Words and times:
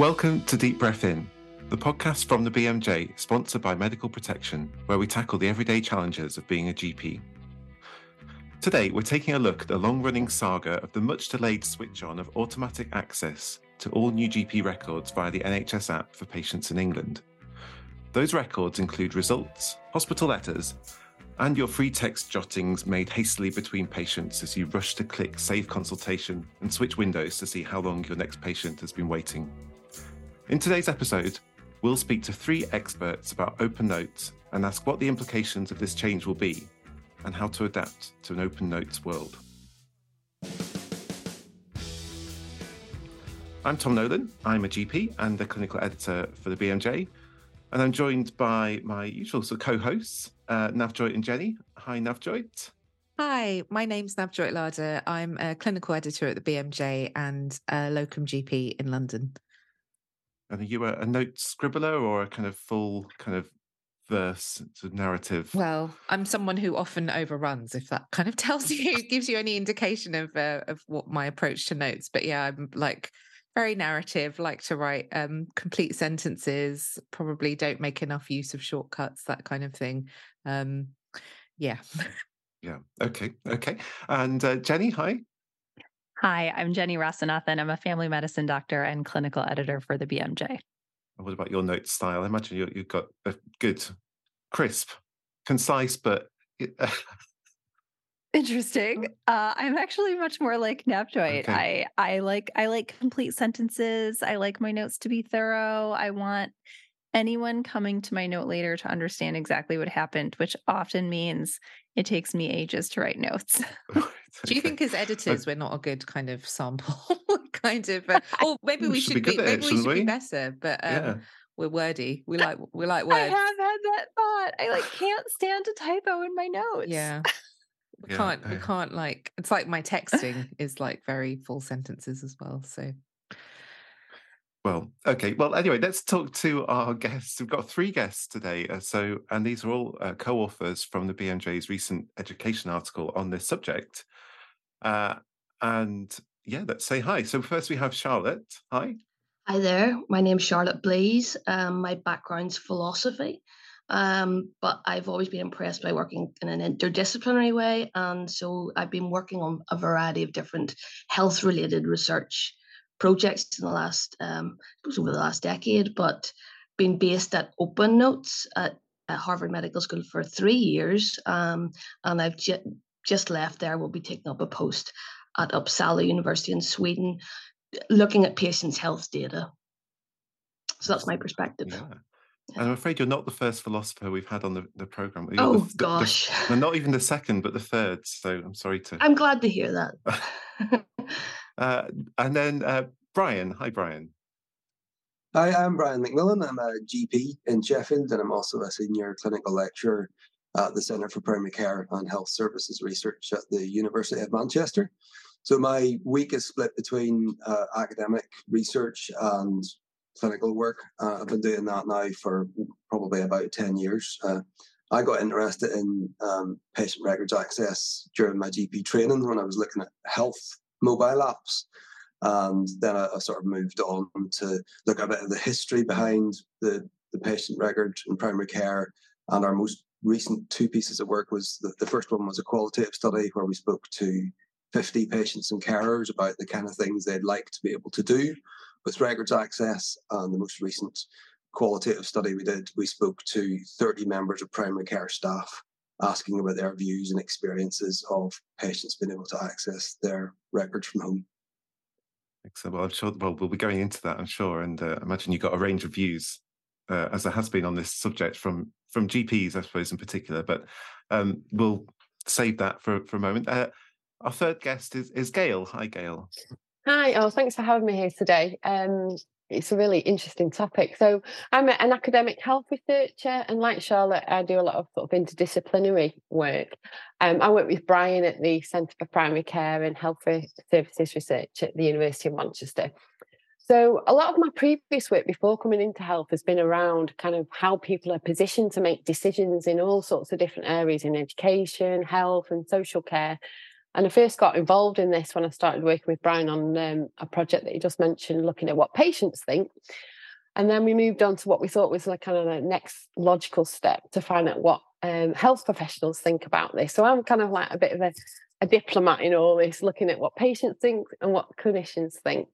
Welcome 0.00 0.40
to 0.46 0.56
Deep 0.56 0.78
Breath 0.78 1.04
In, 1.04 1.28
the 1.68 1.76
podcast 1.76 2.24
from 2.24 2.42
the 2.42 2.50
BMJ, 2.50 3.12
sponsored 3.20 3.60
by 3.60 3.74
Medical 3.74 4.08
Protection, 4.08 4.72
where 4.86 4.96
we 4.96 5.06
tackle 5.06 5.38
the 5.38 5.46
everyday 5.46 5.82
challenges 5.82 6.38
of 6.38 6.48
being 6.48 6.70
a 6.70 6.72
GP. 6.72 7.20
Today, 8.62 8.88
we're 8.88 9.02
taking 9.02 9.34
a 9.34 9.38
look 9.38 9.60
at 9.60 9.68
the 9.68 9.76
long 9.76 10.00
running 10.00 10.26
saga 10.26 10.82
of 10.82 10.90
the 10.92 11.02
much 11.02 11.28
delayed 11.28 11.62
switch 11.62 12.02
on 12.02 12.18
of 12.18 12.34
automatic 12.34 12.88
access 12.94 13.60
to 13.78 13.90
all 13.90 14.10
new 14.10 14.26
GP 14.26 14.64
records 14.64 15.10
via 15.10 15.30
the 15.30 15.40
NHS 15.40 15.92
app 15.94 16.16
for 16.16 16.24
patients 16.24 16.70
in 16.70 16.78
England. 16.78 17.20
Those 18.14 18.32
records 18.32 18.78
include 18.78 19.14
results, 19.14 19.76
hospital 19.92 20.28
letters, 20.28 20.76
and 21.40 21.58
your 21.58 21.68
free 21.68 21.90
text 21.90 22.30
jottings 22.30 22.86
made 22.86 23.10
hastily 23.10 23.50
between 23.50 23.86
patients 23.86 24.42
as 24.42 24.56
you 24.56 24.64
rush 24.64 24.94
to 24.94 25.04
click 25.04 25.38
Save 25.38 25.68
Consultation 25.68 26.46
and 26.62 26.72
switch 26.72 26.96
windows 26.96 27.36
to 27.36 27.46
see 27.46 27.62
how 27.62 27.80
long 27.80 28.02
your 28.06 28.16
next 28.16 28.40
patient 28.40 28.80
has 28.80 28.92
been 28.92 29.06
waiting. 29.06 29.52
In 30.50 30.58
today's 30.58 30.88
episode, 30.88 31.38
we'll 31.80 31.96
speak 31.96 32.24
to 32.24 32.32
three 32.32 32.64
experts 32.72 33.30
about 33.30 33.54
open 33.60 33.86
notes 33.86 34.32
and 34.50 34.66
ask 34.66 34.84
what 34.84 34.98
the 34.98 35.06
implications 35.06 35.70
of 35.70 35.78
this 35.78 35.94
change 35.94 36.26
will 36.26 36.34
be 36.34 36.64
and 37.24 37.32
how 37.32 37.46
to 37.46 37.66
adapt 37.66 38.20
to 38.24 38.32
an 38.32 38.40
open 38.40 38.68
notes 38.68 39.04
world. 39.04 39.38
I'm 43.64 43.76
Tom 43.76 43.94
Nolan. 43.94 44.28
I'm 44.44 44.64
a 44.64 44.68
GP 44.68 45.14
and 45.20 45.38
the 45.38 45.46
clinical 45.46 45.78
editor 45.84 46.28
for 46.40 46.50
the 46.50 46.56
BMJ. 46.56 47.06
And 47.70 47.80
I'm 47.80 47.92
joined 47.92 48.36
by 48.36 48.80
my 48.82 49.04
usual 49.04 49.42
co-hosts, 49.42 50.32
uh, 50.48 50.70
Navjoyt 50.70 51.14
and 51.14 51.22
Jenny. 51.22 51.58
Hi, 51.76 52.00
Navjoyt. 52.00 52.70
Hi, 53.20 53.62
my 53.68 53.84
name's 53.84 54.16
Navjoyt 54.16 54.50
Ladher. 54.50 55.00
I'm 55.06 55.38
a 55.38 55.54
clinical 55.54 55.94
editor 55.94 56.26
at 56.26 56.34
the 56.34 56.42
BMJ 56.42 57.12
and 57.14 57.56
a 57.68 57.88
locum 57.90 58.26
GP 58.26 58.80
in 58.80 58.90
London. 58.90 59.32
And 60.50 60.60
are 60.60 60.64
you 60.64 60.84
a, 60.84 60.94
a 60.94 61.06
note 61.06 61.36
scribbler 61.36 62.00
or 62.00 62.22
a 62.22 62.26
kind 62.26 62.46
of 62.46 62.56
full 62.56 63.06
kind 63.18 63.36
of 63.36 63.48
verse 64.08 64.62
sort 64.74 64.92
of 64.92 64.98
narrative? 64.98 65.54
Well, 65.54 65.94
I'm 66.08 66.24
someone 66.24 66.56
who 66.56 66.76
often 66.76 67.08
overruns. 67.08 67.74
If 67.74 67.88
that 67.90 68.06
kind 68.10 68.28
of 68.28 68.36
tells 68.36 68.70
you, 68.70 69.02
gives 69.04 69.28
you 69.28 69.38
any 69.38 69.56
indication 69.56 70.14
of 70.14 70.36
uh, 70.36 70.62
of 70.66 70.82
what 70.86 71.08
my 71.08 71.26
approach 71.26 71.66
to 71.66 71.74
notes. 71.74 72.10
But 72.12 72.24
yeah, 72.24 72.44
I'm 72.44 72.68
like 72.74 73.10
very 73.54 73.74
narrative 73.74 74.38
like 74.38 74.62
to 74.62 74.76
write 74.76 75.08
um, 75.12 75.46
complete 75.56 75.94
sentences 75.94 76.98
probably 77.10 77.54
don't 77.54 77.80
make 77.80 78.02
enough 78.02 78.30
use 78.30 78.54
of 78.54 78.62
shortcuts 78.62 79.24
that 79.24 79.44
kind 79.44 79.64
of 79.64 79.74
thing 79.74 80.08
um, 80.46 80.86
yeah 81.58 81.78
yeah 82.62 82.78
okay 83.00 83.32
okay 83.46 83.76
and 84.08 84.44
uh, 84.44 84.56
jenny 84.56 84.90
hi 84.90 85.18
hi 86.20 86.52
i'm 86.56 86.72
jenny 86.74 86.96
rasanathan 86.96 87.58
i'm 87.58 87.70
a 87.70 87.76
family 87.76 88.08
medicine 88.08 88.46
doctor 88.46 88.82
and 88.82 89.04
clinical 89.04 89.44
editor 89.48 89.80
for 89.80 89.96
the 89.96 90.06
bmj 90.06 90.58
what 91.16 91.32
about 91.32 91.50
your 91.50 91.62
note 91.62 91.86
style 91.86 92.22
i 92.22 92.26
imagine 92.26 92.56
you, 92.56 92.70
you've 92.74 92.88
got 92.88 93.06
a 93.26 93.34
good 93.58 93.82
crisp 94.50 94.90
concise 95.46 95.96
but 95.96 96.28
Interesting. 98.32 99.06
Uh, 99.26 99.54
I'm 99.56 99.76
actually 99.76 100.14
much 100.14 100.40
more 100.40 100.56
like 100.56 100.84
Navjoyt. 100.84 101.48
Okay. 101.48 101.84
I 101.98 102.12
I 102.12 102.18
like 102.20 102.50
I 102.54 102.66
like 102.66 102.94
complete 103.00 103.34
sentences. 103.34 104.22
I 104.22 104.36
like 104.36 104.60
my 104.60 104.70
notes 104.70 104.98
to 104.98 105.08
be 105.08 105.22
thorough. 105.22 105.90
I 105.90 106.10
want 106.10 106.52
anyone 107.14 107.62
coming 107.62 108.00
to 108.02 108.14
my 108.14 108.26
note 108.26 108.46
later 108.46 108.76
to 108.76 108.88
understand 108.88 109.36
exactly 109.36 109.78
what 109.78 109.88
happened, 109.88 110.34
which 110.36 110.56
often 110.68 111.08
means 111.08 111.60
it 111.96 112.06
takes 112.06 112.34
me 112.34 112.50
ages 112.50 112.88
to 112.90 113.00
write 113.00 113.18
notes. 113.18 113.62
Do 114.44 114.54
you 114.54 114.60
think 114.60 114.80
as 114.80 114.94
editors 114.94 115.44
we're 115.46 115.56
not 115.56 115.74
a 115.74 115.78
good 115.78 116.06
kind 116.06 116.30
of 116.30 116.48
sample 116.48 117.18
kind 117.52 117.88
of 117.88 118.08
uh, 118.08 118.20
or 118.44 118.56
maybe 118.62 118.82
we, 118.82 118.92
we 118.92 119.00
should, 119.00 119.14
should 119.14 119.24
be, 119.24 119.32
be 119.32 119.42
maybe 119.42 119.62
we 119.62 119.76
should 119.76 119.86
we? 119.86 119.94
be 119.94 120.04
better, 120.04 120.56
but 120.60 120.80
um, 120.84 120.92
yeah. 120.92 121.14
we're 121.56 121.68
wordy. 121.68 122.22
We 122.26 122.38
like 122.38 122.58
we 122.72 122.86
like 122.86 123.06
words. 123.06 123.16
I 123.16 123.22
have 123.22 123.32
had 123.32 123.78
that 123.82 124.06
thought. 124.16 124.54
I 124.60 124.70
like 124.70 124.84
can't 124.92 125.28
stand 125.30 125.66
a 125.68 125.74
typo 125.74 126.22
in 126.22 126.34
my 126.34 126.46
notes. 126.46 126.88
Yeah 126.88 127.22
we 128.02 128.10
yeah, 128.10 128.16
can't 128.16 128.48
we 128.48 128.56
can't 128.56 128.94
like 128.94 129.32
it's 129.36 129.50
like 129.50 129.68
my 129.68 129.82
texting 129.82 130.48
is 130.58 130.80
like 130.80 131.02
very 131.06 131.36
full 131.36 131.60
sentences 131.60 132.24
as 132.24 132.36
well 132.40 132.62
so 132.64 132.92
well 134.64 134.90
okay 135.06 135.32
well 135.34 135.54
anyway 135.54 135.78
let's 135.78 136.02
talk 136.02 136.32
to 136.32 136.66
our 136.66 136.94
guests. 136.94 137.40
We've 137.40 137.48
got 137.48 137.68
three 137.68 137.90
guests 137.90 138.26
today 138.26 138.66
uh, 138.68 138.80
so 138.80 139.18
and 139.30 139.44
these 139.44 139.64
are 139.64 139.70
all 139.70 139.96
uh, 140.00 140.14
co-authors 140.14 140.84
from 140.84 141.06
the 141.06 141.14
bmj's 141.14 141.68
recent 141.68 142.06
education 142.18 142.70
article 142.70 143.12
on 143.14 143.30
this 143.30 143.46
subject. 143.46 144.04
Uh, 144.82 145.14
and 145.62 146.16
yeah 146.44 146.64
let's 146.66 146.84
say 146.84 147.00
hi. 147.00 147.22
So 147.22 147.42
first 147.42 147.70
we 147.70 147.76
have 147.76 147.94
charlotte. 147.94 148.54
Hi. 148.72 148.96
Hi 149.46 149.58
there. 149.58 149.98
My 150.08 150.20
name's 150.20 150.44
charlotte 150.44 150.82
blease. 150.82 151.36
Um, 151.46 151.80
my 151.80 151.94
background's 151.96 152.56
philosophy. 152.56 153.42
Um, 153.88 154.52
but 154.62 154.80
I've 154.86 155.08
always 155.08 155.28
been 155.28 155.40
impressed 155.40 155.82
by 155.82 155.92
working 155.92 156.32
in 156.40 156.48
an 156.48 156.60
interdisciplinary 156.60 157.52
way. 157.52 157.90
And 157.94 158.30
so 158.30 158.70
I've 158.76 158.90
been 158.90 159.10
working 159.10 159.42
on 159.42 159.62
a 159.70 159.76
variety 159.76 160.22
of 160.22 160.32
different 160.32 160.76
health 161.08 161.42
related 161.42 161.86
research 161.86 162.54
projects 163.00 163.58
in 163.58 163.64
the 163.64 163.72
last, 163.72 164.16
um, 164.20 164.58
over 164.86 165.10
the 165.10 165.18
last 165.18 165.42
decade, 165.42 165.94
but 165.96 166.32
been 166.78 166.98
based 166.98 167.34
at 167.34 167.52
Open 167.58 167.98
Notes 167.98 168.46
at, 168.54 168.76
at 169.08 169.18
Harvard 169.18 169.50
Medical 169.50 169.80
School 169.80 170.02
for 170.04 170.22
three 170.22 170.54
years. 170.54 171.18
Um, 171.26 171.72
and 172.04 172.22
I've 172.22 172.36
j- 172.36 172.62
just 173.04 173.30
left 173.30 173.58
there. 173.58 173.76
We'll 173.76 173.88
be 173.88 174.00
taking 174.00 174.30
up 174.30 174.40
a 174.40 174.46
post 174.46 174.92
at 175.36 175.50
Uppsala 175.52 176.06
University 176.06 176.52
in 176.52 176.60
Sweden, 176.60 177.18
looking 177.88 178.24
at 178.24 178.36
patients' 178.36 178.78
health 178.78 179.10
data. 179.10 179.50
So 180.80 180.92
that's 180.92 181.06
my 181.06 181.16
perspective. 181.16 181.68
Yeah. 181.70 181.98
And 182.56 182.66
I'm 182.66 182.72
afraid 182.72 182.98
you're 182.98 183.06
not 183.06 183.26
the 183.26 183.30
first 183.30 183.62
philosopher 183.62 184.10
we've 184.10 184.26
had 184.26 184.44
on 184.44 184.54
the, 184.54 184.66
the 184.74 184.86
program. 184.86 185.28
You're 185.30 185.40
oh 185.40 185.58
the, 185.58 185.74
gosh, 185.76 186.28
the, 186.48 186.56
not 186.56 186.74
even 186.74 186.90
the 186.90 187.00
second, 187.00 187.42
but 187.42 187.52
the 187.52 187.60
third. 187.60 188.00
So 188.04 188.30
I'm 188.44 188.54
sorry 188.54 188.80
to. 188.80 188.98
I'm 189.00 189.14
glad 189.14 189.42
to 189.42 189.48
hear 189.48 189.72
that. 189.72 190.84
uh, 191.58 191.84
and 192.18 192.34
then 192.34 192.62
uh, 192.64 192.84
Brian, 193.14 193.52
hi 193.52 193.70
Brian. 193.70 194.10
Hi, 195.34 195.52
I'm 195.52 195.76
Brian 195.76 196.04
McMillan. 196.04 196.46
I'm 196.46 196.58
a 196.58 196.80
GP 196.84 197.36
in 197.46 197.62
Sheffield, 197.62 198.10
and 198.10 198.20
I'm 198.20 198.32
also 198.32 198.62
a 198.62 198.70
senior 198.70 199.16
clinical 199.20 199.54
lecturer 199.54 200.10
at 200.56 200.74
the 200.74 200.82
Centre 200.82 201.08
for 201.08 201.20
Primary 201.20 201.52
Care 201.52 201.86
and 201.92 202.10
Health 202.10 202.28
Services 202.28 202.82
Research 202.82 203.28
at 203.32 203.48
the 203.50 203.64
University 203.64 204.20
of 204.20 204.32
Manchester. 204.32 204.90
So 205.42 205.58
my 205.58 205.98
week 206.04 206.32
is 206.32 206.46
split 206.46 206.74
between 206.76 207.36
uh, 207.46 207.66
academic 207.76 208.28
research 208.48 209.10
and 209.20 209.64
clinical 210.18 210.54
work. 210.54 210.78
Uh, 211.00 211.20
I've 211.20 211.28
been 211.28 211.40
doing 211.40 211.64
that 211.66 211.86
now 211.86 212.08
for 212.20 212.48
probably 212.88 213.22
about 213.22 213.52
10 213.52 213.76
years. 213.76 214.18
Uh, 214.24 214.40
I 214.90 215.02
got 215.02 215.22
interested 215.22 215.70
in 215.70 216.12
um, 216.20 216.58
patient 216.74 217.04
records 217.04 217.32
access 217.32 218.08
during 218.16 218.36
my 218.36 218.50
GP 218.50 218.84
training 218.84 219.24
when 219.26 219.38
I 219.38 219.44
was 219.44 219.56
looking 219.56 219.82
at 219.82 219.88
health 220.06 220.40
mobile 220.82 221.22
apps. 221.22 221.64
And 222.22 222.68
then 222.80 222.96
I, 222.96 223.08
I, 223.14 223.18
sort 223.18 223.38
of 223.38 223.46
moved 223.46 223.80
on 223.80 224.08
to 224.32 224.62
look 224.86 224.98
at 224.98 225.06
a 225.06 225.08
bit 225.08 225.22
of 225.22 225.30
the 225.30 225.38
history 225.38 225.84
behind 225.84 226.34
the, 226.60 226.86
the 227.12 227.18
patient 227.18 227.58
record 227.58 227.96
in 228.08 228.16
primary 228.16 228.46
care. 228.46 228.92
And 229.28 229.44
our 229.44 229.54
most 229.54 229.84
recent 230.02 230.48
two 230.50 230.68
pieces 230.68 231.00
of 231.00 231.08
work 231.08 231.30
was 231.30 231.58
the, 231.62 231.72
the 231.80 231.86
first 231.86 232.10
one 232.10 232.26
was 232.26 232.38
a 232.38 232.44
qualitative 232.44 232.94
study 232.94 233.30
where 233.32 233.46
we 233.46 233.54
spoke 233.54 233.84
to 233.92 234.28
50 234.72 235.06
patients 235.06 235.50
and 235.50 235.62
carers 235.62 236.10
about 236.10 236.36
the 236.38 236.46
kind 236.46 236.68
of 236.68 236.76
things 236.76 237.04
they'd 237.04 237.24
like 237.24 237.50
to 237.50 237.60
be 237.62 237.72
able 237.72 237.90
to 237.90 238.02
do 238.02 238.34
with 238.84 239.00
records 239.00 239.32
access. 239.32 239.96
And 240.10 240.32
the 240.32 240.38
most 240.38 240.60
recent 240.60 240.98
qualitative 241.52 242.06
study 242.06 242.34
we 242.34 242.44
did, 242.44 242.68
we 242.76 242.86
spoke 242.86 243.22
to 243.24 243.58
30 243.78 244.04
members 244.04 244.42
of 244.42 244.52
primary 244.52 244.84
care 244.84 245.08
staff 245.08 245.62
asking 246.02 246.38
about 246.40 246.56
their 246.56 246.74
views 246.74 247.10
and 247.10 247.20
experiences 247.20 248.04
of 248.10 248.32
patients 248.58 248.96
being 248.96 249.12
able 249.12 249.24
to 249.24 249.38
access 249.42 249.96
their 250.02 250.34
records 250.52 250.86
from 250.86 251.02
home. 251.02 251.26
Excellent. 252.46 252.74
Well, 252.74 252.84
I'm 252.84 252.90
sure. 252.90 253.12
Well, 253.20 253.34
we'll 253.34 253.48
be 253.48 253.56
going 253.56 253.80
into 253.80 254.00
that, 254.02 254.18
I'm 254.18 254.26
sure, 254.26 254.62
and 254.62 254.80
uh, 254.82 254.98
imagine 255.02 255.32
you've 255.32 255.42
got 255.42 255.54
a 255.54 255.58
range 255.58 255.84
of 255.84 255.94
views, 255.94 256.40
uh, 256.88 257.08
as 257.12 257.22
there 257.22 257.32
has 257.32 257.48
been 257.48 257.64
on 257.64 257.74
this 257.74 257.92
subject 257.92 258.36
from 258.36 258.72
from 258.90 259.08
GPs, 259.08 259.56
I 259.56 259.60
suppose, 259.60 259.92
in 259.92 259.98
particular. 259.98 260.42
But 260.42 260.64
um, 261.10 261.42
we'll 261.52 261.84
save 262.26 262.58
that 262.58 262.82
for 262.82 263.04
for 263.04 263.16
a 263.16 263.20
moment. 263.20 263.48
Uh, 263.48 263.68
our 264.22 264.32
third 264.32 264.60
guest 264.60 264.96
is 264.96 265.10
is 265.10 265.30
Gail. 265.30 265.66
Hi, 265.66 265.86
Gail. 265.86 266.30
Hi, 266.86 267.12
oh, 267.14 267.28
thanks 267.28 267.54
for 267.54 267.62
having 267.62 267.86
me 267.86 267.94
here 267.94 268.10
today. 268.16 268.58
Um, 268.64 269.16
it's 269.50 269.72
a 269.72 269.76
really 269.76 269.98
interesting 269.98 270.50
topic. 270.50 270.96
So, 270.96 271.22
I'm 271.52 271.68
an 271.68 271.92
academic 271.92 272.40
health 272.40 272.66
researcher, 272.70 273.44
and 273.48 273.58
like 273.58 273.82
Charlotte, 273.82 274.24
I 274.28 274.42
do 274.42 274.60
a 274.60 274.62
lot 274.62 274.76
of 274.76 274.86
sort 274.94 275.12
of 275.12 275.18
interdisciplinary 275.18 276.14
work. 276.30 276.68
Um, 277.20 277.42
I 277.42 277.50
work 277.50 277.68
with 277.68 277.86
Brian 277.86 278.24
at 278.24 278.40
the 278.40 278.60
Centre 278.62 278.94
for 278.98 279.06
Primary 279.06 279.42
Care 279.42 279.82
and 279.82 279.96
Health 279.96 280.18
Services 280.70 281.14
Research 281.14 281.62
at 281.62 281.76
the 281.76 281.84
University 281.84 282.28
of 282.28 282.36
Manchester. 282.36 282.90
So, 283.70 284.02
a 284.06 284.12
lot 284.12 284.32
of 284.32 284.38
my 284.38 284.48
previous 284.56 285.10
work 285.10 285.26
before 285.26 285.56
coming 285.56 285.80
into 285.80 286.02
health 286.02 286.28
has 286.30 286.42
been 286.42 286.58
around 286.58 287.16
kind 287.18 287.36
of 287.36 287.46
how 287.50 287.76
people 287.76 288.12
are 288.12 288.18
positioned 288.18 288.72
to 288.72 288.80
make 288.80 289.04
decisions 289.04 289.68
in 289.68 289.78
all 289.78 290.02
sorts 290.02 290.32
of 290.32 290.40
different 290.40 290.68
areas 290.68 291.04
in 291.04 291.14
education, 291.14 292.02
health, 292.02 292.46
and 292.50 292.68
social 292.68 293.00
care 293.00 293.38
And 293.94 294.06
I 294.06 294.08
first 294.08 294.38
got 294.38 294.56
involved 294.56 294.98
in 294.98 295.10
this 295.10 295.34
when 295.34 295.44
I 295.44 295.50
started 295.50 295.82
working 295.82 296.04
with 296.06 296.22
Brian 296.22 296.48
on 296.48 296.76
um, 296.76 297.08
a 297.18 297.26
project 297.26 297.64
that 297.64 297.72
he 297.72 297.80
just 297.80 297.98
mentioned, 297.98 298.46
looking 298.46 298.68
at 298.68 298.76
what 298.76 298.94
patients 298.94 299.42
think. 299.44 299.68
And 300.56 300.68
then 300.68 300.84
we 300.84 300.94
moved 300.94 301.22
on 301.22 301.36
to 301.36 301.48
what 301.48 301.60
we 301.60 301.68
thought 301.68 301.90
was 301.90 302.06
like 302.06 302.20
kind 302.20 302.36
of 302.36 302.44
the 302.44 302.60
next 302.60 303.08
logical 303.16 303.64
step 303.64 304.10
to 304.12 304.20
find 304.20 304.48
out 304.48 304.62
what 304.62 304.80
um, 305.02 305.32
health 305.34 305.64
professionals 305.64 306.20
think 306.20 306.46
about 306.46 306.74
this. 306.74 306.92
So 306.92 307.04
I'm 307.04 307.22
kind 307.22 307.40
of 307.40 307.50
like 307.50 307.68
a 307.70 307.78
bit 307.78 307.92
of 307.92 308.00
a, 308.00 308.12
a 308.60 308.66
diplomat 308.66 309.20
in 309.20 309.34
all 309.34 309.56
this, 309.56 309.82
looking 309.82 310.10
at 310.10 310.18
what 310.18 310.36
patients 310.36 310.78
think 310.80 311.06
and 311.20 311.32
what 311.32 311.56
clinicians 311.56 312.14
think. 312.14 312.48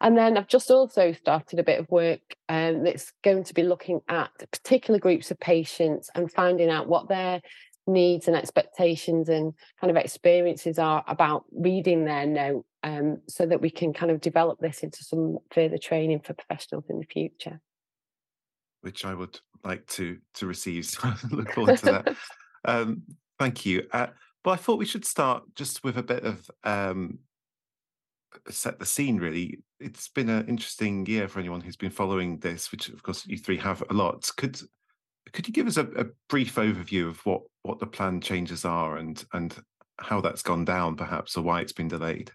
And 0.00 0.16
then 0.16 0.36
I've 0.36 0.48
just 0.48 0.70
also 0.70 1.12
started 1.12 1.58
a 1.58 1.64
bit 1.64 1.80
of 1.80 1.90
work 1.90 2.20
um, 2.48 2.84
that's 2.84 3.12
going 3.22 3.44
to 3.44 3.54
be 3.54 3.62
looking 3.62 4.00
at 4.08 4.30
particular 4.50 4.98
groups 4.98 5.30
of 5.30 5.40
patients 5.40 6.10
and 6.14 6.30
finding 6.30 6.68
out 6.68 6.88
what 6.88 7.08
their 7.08 7.40
needs 7.86 8.26
and 8.26 8.36
expectations 8.36 9.28
and 9.28 9.54
kind 9.80 9.90
of 9.90 9.96
experiences 9.96 10.78
are 10.78 11.04
about 11.06 11.44
reading 11.52 12.04
their 12.04 12.26
note 12.26 12.64
um, 12.82 13.18
so 13.28 13.46
that 13.46 13.60
we 13.60 13.70
can 13.70 13.92
kind 13.92 14.10
of 14.10 14.20
develop 14.20 14.58
this 14.60 14.80
into 14.80 15.04
some 15.04 15.38
further 15.52 15.78
training 15.78 16.20
for 16.20 16.34
professionals 16.34 16.84
in 16.88 16.98
the 16.98 17.06
future. 17.06 17.60
Which 18.82 19.04
i 19.04 19.14
would 19.14 19.40
like 19.64 19.86
to 19.88 20.18
to 20.34 20.46
receive 20.46 20.86
so 20.86 21.00
i 21.02 21.16
look 21.30 21.52
forward 21.52 21.78
to 21.78 21.84
that. 21.86 22.16
Um, 22.68 23.04
thank 23.38 23.64
you. 23.64 23.86
Uh, 23.92 24.08
but 24.42 24.50
i 24.50 24.56
thought 24.56 24.80
we 24.80 24.86
should 24.86 25.04
start 25.04 25.44
just 25.54 25.84
with 25.84 25.96
a 25.98 26.02
bit 26.02 26.24
of 26.24 26.50
um, 26.64 27.20
set 28.48 28.78
the 28.78 28.86
scene 28.86 29.18
really. 29.18 29.60
It's 29.78 30.08
been 30.08 30.28
an 30.28 30.46
interesting 30.48 31.04
year 31.06 31.28
for 31.28 31.38
anyone 31.38 31.60
who's 31.60 31.76
been 31.76 31.90
following 31.90 32.38
this 32.38 32.72
which 32.72 32.88
of 32.88 33.02
course 33.02 33.26
you 33.26 33.38
three 33.38 33.58
have 33.58 33.82
a 33.88 33.94
lot. 33.94 34.28
Could 34.36 34.58
could 35.32 35.46
you 35.46 35.52
give 35.52 35.66
us 35.66 35.76
a, 35.76 35.86
a, 35.96 36.06
brief 36.28 36.54
overview 36.56 37.08
of 37.08 37.24
what 37.26 37.42
what 37.62 37.78
the 37.78 37.86
plan 37.86 38.20
changes 38.20 38.64
are 38.64 38.96
and 38.96 39.24
and 39.32 39.56
how 39.98 40.20
that's 40.20 40.42
gone 40.42 40.64
down, 40.64 40.96
perhaps, 40.96 41.36
or 41.36 41.42
why 41.42 41.60
it's 41.60 41.72
been 41.72 41.88
delayed? 41.88 42.30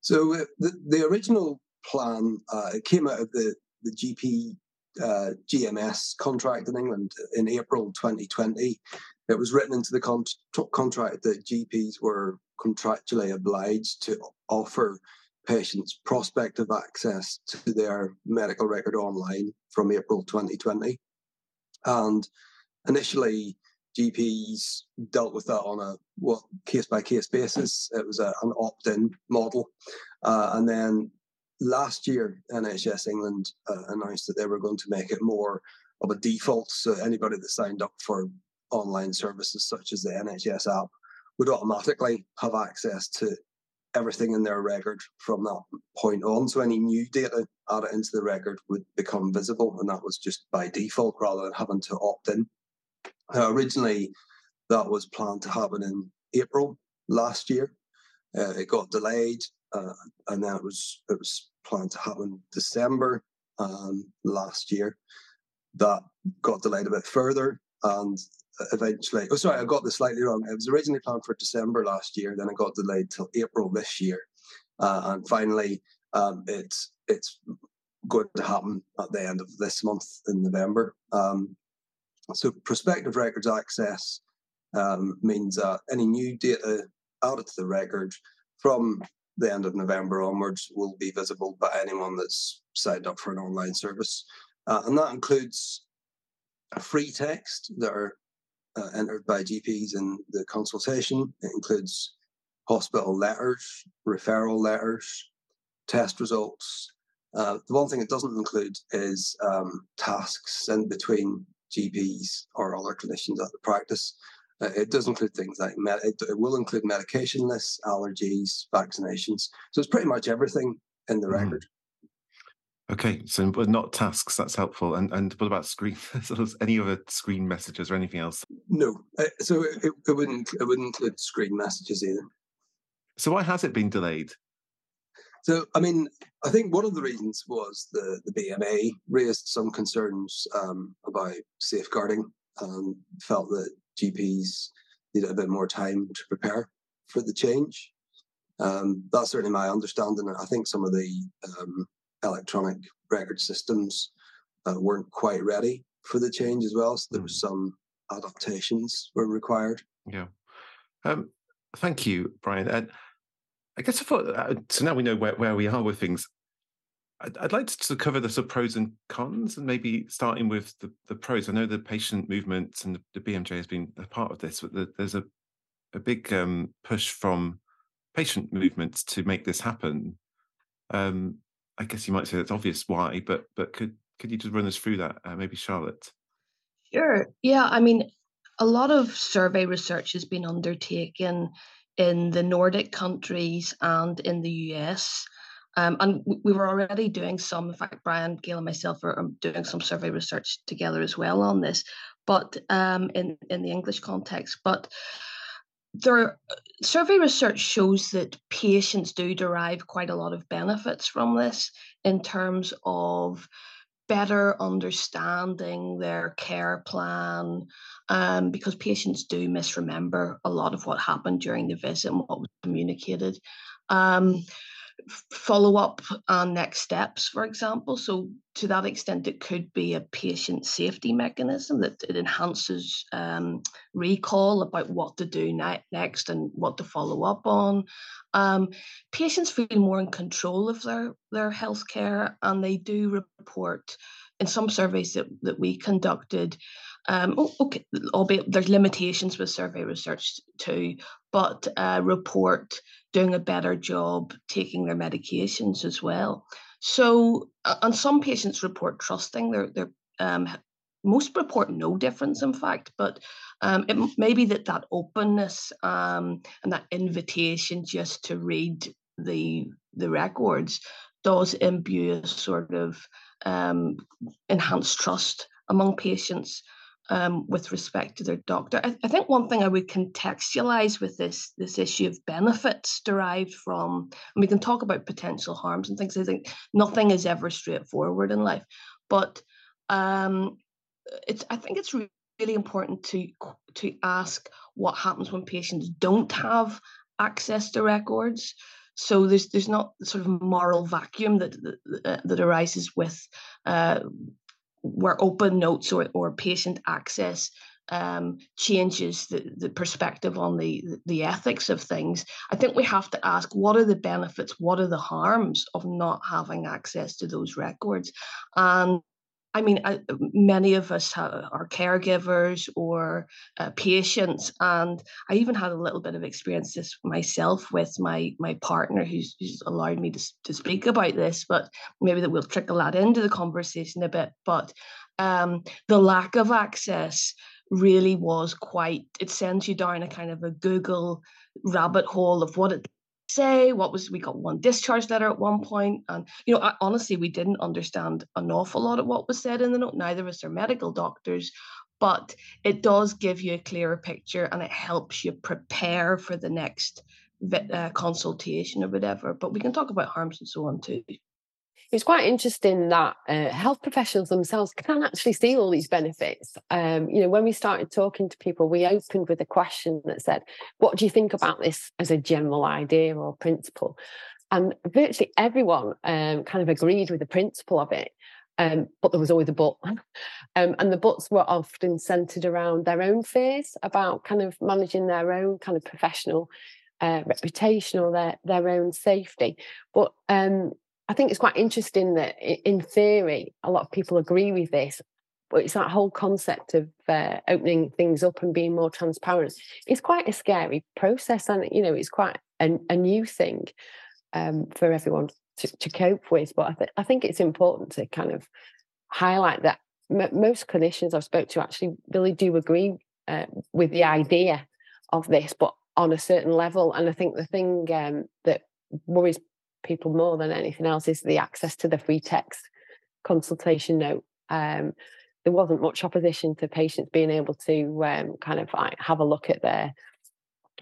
So 0.00 0.34
uh, 0.34 0.44
the, 0.58 0.72
the 0.88 1.06
original 1.06 1.60
plan 1.86 2.38
uh, 2.52 2.72
came 2.84 3.08
out 3.08 3.20
of 3.20 3.30
the 3.32 3.54
the 3.82 3.92
GP 3.92 4.56
uh, 5.02 5.34
GMS 5.46 6.16
contract 6.16 6.68
in 6.68 6.76
England 6.76 7.12
in 7.34 7.48
April 7.48 7.92
2020. 7.92 8.80
It 9.28 9.38
was 9.38 9.52
written 9.52 9.74
into 9.74 9.90
the 9.92 10.00
con- 10.00 10.24
contract 10.72 11.22
that 11.22 11.44
GPs 11.44 12.00
were 12.00 12.38
contractually 12.60 13.32
obliged 13.32 14.02
to 14.04 14.18
offer 14.48 14.98
patients 15.46 16.00
prospective 16.04 16.68
access 16.74 17.40
to 17.46 17.72
their 17.72 18.14
medical 18.24 18.66
record 18.66 18.94
online 18.94 19.52
from 19.70 19.92
April 19.92 20.22
2020. 20.22 20.98
And 21.86 22.26
initially, 22.88 23.56
GPs 23.98 24.82
dealt 25.10 25.34
with 25.34 25.46
that 25.46 25.60
on 25.60 25.80
a 25.80 25.96
what 26.18 26.42
case 26.66 26.86
by 26.86 27.00
case 27.00 27.28
basis. 27.28 27.90
It 27.92 28.06
was 28.06 28.18
a, 28.18 28.32
an 28.42 28.52
opt 28.58 28.86
in 28.86 29.10
model. 29.30 29.68
Uh, 30.22 30.50
and 30.54 30.68
then 30.68 31.10
last 31.60 32.06
year, 32.06 32.42
NHS 32.50 33.06
England 33.08 33.50
uh, 33.68 33.84
announced 33.88 34.26
that 34.26 34.36
they 34.36 34.46
were 34.46 34.58
going 34.58 34.76
to 34.78 34.90
make 34.90 35.10
it 35.10 35.22
more 35.22 35.62
of 36.02 36.10
a 36.10 36.16
default. 36.16 36.70
So 36.70 36.94
anybody 36.94 37.36
that 37.36 37.48
signed 37.48 37.82
up 37.82 37.92
for 38.00 38.28
online 38.70 39.12
services 39.12 39.68
such 39.68 39.92
as 39.92 40.02
the 40.02 40.10
NHS 40.10 40.66
app 40.66 40.88
would 41.38 41.48
automatically 41.48 42.24
have 42.38 42.54
access 42.54 43.08
to 43.08 43.36
everything 43.94 44.32
in 44.32 44.42
their 44.42 44.60
record 44.60 45.00
from 45.18 45.44
that 45.44 45.62
point 45.96 46.24
on. 46.24 46.48
So 46.48 46.60
any 46.60 46.78
new 46.78 47.06
data 47.12 47.46
added 47.70 47.90
into 47.92 48.10
the 48.12 48.22
record 48.22 48.58
would 48.68 48.84
become 48.96 49.32
visible, 49.32 49.76
and 49.80 49.88
that 49.88 50.02
was 50.02 50.18
just 50.18 50.46
by 50.52 50.68
default 50.68 51.16
rather 51.20 51.42
than 51.42 51.52
having 51.52 51.80
to 51.82 51.98
opt 52.00 52.28
in. 52.28 52.46
Originally, 53.34 54.12
that 54.70 54.88
was 54.88 55.06
planned 55.06 55.42
to 55.42 55.50
happen 55.50 55.82
in 55.82 56.10
April 56.34 56.78
last 57.08 57.50
year. 57.50 57.72
Uh, 58.36 58.50
it 58.50 58.68
got 58.68 58.90
delayed, 58.90 59.40
uh, 59.72 59.92
and 60.28 60.42
then 60.42 60.56
it 60.56 60.62
was 60.64 61.02
it 61.08 61.18
was 61.18 61.50
planned 61.66 61.90
to 61.92 61.98
happen 61.98 62.40
December 62.52 63.22
um, 63.58 64.04
last 64.24 64.72
year. 64.72 64.96
That 65.76 66.02
got 66.42 66.62
delayed 66.62 66.86
a 66.86 66.90
bit 66.90 67.04
further, 67.04 67.60
and 67.82 68.18
eventually. 68.72 69.26
Oh, 69.30 69.36
sorry, 69.36 69.60
I 69.60 69.64
got 69.64 69.84
this 69.84 69.96
slightly 69.96 70.22
wrong. 70.22 70.44
It 70.48 70.54
was 70.54 70.68
originally 70.68 71.00
planned 71.00 71.24
for 71.24 71.36
December 71.38 71.84
last 71.84 72.16
year, 72.16 72.34
then 72.36 72.48
it 72.48 72.56
got 72.56 72.74
delayed 72.74 73.10
till 73.10 73.28
April 73.34 73.68
this 73.68 74.00
year, 74.00 74.20
uh, 74.78 75.02
and 75.14 75.28
finally, 75.28 75.82
um, 76.12 76.44
it's 76.46 76.92
it's 77.08 77.40
going 78.08 78.26
to 78.36 78.42
happen 78.42 78.82
at 79.00 79.10
the 79.12 79.26
end 79.26 79.40
of 79.40 79.56
this 79.56 79.82
month 79.82 80.04
in 80.28 80.42
November. 80.42 80.94
Um, 81.12 81.56
so, 82.32 82.52
prospective 82.64 83.16
records 83.16 83.46
access 83.46 84.20
um, 84.74 85.18
means 85.22 85.56
that 85.56 85.80
any 85.90 86.06
new 86.06 86.36
data 86.36 86.84
added 87.22 87.46
to 87.46 87.52
the 87.58 87.66
record 87.66 88.12
from 88.58 89.02
the 89.36 89.52
end 89.52 89.66
of 89.66 89.74
November 89.74 90.22
onwards 90.22 90.70
will 90.74 90.94
be 90.98 91.10
visible 91.10 91.56
by 91.60 91.70
anyone 91.80 92.16
that's 92.16 92.62
signed 92.74 93.06
up 93.06 93.18
for 93.18 93.32
an 93.32 93.38
online 93.38 93.74
service, 93.74 94.24
uh, 94.66 94.82
and 94.86 94.96
that 94.96 95.12
includes 95.12 95.84
free 96.80 97.10
text 97.10 97.72
that 97.78 97.92
are 97.92 98.16
uh, 98.76 98.88
entered 98.94 99.24
by 99.26 99.42
GPs 99.42 99.96
in 99.96 100.18
the 100.30 100.44
consultation. 100.46 101.32
It 101.42 101.50
includes 101.54 102.14
hospital 102.68 103.16
letters, 103.16 103.84
referral 104.06 104.58
letters, 104.58 105.30
test 105.86 106.20
results. 106.20 106.92
Uh, 107.34 107.58
the 107.68 107.74
one 107.74 107.88
thing 107.88 108.00
it 108.00 108.08
doesn't 108.08 108.36
include 108.36 108.76
is 108.92 109.36
um, 109.44 109.86
tasks 109.98 110.64
sent 110.66 110.88
between 110.88 111.44
GPs 111.76 112.46
or 112.54 112.76
other 112.76 112.94
clinicians 112.94 113.44
at 113.44 113.50
the 113.52 113.58
practice. 113.62 114.14
Uh, 114.60 114.70
it 114.76 114.90
does 114.90 115.08
include 115.08 115.34
things 115.34 115.58
like 115.58 115.74
med- 115.76 115.98
it, 116.04 116.14
it, 116.28 116.38
will 116.38 116.56
include 116.56 116.84
medication 116.84 117.42
lists, 117.42 117.80
allergies, 117.84 118.66
vaccinations. 118.72 119.48
So 119.72 119.80
it's 119.80 119.88
pretty 119.88 120.06
much 120.06 120.28
everything 120.28 120.78
in 121.08 121.20
the 121.20 121.26
mm. 121.26 121.32
record. 121.32 121.66
Okay, 122.92 123.22
so 123.24 123.50
but 123.50 123.68
not 123.68 123.92
tasks. 123.92 124.36
That's 124.36 124.54
helpful. 124.54 124.96
And 124.96 125.12
and 125.12 125.32
what 125.34 125.46
about 125.46 125.66
screen? 125.66 125.96
any 126.60 126.78
other 126.78 127.02
screen 127.08 127.48
messages 127.48 127.90
or 127.90 127.94
anything 127.94 128.20
else? 128.20 128.44
No. 128.68 129.00
Uh, 129.18 129.24
so 129.40 129.62
it, 129.62 129.92
it 130.06 130.12
wouldn't 130.12 130.50
it 130.60 130.64
wouldn't 130.64 130.88
include 130.88 131.18
screen 131.18 131.56
messages 131.56 132.04
either. 132.04 132.26
So 133.16 133.32
why 133.32 133.42
has 133.42 133.64
it 133.64 133.72
been 133.72 133.88
delayed? 133.88 134.32
So 135.44 135.64
I 135.74 135.80
mean, 135.80 136.08
I 136.44 136.50
think 136.50 136.74
one 136.74 136.84
of 136.84 136.94
the 136.94 137.02
reasons 137.02 137.44
was 137.48 137.88
the 137.92 138.20
the 138.26 138.32
BMA 138.32 138.90
raised 139.08 139.48
some 139.48 139.70
concerns 139.70 140.46
um, 140.54 140.94
about 141.06 141.34
safeguarding 141.60 142.30
and 142.60 142.96
felt 143.22 143.48
that 143.48 143.70
GPs 144.00 144.68
needed 145.14 145.30
a 145.30 145.34
bit 145.34 145.48
more 145.48 145.66
time 145.66 146.08
to 146.14 146.22
prepare 146.28 146.68
for 147.08 147.22
the 147.22 147.32
change. 147.32 147.92
Um, 148.60 149.04
that's 149.10 149.30
certainly 149.30 149.52
my 149.52 149.68
understanding. 149.68 150.28
And 150.28 150.36
I 150.36 150.44
think 150.44 150.66
some 150.66 150.84
of 150.84 150.92
the 150.92 151.08
um, 151.58 151.86
electronic 152.24 152.78
record 153.10 153.40
systems 153.40 154.10
uh, 154.66 154.74
weren't 154.78 155.10
quite 155.10 155.42
ready 155.42 155.84
for 156.02 156.18
the 156.18 156.30
change 156.30 156.64
as 156.64 156.74
well. 156.74 156.96
So 156.96 157.08
there 157.12 157.22
was 157.22 157.34
mm. 157.34 157.48
some 157.48 157.74
adaptations 158.12 159.10
were 159.14 159.26
required. 159.26 159.82
Yeah. 160.06 160.26
Um, 161.04 161.30
thank 161.76 162.06
you, 162.06 162.34
Brian. 162.42 162.68
And 162.68 162.90
I 163.78 163.82
guess 163.82 164.00
I 164.00 164.04
thought 164.04 164.28
uh, 164.28 164.54
so. 164.68 164.84
Now 164.84 164.94
we 164.94 165.02
know 165.02 165.16
where, 165.16 165.34
where 165.34 165.56
we 165.56 165.66
are 165.66 165.82
with 165.82 165.98
things. 165.98 166.26
I'd, 167.20 167.36
I'd 167.38 167.52
like 167.52 167.66
to 167.66 167.96
cover 167.96 168.20
the 168.20 168.28
sort 168.28 168.46
of 168.46 168.50
pros 168.50 168.76
and 168.76 168.92
cons, 169.08 169.56
and 169.56 169.66
maybe 169.66 170.06
starting 170.08 170.48
with 170.48 170.74
the, 170.80 170.92
the 171.08 171.14
pros. 171.14 171.48
I 171.48 171.52
know 171.52 171.66
the 171.66 171.78
patient 171.78 172.28
movement 172.28 172.84
and 172.84 172.94
the, 172.94 173.00
the 173.14 173.20
BMJ 173.20 173.56
has 173.56 173.66
been 173.66 173.92
a 173.98 174.06
part 174.06 174.30
of 174.30 174.38
this, 174.38 174.60
but 174.60 174.72
the, 174.72 174.92
there's 174.96 175.14
a 175.14 175.24
a 175.94 175.98
big 176.00 176.32
um, 176.32 176.70
push 176.82 177.10
from 177.10 177.60
patient 178.14 178.52
movements 178.52 179.04
to 179.04 179.22
make 179.22 179.44
this 179.44 179.60
happen. 179.60 180.18
Um, 180.90 181.36
I 181.78 181.84
guess 181.84 182.06
you 182.06 182.14
might 182.14 182.28
say 182.28 182.36
that's 182.36 182.50
obvious 182.50 182.88
why, 182.88 183.20
but 183.26 183.46
but 183.56 183.72
could 183.72 183.96
could 184.18 184.30
you 184.30 184.36
just 184.36 184.54
run 184.54 184.66
us 184.66 184.76
through 184.76 184.98
that, 184.98 185.16
uh, 185.24 185.34
maybe 185.34 185.56
Charlotte? 185.56 186.12
Sure. 186.92 187.26
Yeah, 187.42 187.64
I 187.64 187.80
mean, 187.80 188.10
a 188.58 188.66
lot 188.66 188.90
of 188.90 189.16
survey 189.16 189.66
research 189.66 190.12
has 190.12 190.24
been 190.24 190.44
undertaken 190.44 191.50
in 191.96 192.30
the 192.30 192.42
Nordic 192.42 192.92
countries 192.92 193.74
and 193.80 194.18
in 194.20 194.40
the 194.42 194.50
US. 194.50 195.24
Um, 195.76 195.96
and 195.98 196.22
we 196.44 196.52
were 196.52 196.68
already 196.68 197.08
doing 197.08 197.38
some, 197.38 197.68
in 197.68 197.74
fact, 197.74 198.04
Brian, 198.04 198.36
Gail, 198.36 198.58
and 198.58 198.64
myself 198.64 199.02
are 199.02 199.28
doing 199.40 199.64
some 199.64 199.80
survey 199.80 200.10
research 200.10 200.58
together 200.66 201.02
as 201.02 201.18
well 201.18 201.42
on 201.42 201.60
this, 201.60 201.82
but 202.26 202.56
um, 202.70 203.10
in, 203.14 203.36
in 203.50 203.62
the 203.62 203.72
English 203.72 203.98
context. 203.98 204.58
But 204.62 204.86
there 205.94 206.38
survey 206.82 207.18
research 207.18 207.60
shows 207.60 208.10
that 208.10 208.36
patients 208.50 209.12
do 209.12 209.34
derive 209.34 209.86
quite 209.86 210.10
a 210.10 210.14
lot 210.14 210.32
of 210.32 210.48
benefits 210.48 211.06
from 211.06 211.36
this 211.36 211.70
in 212.04 212.20
terms 212.20 212.74
of 212.84 213.48
better 214.08 214.60
understanding 214.60 215.98
their 215.98 216.34
care 216.36 216.82
plan 216.86 217.66
um, 218.10 218.50
because 218.50 218.74
patients 218.74 219.24
do 219.24 219.48
misremember 219.48 220.38
a 220.44 220.50
lot 220.50 220.74
of 220.74 220.84
what 220.84 221.00
happened 221.00 221.40
during 221.40 221.68
the 221.68 221.76
visit 221.76 222.10
and 222.10 222.18
what 222.18 222.40
was 222.40 222.50
communicated. 222.62 223.38
Um, 223.88 224.44
follow 225.32 225.76
up 225.76 226.00
and 226.28 226.54
next 226.54 226.80
steps, 226.80 227.28
for 227.28 227.44
example. 227.44 227.96
So, 227.96 228.30
to 228.56 228.68
that 228.68 228.86
extent, 228.86 229.26
it 229.26 229.40
could 229.40 229.72
be 229.72 229.94
a 229.94 230.00
patient 230.00 230.64
safety 230.64 231.12
mechanism 231.12 231.80
that 231.80 232.02
it 232.08 232.16
enhances 232.16 233.04
um, 233.12 233.62
recall 233.92 234.62
about 234.62 234.88
what 234.88 235.16
to 235.16 235.24
do 235.24 235.52
ne- 235.52 235.84
next 235.90 236.30
and 236.30 236.50
what 236.54 236.78
to 236.78 236.84
follow 236.84 237.24
up 237.24 237.46
on. 237.46 237.84
Um, 238.32 238.68
patients 239.12 239.50
feel 239.50 239.66
more 239.76 240.00
in 240.00 240.10
control 240.10 240.68
of 240.68 240.82
their, 240.82 241.14
their 241.32 241.50
health 241.50 241.86
care 241.88 242.38
and 242.42 242.62
they 242.62 242.76
do 242.76 243.10
report 243.38 243.96
in 244.40 244.46
some 244.46 244.68
surveys 244.68 245.14
that, 245.14 245.26
that 245.42 245.58
we 245.58 245.76
conducted. 245.76 246.56
Um, 247.08 247.38
okay, 247.60 247.84
albeit 248.14 248.50
there's 248.50 248.68
limitations 248.68 249.38
with 249.38 249.50
survey 249.50 249.84
research 249.84 250.40
too, 250.58 250.96
but 251.32 251.68
uh, 251.76 252.00
report 252.02 252.74
doing 253.14 253.34
a 253.34 253.38
better 253.38 253.74
job 253.76 254.34
taking 254.48 254.84
their 254.84 254.96
medications 254.96 255.84
as 255.84 256.02
well. 256.02 256.44
So, 256.80 257.48
uh, 257.64 257.76
and 257.80 257.94
some 257.94 258.20
patients 258.20 258.62
report 258.62 259.00
trusting 259.00 259.50
their 259.50 259.70
their 259.70 259.90
um, 260.18 260.48
most 261.04 261.36
report 261.36 261.70
no 261.70 261.96
difference, 261.96 262.42
in 262.42 262.52
fact, 262.52 262.90
but 262.98 263.20
um, 263.62 263.84
it 263.88 263.96
may 264.18 264.34
be 264.34 264.46
that 264.46 264.66
that 264.66 264.84
openness 264.90 265.72
um, 265.82 266.42
and 266.62 266.72
that 266.72 266.86
invitation 266.90 267.84
just 267.86 268.24
to 268.24 268.38
read 268.38 268.92
the 269.16 269.66
the 269.94 270.10
records 270.10 270.80
does 271.22 271.54
imbue 271.54 272.12
a 272.12 272.26
sort 272.26 272.74
of 272.74 272.98
um, 273.46 273.96
enhanced 274.48 274.98
trust 274.98 275.48
among 275.70 275.96
patients 275.96 276.62
um, 277.10 277.46
with 277.48 277.72
respect 277.72 278.18
to 278.18 278.24
their 278.24 278.36
doctor. 278.36 278.80
I, 278.82 278.96
I, 279.04 279.08
think 279.08 279.28
one 279.28 279.48
thing 279.48 279.62
I 279.62 279.68
would 279.68 279.88
contextualize 279.88 281.00
with 281.00 281.16
this 281.16 281.52
this 281.58 281.78
issue 281.78 282.06
of 282.06 282.24
benefits 282.26 283.00
derived 283.04 283.54
from, 283.54 284.08
and 284.34 284.40
we 284.40 284.46
can 284.46 284.58
talk 284.58 284.82
about 284.82 285.06
potential 285.06 285.54
harms 285.54 285.88
and 285.88 285.98
things. 285.98 286.16
I 286.16 286.24
think 286.24 286.48
nothing 286.72 287.10
is 287.10 287.26
ever 287.26 287.50
straightforward 287.50 288.32
in 288.32 288.42
life, 288.42 288.64
but 289.10 289.42
um, 289.88 290.56
it's 291.28 291.44
I 291.50 291.56
think 291.56 291.78
it's 291.78 291.94
really 291.94 292.54
important 292.54 293.02
to 293.04 293.28
to 293.74 293.94
ask 294.02 294.48
what 294.74 294.96
happens 294.96 295.30
when 295.30 295.44
patients 295.44 295.88
don't 295.88 296.32
have 296.32 296.80
access 297.18 297.70
to 297.72 297.82
records. 297.82 298.54
So 298.96 299.26
there's 299.26 299.48
there's 299.48 299.68
not 299.68 299.92
sort 300.02 300.24
of 300.24 300.40
moral 300.40 300.86
vacuum 300.86 301.38
that 301.38 301.56
that, 302.04 302.22
that 302.24 302.40
arises 302.40 302.92
with 302.96 303.20
uh, 303.66 304.00
where 304.84 305.20
open 305.22 305.58
notes 305.58 305.92
or, 305.92 306.08
or 306.12 306.32
patient 306.32 306.78
access 306.86 307.50
um, 307.88 308.38
changes 308.56 309.26
the, 309.26 309.50
the 309.56 309.68
perspective 309.70 310.38
on 310.38 310.56
the, 310.56 310.84
the 311.06 311.24
ethics 311.24 311.70
of 311.70 311.80
things. 311.80 312.24
I 312.50 312.56
think 312.56 312.74
we 312.74 312.84
have 312.84 313.10
to 313.10 313.26
ask 313.26 313.54
what 313.54 313.76
are 313.76 313.84
the 313.84 313.96
benefits, 313.96 314.60
what 314.60 314.78
are 314.78 314.86
the 314.86 314.96
harms 314.96 315.64
of 315.74 315.84
not 315.84 316.20
having 316.28 316.66
access 316.66 317.16
to 317.16 317.26
those 317.26 317.56
records? 317.56 318.12
And 318.56 319.00
I 319.56 319.62
mean, 319.62 319.80
I, 319.84 320.00
many 320.32 320.74
of 320.74 320.90
us 320.90 321.12
have, 321.12 321.32
are 321.52 321.68
caregivers 321.68 322.68
or 322.74 323.28
uh, 323.56 323.70
patients, 323.76 324.52
and 324.58 325.00
I 325.30 325.34
even 325.34 325.54
had 325.54 325.70
a 325.70 325.80
little 325.80 326.00
bit 326.00 326.16
of 326.16 326.24
experience 326.24 326.74
this 326.74 326.98
myself 327.04 327.70
with 327.72 327.94
my 328.00 328.34
my 328.40 328.54
partner, 328.54 329.04
who's, 329.04 329.36
who's 329.38 329.62
allowed 329.64 330.00
me 330.00 330.10
to 330.10 330.32
to 330.44 330.52
speak 330.52 330.86
about 330.86 331.14
this. 331.14 331.44
But 331.48 331.70
maybe 332.00 332.20
that 332.20 332.30
we'll 332.30 332.42
trickle 332.42 332.78
that 332.78 332.96
into 332.96 333.22
the 333.22 333.28
conversation 333.28 334.02
a 334.02 334.08
bit. 334.08 334.32
But 334.44 334.72
um, 335.20 335.62
the 335.86 335.98
lack 335.98 336.34
of 336.34 336.50
access 336.50 337.32
really 337.70 338.16
was 338.16 338.54
quite. 338.54 339.06
It 339.20 339.30
sends 339.30 339.68
you 339.68 339.76
down 339.76 340.02
a 340.02 340.08
kind 340.08 340.30
of 340.30 340.42
a 340.42 340.50
Google 340.50 341.22
rabbit 341.64 342.06
hole 342.06 342.42
of 342.42 342.56
what 342.56 342.72
it 342.72 342.88
say? 343.28 343.72
What 343.72 343.92
was 343.92 344.10
we 344.10 344.18
got 344.18 344.36
one 344.36 344.60
discharge 344.60 345.10
letter 345.10 345.28
at 345.28 345.38
one 345.38 345.62
point 345.62 346.04
and 346.08 346.26
you 346.46 346.54
know 346.54 346.60
I, 346.60 346.74
honestly 346.80 347.16
we 347.16 347.28
didn't 347.28 347.60
understand 347.60 348.24
an 348.36 348.50
awful 348.50 348.82
lot 348.82 348.98
of 348.98 349.06
what 349.06 349.28
was 349.28 349.40
said 349.40 349.62
in 349.62 349.72
the 349.72 349.78
note 349.78 349.94
neither 349.94 350.22
of 350.22 350.28
us 350.28 350.44
are 350.44 350.50
medical 350.50 350.92
doctors 350.92 351.52
but 352.00 352.34
it 352.64 352.82
does 352.82 353.14
give 353.14 353.40
you 353.40 353.54
a 353.54 353.58
clearer 353.58 353.96
picture 353.96 354.44
and 354.44 354.62
it 354.62 354.70
helps 354.70 355.24
you 355.24 355.32
prepare 355.32 356.18
for 356.18 356.36
the 356.36 356.50
next 356.50 357.02
uh, 357.72 357.90
consultation 357.90 358.82
or 358.84 358.88
whatever 358.88 359.34
but 359.34 359.52
we 359.52 359.60
can 359.60 359.72
talk 359.72 359.90
about 359.90 360.08
harms 360.08 360.40
and 360.40 360.48
so 360.48 360.66
on 360.66 360.80
too 360.80 361.02
it's 361.94 362.04
quite 362.04 362.26
interesting 362.26 362.88
that 362.88 363.16
uh, 363.28 363.48
health 363.48 363.82
professionals 363.82 364.28
themselves 364.28 364.72
can 364.72 365.02
actually 365.02 365.32
see 365.32 365.56
all 365.56 365.70
these 365.70 365.88
benefits. 365.88 366.56
Um, 366.70 367.08
you 367.08 367.22
know, 367.22 367.28
when 367.28 367.44
we 367.44 367.52
started 367.52 367.90
talking 367.90 368.28
to 368.28 368.36
people, 368.38 368.68
we 368.68 368.86
opened 368.86 369.28
with 369.28 369.40
a 369.40 369.46
question 369.46 370.02
that 370.04 370.22
said, 370.22 370.42
"What 370.78 370.96
do 370.96 371.04
you 371.04 371.10
think 371.10 371.32
about 371.32 371.60
this 371.60 371.92
as 371.98 372.10
a 372.10 372.16
general 372.16 372.64
idea 372.64 373.16
or 373.16 373.36
principle?" 373.36 373.96
And 374.50 374.74
virtually 374.86 375.32
everyone 375.38 375.94
um, 376.04 376.44
kind 376.44 376.62
of 376.62 376.68
agreed 376.68 377.10
with 377.10 377.20
the 377.20 377.26
principle 377.26 377.80
of 377.80 377.92
it. 377.92 378.12
Um, 378.56 378.88
but 379.02 379.10
there 379.10 379.20
was 379.20 379.30
always 379.30 379.48
a 379.48 379.52
but. 379.52 379.76
Um, 380.56 380.76
and 380.78 380.92
the 380.92 380.96
buts 380.96 381.32
were 381.32 381.44
often 381.48 381.98
centered 381.98 382.44
around 382.44 382.84
their 382.84 383.02
own 383.02 383.24
fears 383.24 383.76
about 383.82 384.22
kind 384.22 384.40
of 384.40 384.56
managing 384.60 385.08
their 385.08 385.32
own 385.32 385.58
kind 385.58 385.76
of 385.76 385.82
professional 385.82 386.48
uh, 387.00 387.22
reputation 387.26 387.98
or 387.98 388.12
their, 388.12 388.36
their 388.44 388.68
own 388.68 388.92
safety. 388.92 389.56
But 389.92 390.12
um, 390.28 390.70
I 391.08 391.14
think 391.14 391.30
it's 391.30 391.40
quite 391.40 391.56
interesting 391.56 392.14
that 392.14 392.36
in 392.40 392.80
theory, 392.80 393.54
a 393.62 393.70
lot 393.70 393.82
of 393.82 393.90
people 393.90 394.16
agree 394.16 394.52
with 394.52 394.70
this, 394.70 395.02
but 395.50 395.62
it's 395.62 395.74
that 395.74 395.90
whole 395.90 396.10
concept 396.10 396.74
of 396.74 396.88
uh, 397.08 397.38
opening 397.48 397.90
things 397.90 398.22
up 398.22 398.42
and 398.42 398.54
being 398.54 398.74
more 398.74 398.90
transparent. 398.90 399.52
It's 399.86 400.00
quite 400.00 400.28
a 400.28 400.32
scary 400.32 400.84
process, 400.96 401.48
and 401.48 401.68
you 401.70 401.82
know, 401.82 401.94
it's 401.94 402.08
quite 402.08 402.38
a, 402.60 402.78
a 402.88 402.96
new 402.96 403.26
thing 403.26 403.66
um, 404.32 404.66
for 404.74 404.92
everyone 404.92 405.28
to, 405.58 405.76
to, 405.76 405.90
cope 405.90 406.30
with. 406.30 406.52
But 406.56 406.70
I, 406.70 406.72
th- 406.72 406.90
I, 406.96 407.02
think 407.02 407.24
it's 407.24 407.40
important 407.40 407.92
to 407.92 408.06
kind 408.06 408.32
of 408.32 408.48
highlight 409.08 409.62
that 409.62 409.78
m- 410.10 410.28
most 410.32 410.66
clinicians 410.66 411.14
I've 411.14 411.24
spoke 411.24 411.50
to 411.50 411.62
actually 411.62 411.96
really 412.12 412.32
do 412.32 412.56
agree 412.56 412.96
uh, 413.28 413.46
with 413.72 413.90
the 413.90 414.04
idea 414.04 414.66
of 415.12 415.28
this, 415.28 415.52
but 415.52 415.74
on 415.96 416.12
a 416.12 416.18
certain 416.18 416.50
level. 416.50 416.92
And 416.94 417.08
I 417.08 417.12
think 417.12 417.36
the 417.36 417.46
thing 417.46 417.86
um, 417.92 418.24
that 418.44 418.62
worries 419.06 419.38
people 419.84 420.12
more 420.12 420.36
than 420.36 420.50
anything 420.50 420.86
else 420.86 421.06
is 421.06 421.20
the 421.20 421.38
access 421.38 421.76
to 421.76 421.88
the 421.88 421.98
free 421.98 422.20
text 422.20 422.60
consultation 423.22 423.98
note. 423.98 424.24
Um, 424.48 424.92
there 425.44 425.52
wasn't 425.52 425.82
much 425.82 426.04
opposition 426.04 426.56
to 426.56 426.68
patients 426.68 427.10
being 427.12 427.30
able 427.30 427.54
to 427.66 428.04
um, 428.04 428.36
kind 428.40 428.58
of 428.58 428.70
have 428.98 429.20
a 429.20 429.24
look 429.24 429.50
at 429.50 429.62
their 429.62 429.94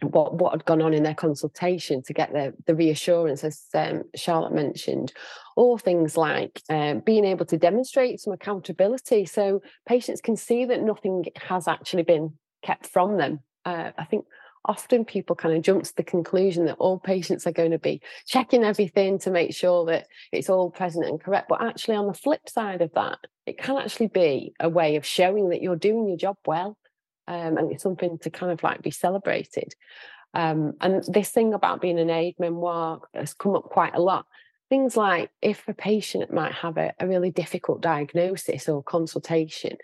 what 0.01 0.35
what 0.35 0.53
had 0.53 0.65
gone 0.65 0.83
on 0.83 0.95
in 0.95 1.03
their 1.03 1.15
consultation 1.15 2.03
to 2.03 2.13
get 2.13 2.33
the 2.33 2.55
the 2.67 2.75
reassurance, 2.75 3.45
as 3.45 3.65
um, 3.75 4.03
Charlotte 4.15 4.53
mentioned, 4.53 5.13
or 5.57 5.79
things 5.79 6.17
like 6.17 6.63
um, 6.71 7.01
being 7.01 7.25
able 7.25 7.45
to 7.47 7.57
demonstrate 7.57 8.21
some 8.21 8.33
accountability, 8.33 9.25
so 9.25 9.61
patients 9.87 10.21
can 10.21 10.37
see 10.37 10.65
that 10.65 10.83
nothing 10.83 11.25
has 11.37 11.69
actually 11.69 12.03
been 12.03 12.33
kept 12.65 12.87
from 12.87 13.17
them. 13.17 13.41
Uh, 13.65 13.91
I 13.97 14.05
think 14.05 14.25
often 14.65 15.05
people 15.05 15.35
kind 15.35 15.57
of 15.57 15.63
jump 15.63 15.85
to 15.85 15.97
the 15.97 16.03
conclusion 16.03 16.67
that 16.67 16.77
all 16.79 16.99
patients 16.99 17.47
are 17.47 17.53
going 17.53 17.73
to 17.73 17.79
be 17.79 18.01
checking 18.27 18.65
everything 18.65 19.19
to 19.19 19.31
make 19.31 19.55
sure 19.55 19.87
that 19.87 20.07
it's 20.31 20.49
all 20.49 20.71
present 20.71 21.07
and 21.07 21.21
correct. 21.21 21.49
But 21.49 21.63
actually, 21.63 21.97
on 21.97 22.07
the 22.07 22.15
flip 22.15 22.49
side 22.49 22.81
of 22.81 22.93
that, 22.95 23.19
it 23.47 23.59
can 23.59 23.77
actually 23.77 24.09
be 24.09 24.55
a 24.61 24.69
way 24.69 24.97
of 24.97 25.05
showing 25.05 25.49
that 25.51 25.63
you're 25.63 25.77
doing 25.77 26.09
your 26.09 26.17
job 26.17 26.37
well. 26.47 26.77
Um, 27.29 27.57
and 27.57 27.73
it's 27.73 27.83
something 27.83 28.19
to 28.19 28.31
kind 28.31 28.53
of 28.53 28.63
like 28.63 28.83
be 28.83 28.91
celebrated. 28.91 29.75
Um, 30.35 30.75
and 30.81 31.05
this 31.09 31.31
thing 31.31 31.55
about 31.55 31.81
being 31.81 31.99
an 31.99 32.11
aide 32.11 32.37
memoire 32.39 33.01
has 33.15 33.35
come 33.35 33.55
up 33.55 33.65
quite 33.65 33.95
a 33.95 34.03
lot. 34.03 34.27
Things 34.69 34.97
like 34.97 35.31
if 35.43 35.69
a 35.69 35.75
patient 35.75 36.33
might 36.33 36.53
have 36.53 36.79
a, 36.79 36.95
a 36.99 37.07
really 37.07 37.31
difficult 37.31 37.83
diagnosis 37.83 38.69
or 38.69 38.83
consultation, 38.83 39.77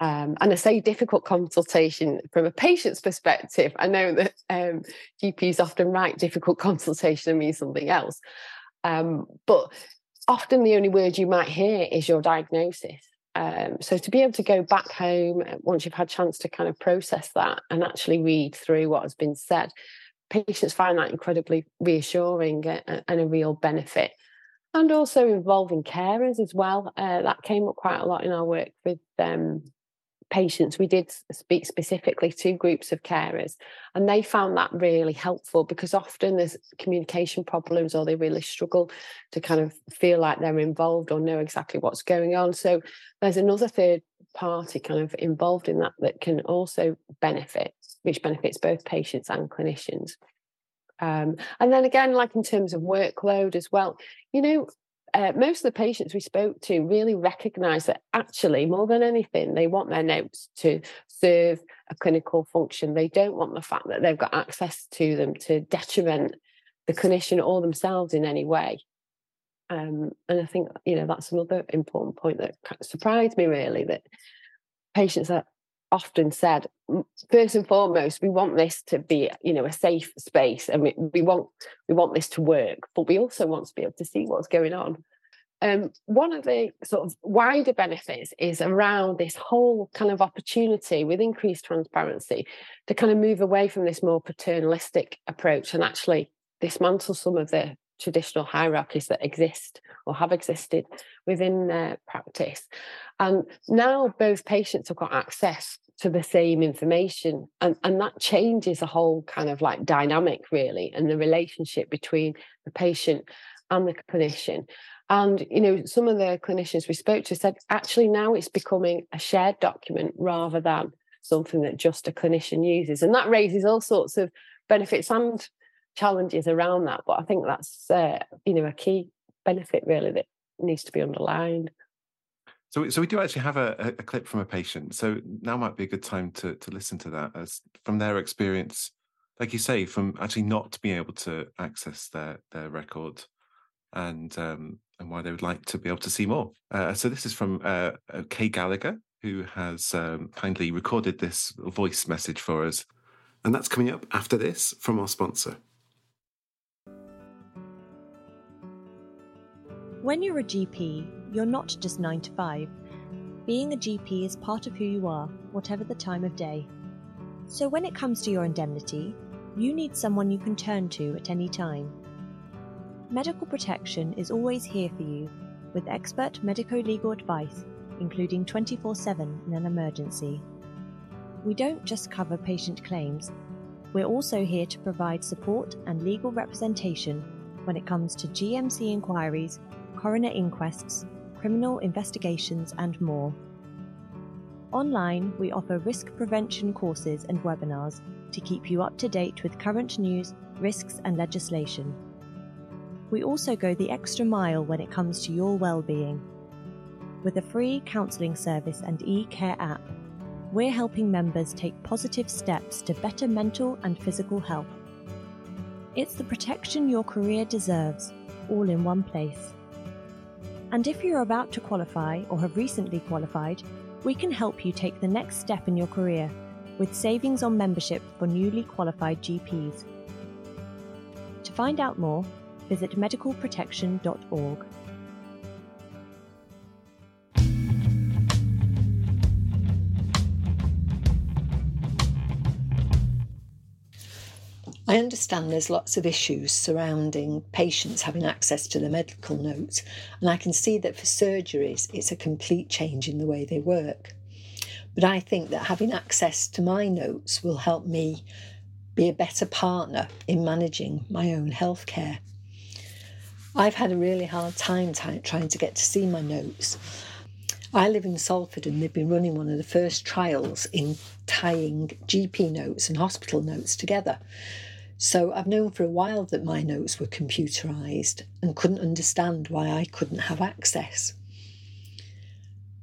um, 0.00 0.36
and 0.40 0.52
I 0.52 0.54
say 0.54 0.80
difficult 0.80 1.24
consultation 1.24 2.20
from 2.32 2.46
a 2.46 2.50
patient's 2.50 3.00
perspective. 3.00 3.72
I 3.76 3.88
know 3.88 4.14
that 4.14 4.32
um, 4.48 4.82
GPs 5.22 5.60
often 5.60 5.88
write 5.88 6.18
difficult 6.18 6.58
consultation 6.68 7.30
and 7.30 7.38
mean 7.38 7.52
something 7.52 7.88
else. 7.88 8.20
Um, 8.84 9.26
but 9.46 9.72
often 10.28 10.62
the 10.62 10.76
only 10.76 10.88
word 10.88 11.18
you 11.18 11.26
might 11.26 11.48
hear 11.48 11.86
is 11.90 12.08
your 12.08 12.22
diagnosis. 12.22 13.00
Um, 13.34 13.78
so 13.80 13.98
to 13.98 14.10
be 14.10 14.22
able 14.22 14.32
to 14.32 14.42
go 14.42 14.62
back 14.62 14.90
home 14.90 15.42
uh, 15.46 15.56
once 15.60 15.84
you've 15.84 15.94
had 15.94 16.08
a 16.08 16.10
chance 16.10 16.38
to 16.38 16.48
kind 16.48 16.68
of 16.68 16.78
process 16.78 17.30
that 17.34 17.60
and 17.70 17.84
actually 17.84 18.22
read 18.22 18.54
through 18.54 18.88
what 18.88 19.02
has 19.02 19.14
been 19.14 19.34
said, 19.34 19.70
patients 20.30 20.74
find 20.74 20.98
that 20.98 21.10
incredibly 21.10 21.66
reassuring 21.80 22.64
and, 22.66 23.20
a 23.20 23.26
real 23.26 23.54
benefit 23.54 24.12
and 24.74 24.92
also 24.92 25.28
involving 25.28 25.82
carers 25.82 26.38
as 26.38 26.52
well. 26.54 26.92
Uh, 26.96 27.22
that 27.22 27.42
came 27.42 27.66
up 27.66 27.76
quite 27.76 28.00
a 28.00 28.06
lot 28.06 28.24
in 28.24 28.32
our 28.32 28.44
work 28.44 28.70
with 28.84 28.98
um, 29.18 29.62
patients, 30.30 30.78
we 30.78 30.86
did 30.86 31.10
speak 31.32 31.66
specifically 31.66 32.30
to 32.32 32.52
groups 32.52 32.92
of 32.92 33.02
carers, 33.02 33.56
and 33.94 34.08
they 34.08 34.22
found 34.22 34.56
that 34.56 34.72
really 34.72 35.12
helpful 35.12 35.64
because 35.64 35.94
often 35.94 36.36
there's 36.36 36.56
communication 36.78 37.44
problems 37.44 37.94
or 37.94 38.04
they 38.04 38.16
really 38.16 38.42
struggle 38.42 38.90
to 39.32 39.40
kind 39.40 39.60
of 39.60 39.74
feel 39.90 40.18
like 40.18 40.40
they're 40.40 40.58
involved 40.58 41.10
or 41.10 41.20
know 41.20 41.38
exactly 41.38 41.80
what's 41.80 42.02
going 42.02 42.34
on. 42.34 42.52
So 42.52 42.80
there's 43.20 43.36
another 43.36 43.68
third 43.68 44.02
party 44.34 44.80
kind 44.80 45.00
of 45.00 45.14
involved 45.18 45.68
in 45.68 45.78
that 45.80 45.92
that 46.00 46.20
can 46.20 46.40
also 46.40 46.96
benefit, 47.20 47.74
which 48.02 48.22
benefits 48.22 48.58
both 48.58 48.84
patients 48.84 49.30
and 49.30 49.50
clinicians. 49.50 50.12
Um, 51.00 51.36
and 51.60 51.72
then 51.72 51.84
again, 51.84 52.12
like 52.12 52.34
in 52.34 52.42
terms 52.42 52.74
of 52.74 52.82
workload 52.82 53.54
as 53.54 53.70
well, 53.70 53.96
you 54.32 54.42
know, 54.42 54.68
uh, 55.14 55.32
most 55.36 55.58
of 55.58 55.62
the 55.64 55.72
patients 55.72 56.14
we 56.14 56.20
spoke 56.20 56.60
to 56.62 56.80
really 56.80 57.14
recognize 57.14 57.86
that 57.86 58.02
actually, 58.12 58.66
more 58.66 58.86
than 58.86 59.02
anything, 59.02 59.54
they 59.54 59.66
want 59.66 59.90
their 59.90 60.02
notes 60.02 60.48
to 60.56 60.80
serve 61.06 61.60
a 61.90 61.94
clinical 61.94 62.46
function. 62.52 62.94
They 62.94 63.08
don't 63.08 63.34
want 63.34 63.54
the 63.54 63.62
fact 63.62 63.88
that 63.88 64.02
they've 64.02 64.18
got 64.18 64.34
access 64.34 64.86
to 64.92 65.16
them 65.16 65.34
to 65.34 65.60
detriment 65.60 66.36
the 66.86 66.94
clinician 66.94 67.44
or 67.44 67.60
themselves 67.60 68.14
in 68.14 68.24
any 68.24 68.44
way. 68.44 68.80
Um, 69.70 70.12
and 70.28 70.40
I 70.40 70.46
think, 70.46 70.68
you 70.84 70.96
know, 70.96 71.06
that's 71.06 71.32
another 71.32 71.64
important 71.68 72.16
point 72.16 72.38
that 72.38 72.56
surprised 72.82 73.36
me 73.36 73.46
really 73.46 73.84
that 73.84 74.02
patients 74.94 75.30
are 75.30 75.44
often 75.90 76.30
said 76.30 76.66
first 77.30 77.54
and 77.54 77.66
foremost 77.66 78.22
we 78.22 78.28
want 78.28 78.56
this 78.56 78.82
to 78.82 78.98
be 78.98 79.30
you 79.42 79.52
know 79.52 79.64
a 79.64 79.72
safe 79.72 80.12
space 80.18 80.68
and 80.68 80.82
we, 80.82 80.94
we 80.96 81.22
want 81.22 81.46
we 81.88 81.94
want 81.94 82.14
this 82.14 82.28
to 82.28 82.40
work 82.40 82.78
but 82.94 83.08
we 83.08 83.18
also 83.18 83.46
want 83.46 83.66
to 83.66 83.74
be 83.74 83.82
able 83.82 83.92
to 83.92 84.04
see 84.04 84.24
what's 84.24 84.48
going 84.48 84.72
on. 84.72 85.02
Um, 85.60 85.90
one 86.06 86.32
of 86.32 86.44
the 86.44 86.70
sort 86.84 87.04
of 87.04 87.16
wider 87.22 87.72
benefits 87.72 88.32
is 88.38 88.60
around 88.60 89.18
this 89.18 89.34
whole 89.34 89.90
kind 89.92 90.12
of 90.12 90.22
opportunity 90.22 91.02
with 91.02 91.20
increased 91.20 91.64
transparency 91.64 92.46
to 92.86 92.94
kind 92.94 93.10
of 93.10 93.18
move 93.18 93.40
away 93.40 93.66
from 93.66 93.84
this 93.84 94.00
more 94.00 94.20
paternalistic 94.20 95.18
approach 95.26 95.74
and 95.74 95.82
actually 95.82 96.30
dismantle 96.60 97.14
some 97.14 97.36
of 97.36 97.50
the 97.50 97.76
traditional 98.00 98.44
hierarchies 98.44 99.08
that 99.08 99.24
exist 99.24 99.80
or 100.06 100.14
have 100.14 100.32
existed 100.32 100.84
within 101.26 101.66
their 101.66 101.98
practice. 102.06 102.66
And 103.18 103.44
now 103.68 104.14
both 104.18 104.44
patients 104.44 104.88
have 104.88 104.96
got 104.96 105.12
access 105.12 105.78
to 105.98 106.10
the 106.10 106.22
same 106.22 106.62
information. 106.62 107.48
And, 107.60 107.76
and 107.82 108.00
that 108.00 108.20
changes 108.20 108.80
the 108.80 108.86
whole 108.86 109.22
kind 109.22 109.50
of 109.50 109.60
like 109.60 109.84
dynamic, 109.84 110.42
really, 110.52 110.92
and 110.94 111.10
the 111.10 111.16
relationship 111.16 111.90
between 111.90 112.34
the 112.64 112.70
patient 112.70 113.24
and 113.70 113.86
the 113.86 113.94
clinician. 114.10 114.68
And, 115.10 115.44
you 115.50 115.60
know, 115.60 115.82
some 115.84 116.06
of 116.06 116.18
the 116.18 116.38
clinicians 116.42 116.86
we 116.86 116.94
spoke 116.94 117.24
to 117.26 117.34
said 117.34 117.56
actually 117.70 118.08
now 118.08 118.34
it's 118.34 118.48
becoming 118.48 119.06
a 119.12 119.18
shared 119.18 119.58
document 119.60 120.14
rather 120.18 120.60
than 120.60 120.92
something 121.22 121.62
that 121.62 121.76
just 121.76 122.08
a 122.08 122.12
clinician 122.12 122.64
uses. 122.64 123.02
And 123.02 123.14
that 123.14 123.28
raises 123.28 123.64
all 123.64 123.80
sorts 123.80 124.16
of 124.16 124.30
benefits 124.68 125.10
and 125.10 125.46
challenges 125.98 126.46
around 126.46 126.84
that. 126.84 127.02
But 127.06 127.18
I 127.18 127.22
think 127.22 127.44
that's 127.44 127.90
uh, 127.90 128.18
you 128.44 128.54
know 128.54 128.66
a 128.66 128.72
key 128.72 129.08
benefit 129.44 129.82
really 129.86 130.12
that 130.12 130.26
needs 130.58 130.84
to 130.84 130.92
be 130.92 131.02
underlined. 131.02 131.70
So, 132.70 132.88
so 132.90 133.00
we 133.00 133.06
do 133.06 133.20
actually 133.20 133.42
have 133.42 133.56
a, 133.56 133.94
a 133.98 134.02
clip 134.02 134.26
from 134.26 134.40
a 134.40 134.44
patient. 134.44 134.94
So 134.94 135.16
now 135.40 135.56
might 135.56 135.76
be 135.76 135.84
a 135.84 135.88
good 135.88 136.02
time 136.02 136.30
to 136.32 136.54
to 136.54 136.70
listen 136.70 136.98
to 136.98 137.10
that 137.10 137.32
as 137.34 137.60
from 137.84 137.98
their 137.98 138.18
experience, 138.18 138.92
like 139.40 139.52
you 139.52 139.58
say, 139.58 139.86
from 139.86 140.14
actually 140.20 140.42
not 140.42 140.78
being 140.82 140.96
able 140.96 141.14
to 141.14 141.46
access 141.58 142.08
their 142.08 142.38
their 142.52 142.68
record, 142.68 143.24
and 143.92 144.36
um, 144.38 144.78
and 145.00 145.10
why 145.10 145.22
they 145.22 145.30
would 145.30 145.42
like 145.42 145.64
to 145.66 145.78
be 145.78 145.88
able 145.88 145.98
to 145.98 146.10
see 146.10 146.26
more. 146.26 146.52
Uh, 146.70 146.94
so 146.94 147.08
this 147.08 147.26
is 147.26 147.32
from 147.32 147.60
uh, 147.64 147.92
uh 148.12 148.22
Kay 148.28 148.48
Gallagher, 148.48 148.98
who 149.22 149.44
has 149.54 149.94
um, 149.94 150.30
kindly 150.34 150.70
recorded 150.70 151.18
this 151.18 151.52
voice 151.58 152.06
message 152.06 152.40
for 152.40 152.66
us, 152.66 152.84
and 153.44 153.54
that's 153.54 153.68
coming 153.68 153.90
up 153.90 154.06
after 154.12 154.36
this 154.36 154.74
from 154.80 155.00
our 155.00 155.08
sponsor. 155.08 155.56
When 160.08 160.22
you're 160.22 160.38
a 160.38 160.42
GP, 160.42 161.34
you're 161.34 161.44
not 161.44 161.76
just 161.80 162.00
9 162.00 162.22
to 162.22 162.32
5. 162.32 162.70
Being 163.44 163.74
a 163.74 163.76
GP 163.76 164.24
is 164.24 164.36
part 164.36 164.66
of 164.66 164.74
who 164.74 164.86
you 164.86 165.06
are, 165.06 165.26
whatever 165.52 165.84
the 165.84 165.94
time 165.94 166.24
of 166.24 166.34
day. 166.34 166.66
So 167.46 167.68
when 167.68 167.84
it 167.84 167.94
comes 167.94 168.22
to 168.22 168.30
your 168.30 168.46
indemnity, 168.46 169.14
you 169.54 169.74
need 169.74 169.94
someone 169.94 170.30
you 170.30 170.38
can 170.38 170.56
turn 170.56 170.88
to 170.96 171.14
at 171.16 171.28
any 171.28 171.46
time. 171.46 171.92
Medical 173.10 173.46
protection 173.46 174.14
is 174.14 174.30
always 174.30 174.64
here 174.64 174.88
for 174.96 175.02
you 175.02 175.28
with 175.74 175.86
expert 175.88 176.42
medico 176.42 176.76
legal 176.76 177.12
advice, 177.12 177.66
including 178.00 178.46
24 178.46 178.94
7 178.94 179.42
in 179.46 179.52
an 179.52 179.66
emergency. 179.66 180.40
We 181.44 181.52
don't 181.52 181.84
just 181.84 182.10
cover 182.10 182.38
patient 182.38 182.82
claims, 182.82 183.30
we're 183.92 184.06
also 184.06 184.42
here 184.42 184.64
to 184.64 184.78
provide 184.78 185.22
support 185.22 185.76
and 185.86 186.02
legal 186.02 186.32
representation 186.32 187.22
when 187.64 187.76
it 187.76 187.84
comes 187.84 188.14
to 188.14 188.28
GMC 188.28 188.90
inquiries 188.90 189.60
coroner 189.98 190.30
inquests, 190.30 191.04
criminal 191.40 191.80
investigations, 191.80 192.72
and 192.78 193.00
more. 193.00 193.34
Online, 194.70 195.32
we 195.40 195.50
offer 195.50 195.80
risk 195.80 196.14
prevention 196.16 196.72
courses 196.72 197.26
and 197.28 197.42
webinars 197.42 198.00
to 198.30 198.40
keep 198.40 198.70
you 198.70 198.80
up 198.80 198.96
to 198.96 199.08
date 199.08 199.42
with 199.42 199.58
current 199.58 199.98
news, 199.98 200.34
risks, 200.60 201.00
and 201.04 201.16
legislation. 201.16 201.92
We 203.10 203.24
also 203.24 203.56
go 203.56 203.74
the 203.74 203.90
extra 203.90 204.24
mile 204.24 204.64
when 204.64 204.80
it 204.80 204.88
comes 204.88 205.26
to 205.26 205.32
your 205.32 205.56
well-being. 205.56 206.22
With 207.24 207.38
a 207.38 207.42
free 207.42 207.82
counselling 207.84 208.36
service 208.36 208.82
and 208.86 209.02
e-care 209.04 209.56
app, 209.58 209.82
we're 210.52 210.70
helping 210.70 211.10
members 211.10 211.52
take 211.52 211.82
positive 211.82 212.30
steps 212.30 212.82
to 212.82 212.94
better 212.94 213.26
mental 213.26 213.76
and 213.82 213.98
physical 213.98 214.38
health. 214.38 214.68
It's 215.96 216.14
the 216.14 216.22
protection 216.22 216.88
your 216.88 217.02
career 217.02 217.44
deserves, 217.44 218.12
all 218.48 218.70
in 218.70 218.84
one 218.84 219.02
place. 219.02 219.54
And 220.70 220.86
if 220.86 221.02
you're 221.02 221.22
about 221.22 221.50
to 221.52 221.60
qualify 221.60 222.24
or 222.28 222.38
have 222.40 222.56
recently 222.56 223.00
qualified, 223.00 223.62
we 224.04 224.14
can 224.14 224.30
help 224.30 224.64
you 224.64 224.72
take 224.72 225.00
the 225.00 225.08
next 225.08 225.40
step 225.40 225.66
in 225.66 225.76
your 225.76 225.86
career 225.86 226.30
with 226.78 226.94
savings 226.94 227.42
on 227.42 227.56
membership 227.56 228.02
for 228.18 228.26
newly 228.26 228.62
qualified 228.62 229.22
GPs. 229.22 229.84
To 231.44 231.52
find 231.52 231.80
out 231.80 231.98
more, 231.98 232.24
visit 232.68 232.98
medicalprotection.org. 232.98 234.64
I 244.90 244.96
understand 244.96 245.52
there's 245.52 245.68
lots 245.68 245.98
of 245.98 246.06
issues 246.06 246.50
surrounding 246.50 247.42
patients 247.52 248.00
having 248.00 248.24
access 248.24 248.66
to 248.68 248.78
the 248.78 248.88
medical 248.88 249.36
notes, 249.36 249.82
and 250.18 250.30
I 250.30 250.38
can 250.38 250.54
see 250.54 250.78
that 250.78 250.96
for 250.96 251.04
surgeries 251.04 251.90
it's 251.92 252.10
a 252.10 252.16
complete 252.16 252.70
change 252.70 253.06
in 253.06 253.18
the 253.18 253.26
way 253.26 253.44
they 253.44 253.58
work. 253.58 254.14
But 254.94 255.04
I 255.04 255.20
think 255.20 255.50
that 255.50 255.66
having 255.66 255.92
access 255.92 256.48
to 256.48 256.62
my 256.62 256.88
notes 256.88 257.44
will 257.44 257.58
help 257.58 257.84
me 257.84 258.24
be 258.94 259.10
a 259.10 259.12
better 259.12 259.44
partner 259.44 260.08
in 260.26 260.42
managing 260.42 261.04
my 261.10 261.34
own 261.34 261.50
healthcare. 261.52 262.20
I've 263.54 263.74
had 263.74 263.92
a 263.92 263.96
really 263.96 264.24
hard 264.24 264.56
time 264.56 264.94
t- 264.94 265.18
trying 265.18 265.48
to 265.48 265.58
get 265.58 265.74
to 265.74 265.84
see 265.84 266.06
my 266.06 266.22
notes. 266.22 266.78
I 267.74 267.90
live 267.90 268.06
in 268.06 268.16
Salford 268.16 268.66
and 268.66 268.82
they've 268.82 268.90
been 268.90 269.10
running 269.10 269.34
one 269.34 269.50
of 269.50 269.58
the 269.58 269.64
first 269.64 270.06
trials 270.06 270.64
in 270.72 270.96
tying 271.26 271.88
GP 272.06 272.50
notes 272.52 272.88
and 272.88 272.96
hospital 272.96 273.42
notes 273.42 273.76
together. 273.76 274.18
So 275.00 275.32
I've 275.32 275.46
known 275.46 275.70
for 275.70 275.84
a 275.84 275.88
while 275.88 276.24
that 276.24 276.44
my 276.44 276.60
notes 276.60 276.98
were 276.98 277.06
computerized 277.06 278.22
and 278.42 278.56
couldn't 278.56 278.80
understand 278.80 279.46
why 279.46 279.68
I 279.68 279.84
couldn't 279.84 280.18
have 280.18 280.40
access. 280.40 281.14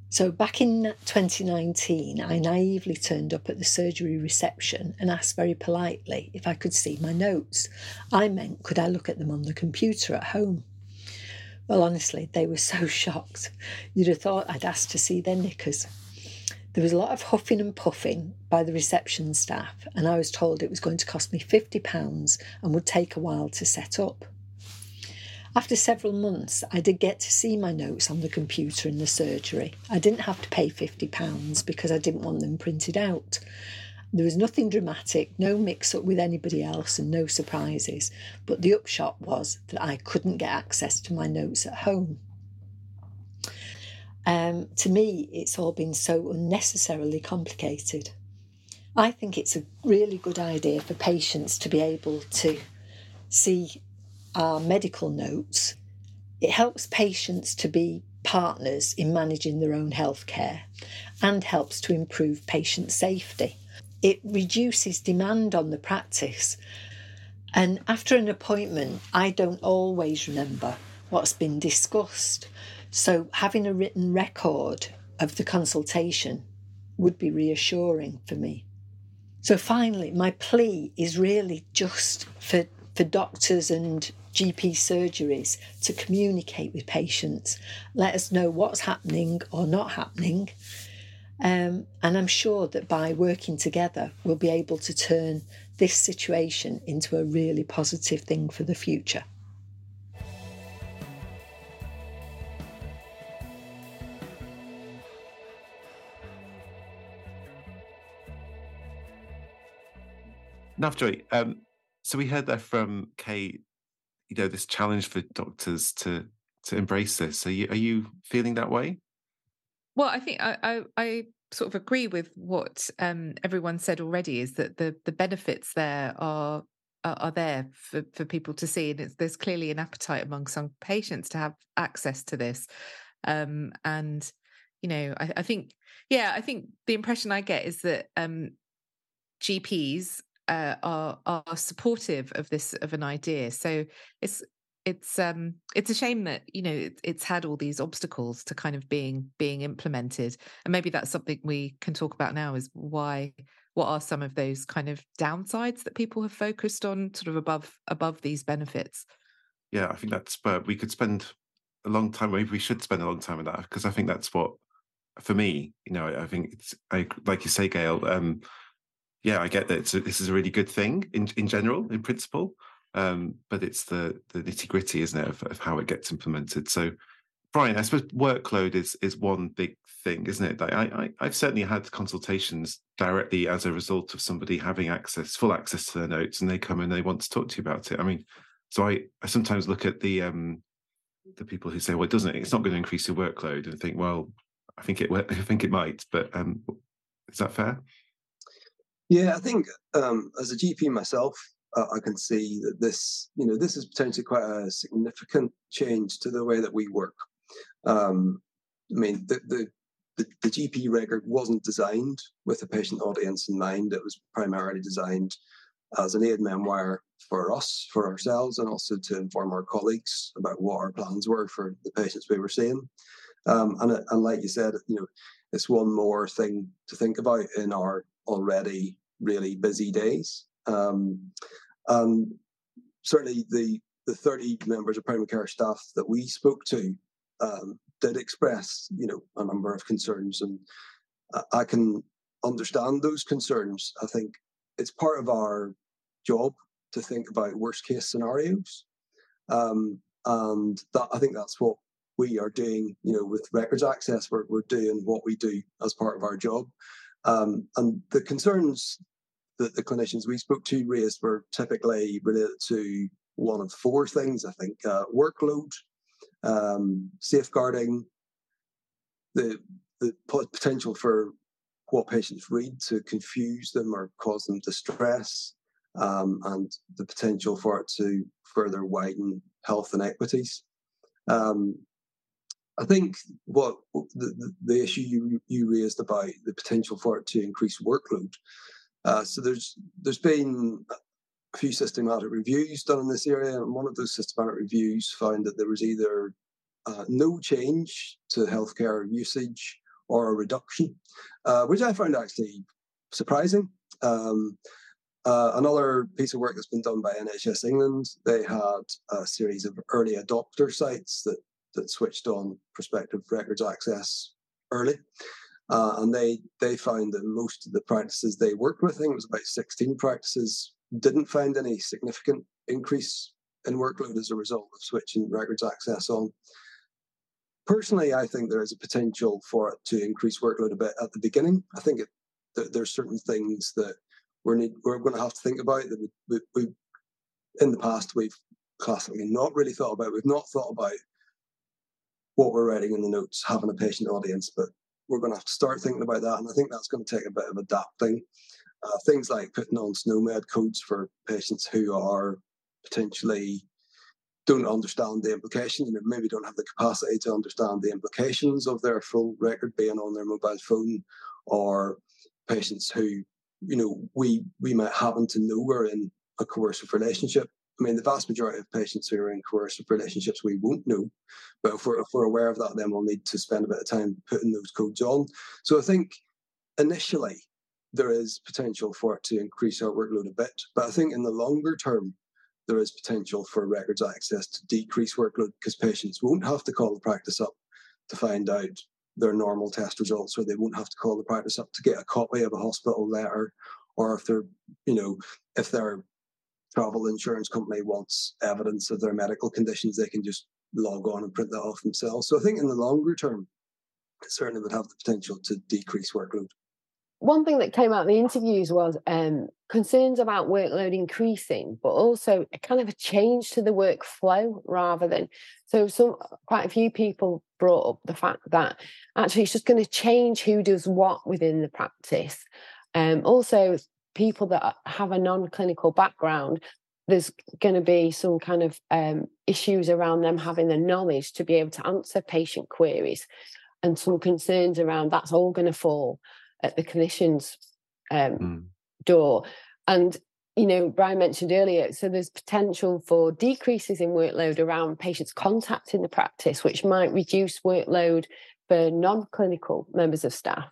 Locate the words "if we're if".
371.76-372.08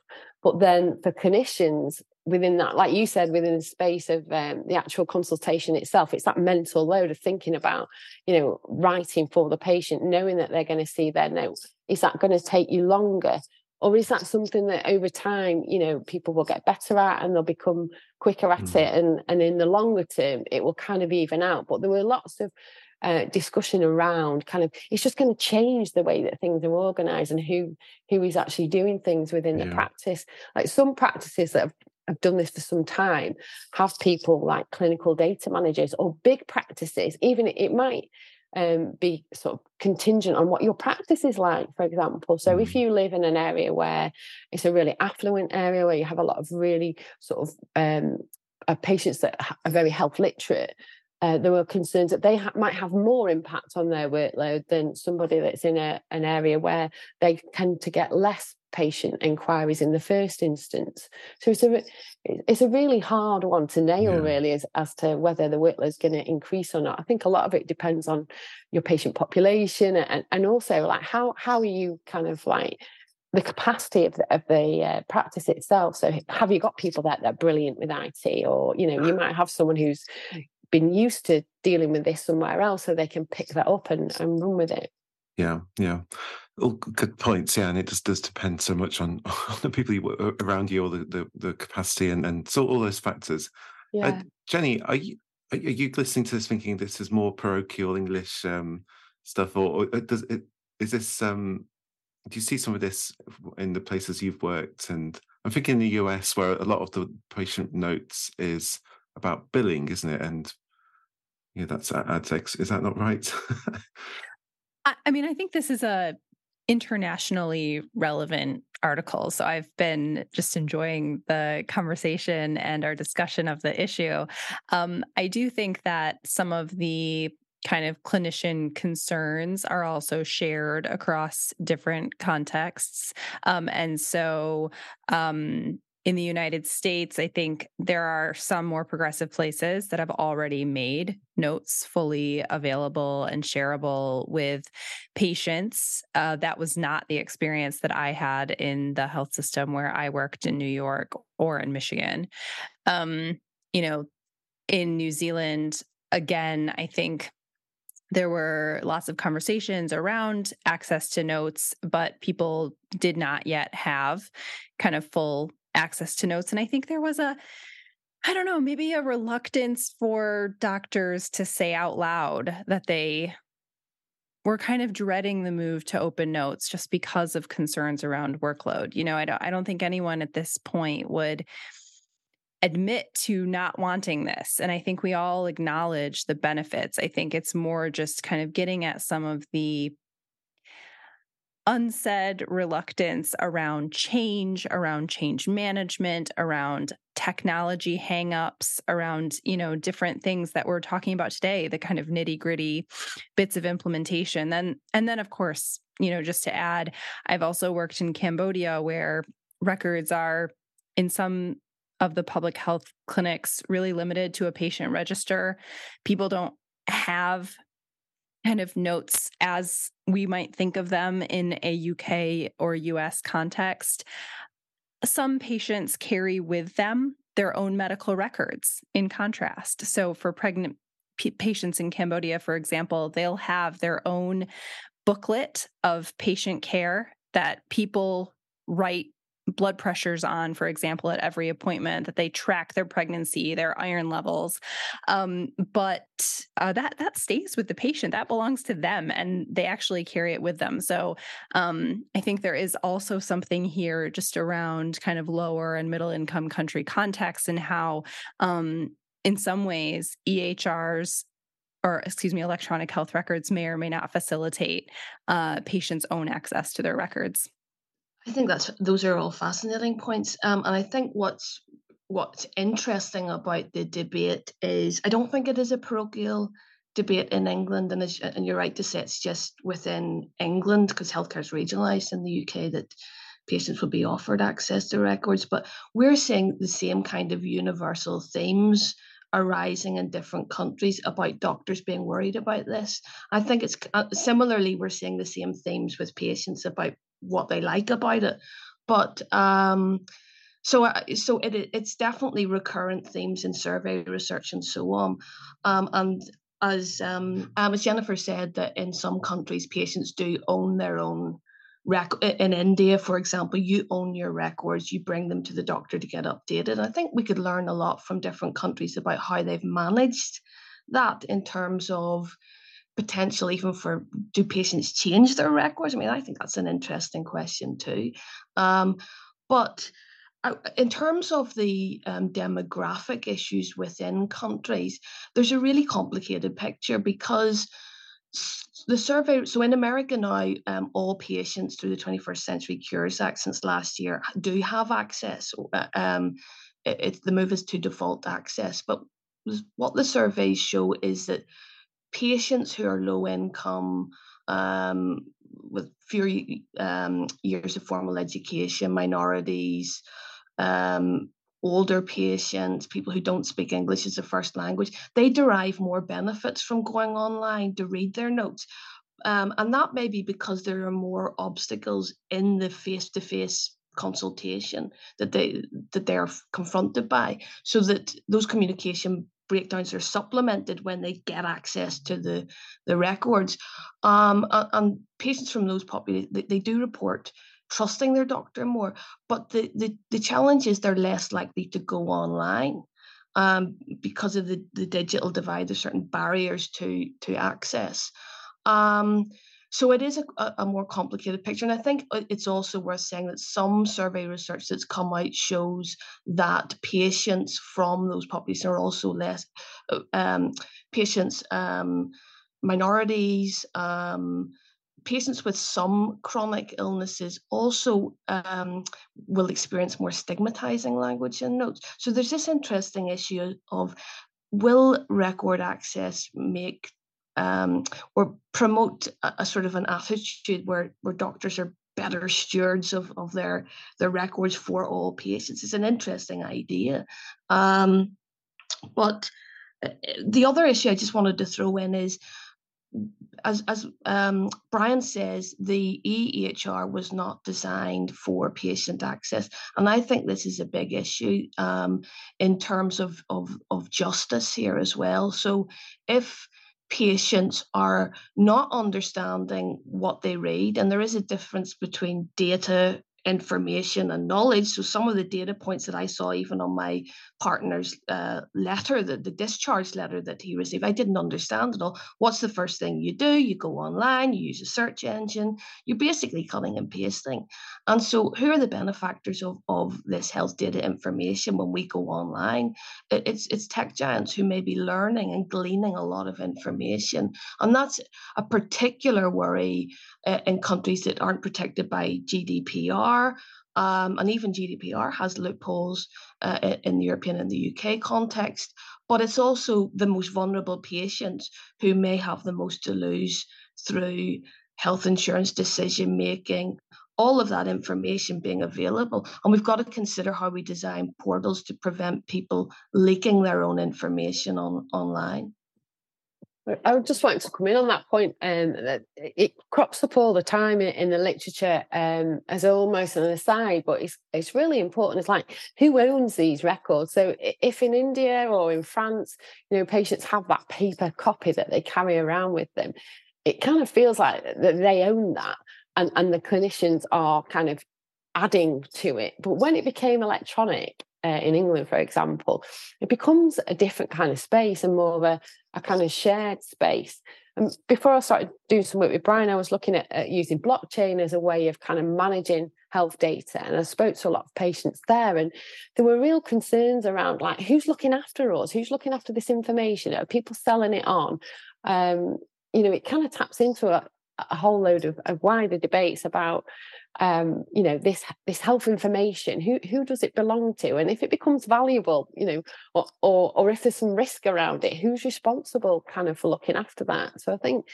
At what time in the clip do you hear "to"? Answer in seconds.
10.80-10.86, 12.38-12.44, 25.34-25.38, 57.80-57.90, 63.68-63.82, 64.96-65.16, 66.12-66.28, 81.28-81.44, 96.26-96.36, 161.10-161.24, 166.18-166.28, 171.32-171.46, 175.86-176.00, 183.14-183.46, 206.43-206.56, 214.34-214.47, 248.63-248.74, 266.74-266.82, 278.76-278.84, 284.90-285.00, 315.44-315.54, 316.00-316.08, 347.64-347.78, 367.76-367.88, 382.00-382.18, 391.68-391.80, 396.78-397.08, 397.22-397.36, 441.39-441.46, 502.84-502.93, 509.78-509.84, 511.63-511.74, 517.41-517.51, 538.93-539.18, 554.15-554.28, 570.76-570.98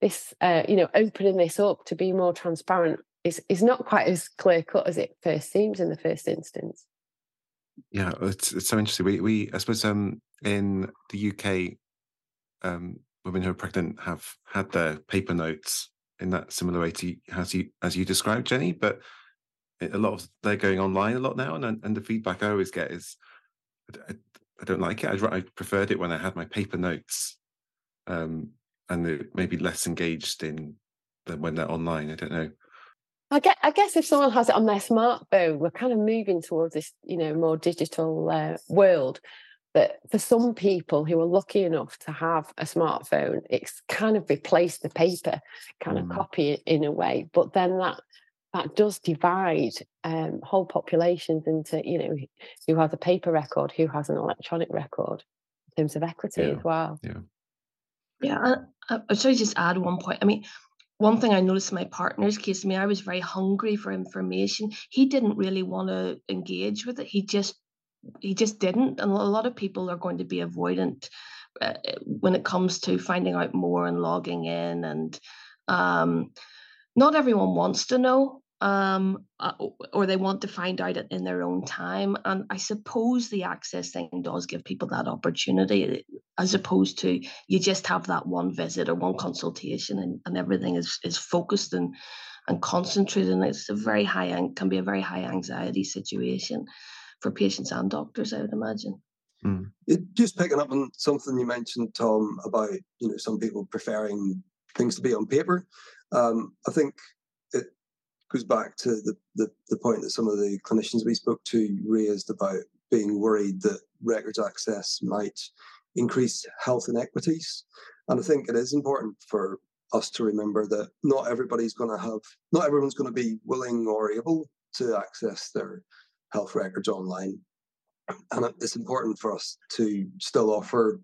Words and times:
this 0.00 0.32
uh, 0.40 0.62
you 0.68 0.76
know 0.76 0.88
opening 0.94 1.36
this 1.36 1.58
up 1.58 1.84
to 1.86 1.96
be 1.96 2.12
more 2.12 2.32
transparent 2.32 3.00
is 3.24 3.42
is 3.48 3.62
not 3.62 3.84
quite 3.84 4.06
as 4.06 4.28
clear 4.28 4.62
cut 4.62 4.86
as 4.86 4.96
it 4.96 5.16
first 5.22 5.50
seems 5.50 5.80
in 5.80 5.88
the 5.88 5.96
first 5.96 6.28
instance. 6.28 6.84
Yeah 7.90 8.12
it's, 8.22 8.52
it's 8.52 8.68
so 8.68 8.78
interesting. 8.78 9.06
We 9.06 9.20
we 9.20 9.50
i 9.52 9.58
suppose 9.58 9.84
um 9.84 10.20
in 10.44 10.88
the 11.10 11.32
uk 11.32 11.76
um 12.62 13.00
women 13.28 13.42
who 13.42 13.50
are 13.50 13.54
pregnant 13.54 14.00
have 14.00 14.26
had 14.44 14.70
their 14.72 14.96
paper 14.96 15.34
notes 15.34 15.90
in 16.18 16.30
that 16.30 16.52
similar 16.52 16.80
way 16.80 16.90
to 16.90 17.14
as 17.32 17.54
you 17.54 17.68
as 17.82 17.96
you 17.96 18.04
described, 18.04 18.46
Jenny. 18.46 18.72
But 18.72 19.00
a 19.80 19.98
lot 19.98 20.14
of 20.14 20.28
they're 20.42 20.56
going 20.56 20.80
online 20.80 21.16
a 21.16 21.20
lot 21.20 21.36
now, 21.36 21.54
and 21.54 21.64
and 21.64 21.96
the 21.96 22.00
feedback 22.00 22.42
I 22.42 22.50
always 22.50 22.70
get 22.70 22.90
is 22.90 23.16
I, 24.08 24.14
I 24.60 24.64
don't 24.64 24.80
like 24.80 25.04
it. 25.04 25.22
I, 25.22 25.36
I, 25.36 25.40
preferred 25.54 25.90
it 25.90 25.98
when 25.98 26.10
I 26.10 26.18
had 26.18 26.36
my 26.36 26.46
paper 26.46 26.76
notes, 26.76 27.36
um, 28.06 28.50
and 28.88 29.28
maybe 29.34 29.58
less 29.58 29.86
engaged 29.86 30.42
in 30.42 30.74
than 31.26 31.40
when 31.40 31.54
they're 31.54 31.70
online. 31.70 32.10
I 32.10 32.14
don't 32.14 32.32
know. 32.32 32.50
I 33.30 33.40
guess, 33.40 33.56
I 33.62 33.70
guess 33.72 33.94
if 33.94 34.06
someone 34.06 34.32
has 34.32 34.48
it 34.48 34.54
on 34.54 34.64
their 34.64 34.76
smartphone, 34.76 35.58
we're 35.58 35.70
kind 35.70 35.92
of 35.92 35.98
moving 35.98 36.40
towards 36.40 36.72
this, 36.72 36.92
you 37.04 37.18
know, 37.18 37.34
more 37.34 37.58
digital 37.58 38.30
uh, 38.30 38.56
world 38.70 39.20
that 39.74 39.98
for 40.10 40.18
some 40.18 40.54
people 40.54 41.04
who 41.04 41.20
are 41.20 41.26
lucky 41.26 41.62
enough 41.62 41.98
to 41.98 42.12
have 42.12 42.52
a 42.58 42.64
smartphone, 42.64 43.40
it's 43.50 43.82
kind 43.88 44.16
of 44.16 44.28
replaced 44.28 44.82
the 44.82 44.88
paper 44.88 45.40
kind 45.80 45.98
mm. 45.98 46.02
of 46.02 46.16
copy 46.16 46.62
in 46.66 46.84
a 46.84 46.90
way. 46.92 47.28
But 47.32 47.52
then 47.52 47.78
that 47.78 48.00
that 48.54 48.74
does 48.74 48.98
divide 48.98 49.74
um, 50.04 50.40
whole 50.42 50.64
populations 50.64 51.46
into, 51.46 51.82
you 51.84 51.98
know, 51.98 52.16
who 52.66 52.76
has 52.76 52.92
a 52.92 52.96
paper 52.96 53.30
record, 53.30 53.72
who 53.76 53.86
has 53.86 54.08
an 54.08 54.16
electronic 54.16 54.68
record 54.70 55.22
in 55.76 55.82
terms 55.82 55.96
of 55.96 56.02
equity 56.02 56.42
yeah. 56.42 56.48
as 56.48 56.64
well. 56.64 56.98
Yeah. 57.02 57.20
Yeah. 58.22 58.54
I, 58.88 59.00
I, 59.08 59.14
should 59.14 59.32
I 59.32 59.34
just 59.34 59.58
add 59.58 59.76
one 59.76 59.98
point? 59.98 60.20
I 60.22 60.24
mean, 60.24 60.44
one 60.96 61.20
thing 61.20 61.32
I 61.32 61.40
noticed 61.40 61.70
in 61.70 61.76
my 61.76 61.84
partner's 61.84 62.38
case, 62.38 62.64
I 62.64 62.68
mean, 62.68 62.78
I 62.78 62.86
was 62.86 63.00
very 63.00 63.20
hungry 63.20 63.76
for 63.76 63.92
information. 63.92 64.72
He 64.88 65.06
didn't 65.06 65.36
really 65.36 65.62
want 65.62 65.88
to 65.90 66.20
engage 66.28 66.86
with 66.86 66.98
it. 66.98 67.06
He 67.06 67.22
just 67.22 67.54
he 68.20 68.34
just 68.34 68.58
didn't. 68.58 69.00
And 69.00 69.10
a 69.10 69.14
lot 69.14 69.46
of 69.46 69.56
people 69.56 69.90
are 69.90 69.96
going 69.96 70.18
to 70.18 70.24
be 70.24 70.38
avoidant 70.38 71.08
uh, 71.60 71.74
when 72.04 72.34
it 72.34 72.44
comes 72.44 72.80
to 72.80 72.98
finding 72.98 73.34
out 73.34 73.54
more 73.54 73.86
and 73.86 74.00
logging 74.00 74.44
in. 74.44 74.84
And 74.84 75.18
um, 75.66 76.32
not 76.96 77.14
everyone 77.14 77.54
wants 77.54 77.86
to 77.88 77.98
know, 77.98 78.42
um, 78.60 79.24
uh, 79.38 79.52
or 79.92 80.06
they 80.06 80.16
want 80.16 80.42
to 80.42 80.48
find 80.48 80.80
out 80.80 80.96
in 81.10 81.24
their 81.24 81.42
own 81.42 81.64
time. 81.64 82.16
And 82.24 82.44
I 82.50 82.56
suppose 82.56 83.28
the 83.28 83.44
access 83.44 83.90
thing 83.90 84.22
does 84.22 84.46
give 84.46 84.64
people 84.64 84.88
that 84.88 85.06
opportunity, 85.06 86.04
as 86.38 86.54
opposed 86.54 87.00
to 87.00 87.20
you 87.46 87.60
just 87.60 87.86
have 87.86 88.06
that 88.08 88.26
one 88.26 88.54
visit 88.54 88.88
or 88.88 88.94
one 88.94 89.16
consultation, 89.16 89.98
and, 89.98 90.20
and 90.26 90.36
everything 90.36 90.76
is 90.76 90.98
is 91.04 91.16
focused 91.16 91.72
and 91.72 91.94
and 92.48 92.60
concentrated. 92.60 93.32
And 93.32 93.44
it's 93.44 93.68
a 93.68 93.74
very 93.74 94.04
high 94.04 94.28
can 94.56 94.68
be 94.68 94.78
a 94.78 94.82
very 94.82 95.02
high 95.02 95.24
anxiety 95.24 95.84
situation 95.84 96.66
for 97.20 97.30
patients 97.30 97.72
and 97.72 97.90
doctors, 97.90 98.32
I 98.32 98.42
would 98.42 98.52
imagine. 98.52 99.00
Mm. 99.44 99.70
Just 100.14 100.36
picking 100.36 100.58
up 100.58 100.70
on 100.70 100.90
something 100.94 101.38
you 101.38 101.46
mentioned, 101.46 101.94
Tom, 101.94 102.38
about 102.44 102.70
you 102.98 103.08
know 103.08 103.16
some 103.16 103.38
people 103.38 103.66
preferring 103.70 104.42
things 104.76 104.96
to 104.96 105.02
be 105.02 105.14
on 105.14 105.26
paper. 105.26 105.66
Um, 106.12 106.54
I 106.66 106.72
think 106.72 106.94
it 107.52 107.66
goes 108.32 108.44
back 108.44 108.76
to 108.78 108.90
the, 108.90 109.14
the 109.36 109.48
the 109.68 109.78
point 109.78 110.02
that 110.02 110.10
some 110.10 110.28
of 110.28 110.38
the 110.38 110.58
clinicians 110.64 111.06
we 111.06 111.14
spoke 111.14 111.42
to 111.44 111.78
raised 111.86 112.30
about 112.30 112.62
being 112.90 113.20
worried 113.20 113.62
that 113.62 113.80
records 114.02 114.38
access 114.38 114.98
might 115.02 115.38
increase 115.96 116.44
health 116.64 116.86
inequities. 116.88 117.64
And 118.08 118.18
I 118.18 118.22
think 118.22 118.48
it 118.48 118.56
is 118.56 118.72
important 118.72 119.16
for 119.26 119.58
us 119.92 120.10
to 120.10 120.24
remember 120.24 120.66
that 120.66 120.90
not 121.02 121.28
everybody's 121.28 121.74
going 121.74 121.90
to 121.90 122.02
have, 122.02 122.20
not 122.52 122.66
everyone's 122.66 122.94
going 122.94 123.12
to 123.12 123.22
be 123.22 123.38
willing 123.44 123.86
or 123.86 124.12
able 124.12 124.48
to 124.74 124.96
access 124.96 125.50
their 125.54 125.82
health 126.32 126.54
records 126.54 126.88
online. 126.88 127.38
And 128.32 128.46
it's 128.60 128.76
important 128.76 129.18
for 129.18 129.34
us 129.34 129.58
to 129.72 130.06
still 130.18 130.50
offer 130.50 131.00